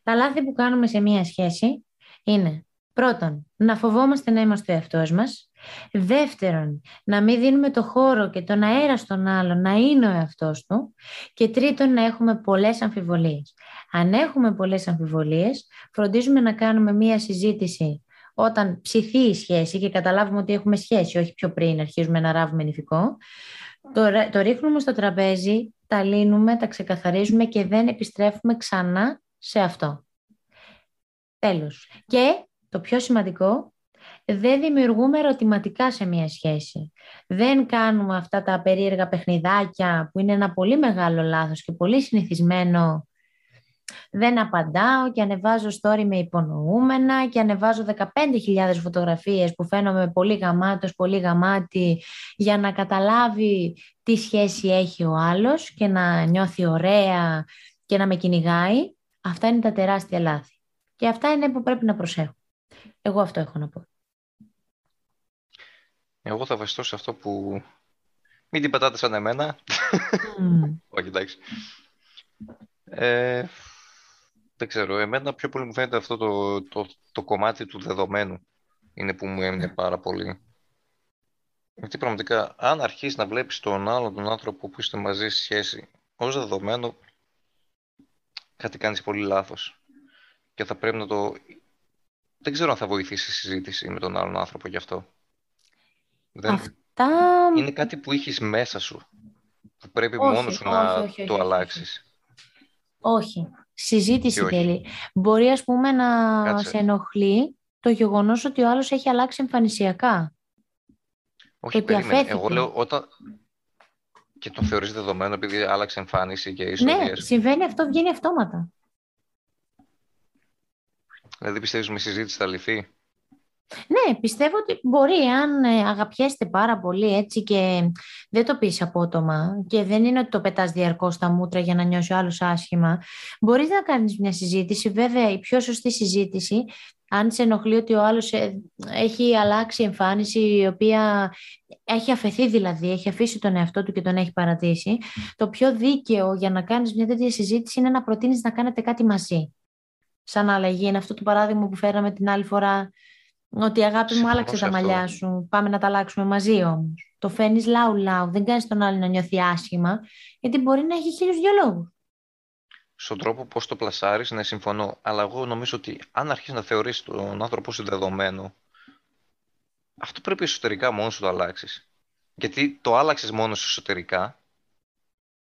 Τα 0.02 0.14
λάθη 0.14 0.44
που 0.44 0.52
κάνουμε 0.52 0.86
σε 0.86 1.00
μία 1.00 1.24
σχέση 1.24 1.86
είναι 2.22 2.66
πρώτον, 2.98 3.46
να 3.56 3.76
φοβόμαστε 3.76 4.30
να 4.30 4.40
είμαστε 4.40 4.72
ο 4.72 4.74
εαυτός 4.74 5.10
μας. 5.10 5.50
Δεύτερον, 5.92 6.80
να 7.04 7.22
μην 7.22 7.40
δίνουμε 7.40 7.70
το 7.70 7.82
χώρο 7.82 8.30
και 8.30 8.42
τον 8.42 8.62
αέρα 8.62 8.96
στον 8.96 9.26
άλλο 9.26 9.54
να 9.54 9.72
είναι 9.72 10.06
ο 10.06 10.10
εαυτός 10.10 10.64
του. 10.66 10.94
Και 11.34 11.48
τρίτον, 11.48 11.92
να 11.92 12.04
έχουμε 12.04 12.36
πολλές 12.36 12.82
αμφιβολίες. 12.82 13.54
Αν 13.92 14.12
έχουμε 14.12 14.54
πολλές 14.54 14.88
αμφιβολίες, 14.88 15.66
φροντίζουμε 15.92 16.40
να 16.40 16.52
κάνουμε 16.52 16.92
μία 16.92 17.18
συζήτηση 17.18 18.02
όταν 18.34 18.80
ψηθεί 18.80 19.18
η 19.18 19.34
σχέση 19.34 19.78
και 19.78 19.90
καταλάβουμε 19.90 20.38
ότι 20.38 20.52
έχουμε 20.52 20.76
σχέση, 20.76 21.18
όχι 21.18 21.34
πιο 21.34 21.52
πριν 21.52 21.80
αρχίζουμε 21.80 22.20
να 22.20 22.32
ράβουμε 22.32 22.62
νηφικό, 22.62 23.16
το, 23.94 24.28
το 24.30 24.40
ρίχνουμε 24.40 24.80
στο 24.80 24.94
τραπέζι, 24.94 25.74
τα 25.86 26.02
λύνουμε, 26.04 26.56
τα 26.56 26.66
ξεκαθαρίζουμε 26.66 27.44
και 27.44 27.66
δεν 27.66 27.88
επιστρέφουμε 27.88 28.56
ξανά 28.56 29.20
σε 29.38 29.60
αυτό. 29.60 30.04
Τέλος. 31.38 31.90
Και 32.06 32.46
το 32.68 32.80
πιο 32.80 33.00
σημαντικό, 33.00 33.72
δεν 34.24 34.60
δημιουργούμε 34.60 35.18
ερωτηματικά 35.18 35.92
σε 35.92 36.04
μία 36.04 36.28
σχέση. 36.28 36.92
Δεν 37.26 37.66
κάνουμε 37.66 38.16
αυτά 38.16 38.42
τα 38.42 38.62
περίεργα 38.62 39.08
παιχνιδάκια 39.08 40.10
που 40.12 40.18
είναι 40.18 40.32
ένα 40.32 40.52
πολύ 40.52 40.78
μεγάλο 40.78 41.22
λάθος 41.22 41.62
και 41.64 41.72
πολύ 41.72 42.02
συνηθισμένο. 42.02 43.07
Δεν 44.10 44.38
απαντάω 44.38 45.12
και 45.12 45.22
ανεβάζω 45.22 45.68
story 45.82 46.04
με 46.04 46.18
υπονοούμενα 46.18 47.28
και 47.28 47.40
ανεβάζω 47.40 47.84
15.000 47.96 48.74
φωτογραφίες 48.82 49.54
που 49.54 49.66
φαίνομαι 49.66 50.10
πολύ 50.10 50.36
γαμάτος, 50.36 50.94
πολύ 50.94 51.18
γαμάτη 51.18 52.02
για 52.36 52.58
να 52.58 52.72
καταλάβει 52.72 53.76
τι 54.02 54.16
σχέση 54.16 54.68
έχει 54.68 55.04
ο 55.04 55.14
άλλος 55.14 55.70
και 55.70 55.86
να 55.86 56.24
νιώθει 56.24 56.66
ωραία 56.66 57.44
και 57.86 57.98
να 57.98 58.06
με 58.06 58.16
κυνηγάει. 58.16 58.94
Αυτά 59.20 59.48
είναι 59.48 59.60
τα 59.60 59.72
τεράστια 59.72 60.20
λάθη. 60.20 60.60
Και 60.96 61.08
αυτά 61.08 61.32
είναι 61.32 61.50
που 61.50 61.62
πρέπει 61.62 61.84
να 61.84 61.94
προσέχω. 61.94 62.36
Εγώ 63.02 63.20
αυτό 63.20 63.40
έχω 63.40 63.58
να 63.58 63.68
πω. 63.68 63.84
Εγώ 66.22 66.46
θα 66.46 66.56
βασιστώ 66.56 66.82
σε 66.82 66.94
αυτό 66.94 67.14
που... 67.14 67.62
Μην 68.48 68.62
την 68.62 68.70
πατάτε 68.70 68.96
σαν 68.96 69.14
εμένα. 69.14 69.58
Όχι, 70.98 71.08
εντάξει. 71.08 71.38
Ε, 72.84 73.46
δεν 74.58 74.68
ξέρω. 74.68 74.98
Εμένα 74.98 75.34
πιο 75.34 75.48
πολύ 75.48 75.64
μου 75.64 75.72
φαίνεται 75.72 75.96
αυτό 75.96 76.16
το, 76.16 76.62
το, 76.62 76.86
το 77.12 77.22
κομμάτι 77.22 77.66
του 77.66 77.80
δεδομένου 77.80 78.46
είναι 78.94 79.14
που 79.14 79.26
μου 79.26 79.42
έμεινε 79.42 79.68
πάρα 79.68 79.98
πολύ. 79.98 80.40
Γιατί 81.74 81.98
πραγματικά, 81.98 82.54
αν 82.58 82.80
αρχίσεις 82.80 83.16
να 83.16 83.26
βλέπεις 83.26 83.60
τον 83.60 83.88
άλλον 83.88 84.14
τον 84.14 84.28
άνθρωπο 84.28 84.68
που 84.68 84.80
είστε 84.80 84.98
μαζί 84.98 85.28
στη 85.28 85.40
σχέση 85.40 85.88
ως 86.16 86.34
δεδομένο, 86.34 86.96
κάτι 88.56 88.78
κάνεις 88.78 89.02
πολύ 89.02 89.22
λάθος. 89.22 89.82
Και 90.54 90.64
θα 90.64 90.74
πρέπει 90.74 90.96
να 90.96 91.06
το... 91.06 91.34
Δεν 92.38 92.52
ξέρω 92.52 92.70
αν 92.70 92.76
θα 92.76 92.86
βοηθήσει 92.86 93.30
η 93.30 93.32
συζήτηση 93.32 93.88
με 93.88 93.98
τον 93.98 94.16
άλλον 94.16 94.36
άνθρωπο 94.36 94.68
γι' 94.68 94.76
αυτό. 94.76 95.06
Δεν... 96.32 96.52
Αυτά... 96.52 97.08
Είναι 97.56 97.70
κάτι 97.70 97.96
που 97.96 98.12
έχεις 98.12 98.40
μέσα 98.40 98.78
σου. 98.78 99.02
Που 99.78 99.90
πρέπει 99.90 100.16
όχι, 100.16 100.34
μόνος 100.34 100.54
σου 100.54 100.64
να 100.64 100.94
όχι, 100.94 101.26
το 101.26 101.34
αλλάξεις. 101.34 102.14
Όχι. 102.98 103.48
Συζήτηση 103.80 104.44
θέλει. 104.44 104.86
Μπορεί, 105.14 105.48
ας 105.48 105.64
πούμε, 105.64 105.92
να 105.92 106.42
Κάτσε. 106.44 106.68
σε 106.68 106.78
ενοχλεί 106.78 107.56
το 107.80 107.90
γεγονός 107.90 108.44
ότι 108.44 108.62
ο 108.62 108.70
άλλος 108.70 108.90
έχει 108.90 109.08
αλλάξει 109.08 109.42
εμφανισιακά. 109.42 110.32
Όχι, 111.60 111.82
περίμενε. 111.82 112.28
Εγώ 112.28 112.48
λέω 112.48 112.72
όταν... 112.72 113.08
Και 114.38 114.50
το 114.50 114.62
θεωρείς 114.62 114.92
δεδομένο 114.92 115.34
επειδή 115.34 115.62
άλλαξε 115.62 116.00
εμφάνιση 116.00 116.54
και 116.54 116.62
ιστορίες. 116.62 117.08
Ναι, 117.08 117.14
συμβαίνει 117.14 117.64
αυτό, 117.64 117.86
βγαίνει 117.86 118.10
αυτόματα. 118.10 118.68
Δηλαδή 121.38 121.60
πιστεύεις 121.60 121.88
με 121.88 121.98
συζήτηση 121.98 122.36
θα 122.36 122.46
λυθεί; 122.46 122.88
Ναι, 123.88 124.14
πιστεύω 124.14 124.56
ότι 124.56 124.80
μπορεί 124.82 125.14
αν 125.14 125.64
ε, 125.64 125.88
αγαπιέστε 125.88 126.46
πάρα 126.46 126.78
πολύ 126.78 127.16
έτσι 127.16 127.42
και 127.42 127.90
δεν 128.30 128.44
το 128.44 128.56
πεις 128.58 128.82
απότομα 128.82 129.64
και 129.66 129.82
δεν 129.84 130.04
είναι 130.04 130.18
ότι 130.18 130.28
το 130.28 130.40
πετάς 130.40 130.72
διαρκώς 130.72 131.14
στα 131.14 131.30
μούτρα 131.30 131.60
για 131.60 131.74
να 131.74 131.82
νιώσει 131.82 132.12
ο 132.12 132.16
άλλος 132.16 132.40
άσχημα, 132.42 133.02
μπορείς 133.40 133.68
να 133.68 133.82
κάνεις 133.82 134.18
μια 134.18 134.32
συζήτηση. 134.32 134.90
Βέβαια, 134.90 135.30
η 135.30 135.38
πιο 135.38 135.60
σωστή 135.60 135.92
συζήτηση, 135.92 136.64
αν 137.08 137.30
σε 137.30 137.42
ενοχλεί 137.42 137.74
ότι 137.74 137.94
ο 137.94 138.04
άλλος 138.04 138.32
ε, 138.32 138.60
έχει 138.86 139.36
αλλάξει 139.36 139.82
εμφάνιση 139.82 140.40
η 140.40 140.66
οποία 140.66 141.32
έχει 141.84 142.12
αφαιθεί 142.12 142.48
δηλαδή, 142.48 142.90
έχει 142.90 143.08
αφήσει 143.08 143.38
τον 143.38 143.56
εαυτό 143.56 143.82
του 143.82 143.92
και 143.92 144.02
τον 144.02 144.16
έχει 144.16 144.32
παρατήσει, 144.32 144.98
το 145.36 145.48
πιο 145.48 145.76
δίκαιο 145.76 146.34
για 146.34 146.50
να 146.50 146.62
κάνεις 146.62 146.94
μια 146.94 147.06
τέτοια 147.06 147.30
συζήτηση 147.30 147.80
είναι 147.80 147.90
να 147.90 148.02
προτείνεις 148.02 148.42
να 148.42 148.50
κάνετε 148.50 148.80
κάτι 148.80 149.04
μαζί. 149.04 149.52
Σαν 150.24 150.48
αλλαγή, 150.48 150.86
είναι 150.86 150.98
αυτό 150.98 151.14
το 151.14 151.22
παράδειγμα 151.22 151.68
που 151.68 151.76
φέραμε 151.76 152.10
την 152.10 152.28
άλλη 152.28 152.44
φορά 152.44 152.90
ότι 153.48 153.84
αγάπη 153.84 154.14
μου 154.14 154.28
άλλαξε 154.28 154.58
τα 154.58 154.70
μαλλιά 154.70 155.06
σου. 155.06 155.46
Πάμε 155.50 155.68
να 155.68 155.78
τα 155.78 155.86
αλλάξουμε 155.86 156.26
μαζί 156.26 156.64
όμως. 156.64 157.14
Το 157.18 157.28
φαίνεις 157.28 157.66
λαου 157.66 157.96
λαου. 157.96 158.30
Δεν 158.30 158.44
κάνεις 158.44 158.66
τον 158.66 158.82
άλλο 158.82 158.98
να 158.98 159.06
νιώθει 159.06 159.40
άσχημα, 159.40 160.00
γιατί 160.40 160.58
μπορεί 160.58 160.82
να 160.82 160.96
έχει 160.96 161.12
χίλιους 161.12 161.36
δυο 161.36 161.50
λόγους. 161.64 161.92
Στον 162.94 163.18
τρόπο 163.18 163.44
πώς 163.44 163.66
το 163.66 163.76
πλασάρεις, 163.76 164.30
ναι, 164.30 164.42
συμφωνώ. 164.42 164.98
Αλλά 165.02 165.22
εγώ 165.22 165.46
νομίζω 165.46 165.76
ότι 165.76 166.00
αν 166.10 166.30
αρχίσεις 166.30 166.54
να 166.54 166.62
θεωρήσει 166.62 167.04
τον 167.04 167.42
άνθρωπό 167.42 167.72
σου 167.72 167.84
δεδομένο, 167.84 168.54
αυτό 170.00 170.20
πρέπει 170.20 170.44
εσωτερικά 170.44 170.90
μόνος 170.90 171.14
σου 171.14 171.20
το 171.20 171.28
αλλάξεις. 171.28 171.90
Γιατί 172.34 172.78
το 172.82 172.96
άλλαξες 172.96 173.30
μόνος 173.30 173.58
σου 173.58 173.66
εσωτερικά, 173.68 174.40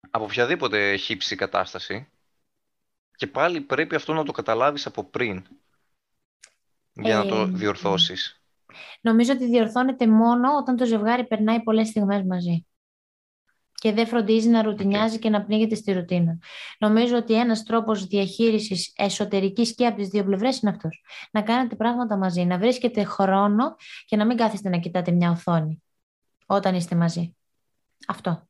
από 0.10 0.24
οποιαδήποτε 0.24 0.96
χύψη 0.96 1.36
κατάσταση, 1.36 2.10
και 3.16 3.28
πάλι 3.28 3.62
πρέπει 3.62 3.96
αυτό 3.96 4.14
να 4.14 4.24
το 4.24 4.32
καταλάβεις 4.32 4.86
από 4.86 5.04
πριν 5.04 5.46
για 7.00 7.18
να 7.18 7.26
το 7.26 7.46
διορθώσεις. 7.46 8.42
Νομίζω 9.02 9.34
ότι 9.34 9.46
διορθώνεται 9.46 10.08
μόνο 10.08 10.56
όταν 10.58 10.76
το 10.76 10.86
ζευγάρι 10.86 11.28
περνάει 11.28 11.64
πολλές 11.64 11.88
στιγμές 11.88 12.24
μαζί 12.24 12.66
και 13.80 13.94
δεν 13.94 14.08
φροντίζει 14.08 14.50
να 14.50 14.62
ρουτινιάζει 14.62 15.20
και 15.20 15.30
να 15.30 15.46
πνίγεται 15.46 15.76
στη 15.76 15.92
ρουτίνα. 15.92 16.38
Νομίζω 16.80 17.18
ότι 17.18 17.34
ένας 17.34 17.64
τρόπος 17.64 18.06
διαχείρισης 18.06 18.94
εσωτερικής 18.96 19.76
και 19.76 19.86
από 19.86 19.98
τις 19.98 20.08
δύο 20.08 20.24
πλευρές 20.24 20.60
είναι 20.60 20.72
αυτός. 20.72 21.04
Να 21.32 21.42
κάνετε 21.42 21.76
πράγματα 21.76 22.18
μαζί, 22.18 22.46
να 22.46 22.58
βρίσκετε 22.58 23.04
χρόνο 23.04 23.76
και 24.06 24.16
να 24.16 24.26
μην 24.26 24.38
κάθεστε 24.38 24.70
να 24.70 24.78
κοιτάτε 24.78 25.12
μια 25.12 25.32
οθόνη 25.32 25.84
όταν 26.46 26.76
είστε 26.76 26.96
μαζί. 26.96 27.36
Αυτό. 28.08 28.48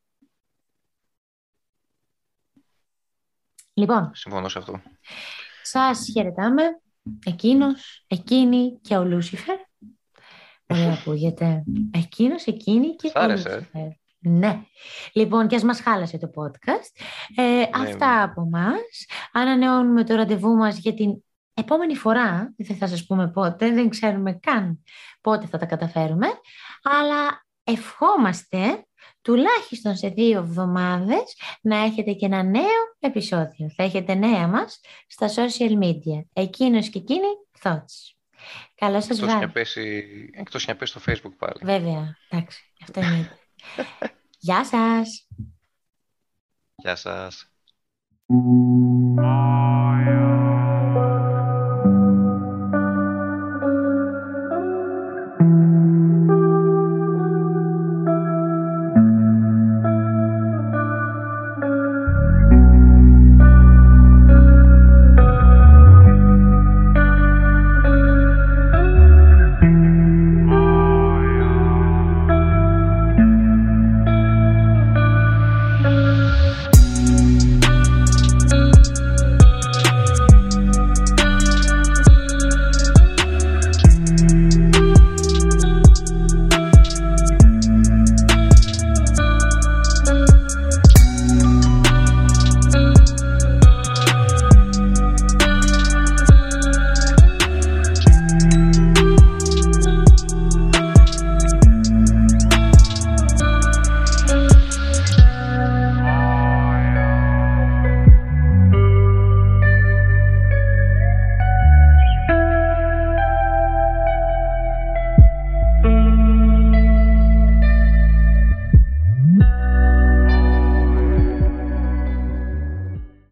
Λοιπόν. 3.74 4.10
Συμφωνώ 4.14 4.48
σε 4.48 4.58
αυτό. 4.58 4.82
Σας 5.62 6.08
χαιρετάμε 6.12 6.62
εκείνος, 7.26 8.04
εκείνη 8.06 8.78
και 8.80 8.96
ο 8.96 9.04
Λούσιφερ. 9.04 9.56
Ωραία 10.66 10.92
ακούγεται. 10.92 11.64
Εκείνος, 11.90 12.46
εκείνη 12.46 12.94
και 12.94 13.12
ο 13.14 13.28
Λούσιφερ. 13.30 13.60
Ναι. 14.18 14.62
Λοιπόν, 15.12 15.48
και 15.48 15.56
ας 15.56 15.62
μας 15.62 15.80
χάλασε 15.80 16.18
το 16.18 16.30
podcast. 16.34 17.02
Ε, 17.36 17.42
ναι, 17.42 17.68
αυτά 17.74 18.16
ναι. 18.16 18.22
από 18.22 18.48
μας. 18.50 19.06
Ανανεώνουμε 19.32 20.04
το 20.04 20.14
ραντεβού 20.14 20.54
μας 20.54 20.78
για 20.78 20.94
την 20.94 21.22
επόμενη 21.54 21.94
φορά. 21.94 22.54
Δεν 22.56 22.76
θα 22.76 22.86
σας 22.86 23.06
πούμε 23.06 23.30
πότε, 23.30 23.72
δεν 23.72 23.88
ξέρουμε 23.88 24.32
καν 24.32 24.82
πότε 25.20 25.46
θα 25.46 25.58
τα 25.58 25.66
καταφέρουμε. 25.66 26.26
Αλλά 26.82 27.46
ευχόμαστε 27.64 28.86
τουλάχιστον 29.22 29.96
σε 29.96 30.08
δύο 30.08 30.38
εβδομάδες 30.38 31.36
να 31.60 31.76
έχετε 31.76 32.12
και 32.12 32.26
ένα 32.26 32.42
νέο 32.42 32.96
επεισόδιο. 32.98 33.70
Θα 33.76 33.82
έχετε 33.82 34.14
νέα 34.14 34.48
μας 34.48 34.80
στα 35.06 35.28
social 35.28 35.82
media. 35.82 36.24
Εκείνος 36.32 36.88
και 36.88 36.98
εκείνη, 36.98 37.26
thoughts. 37.62 38.14
Καλό 38.74 39.00
σας 39.00 39.20
βράδυ. 39.20 39.44
Εκτός 40.32 40.66
να 40.66 40.76
πέσει 40.76 40.98
στο 40.98 41.12
facebook 41.12 41.36
πάλι. 41.38 41.58
Βέβαια, 41.62 42.16
εντάξει, 42.28 42.72
αυτό 42.82 43.00
είναι. 43.00 43.38
Γεια 44.38 44.64
σας. 44.64 45.28
Γεια 46.74 46.96
σας. 46.96 47.52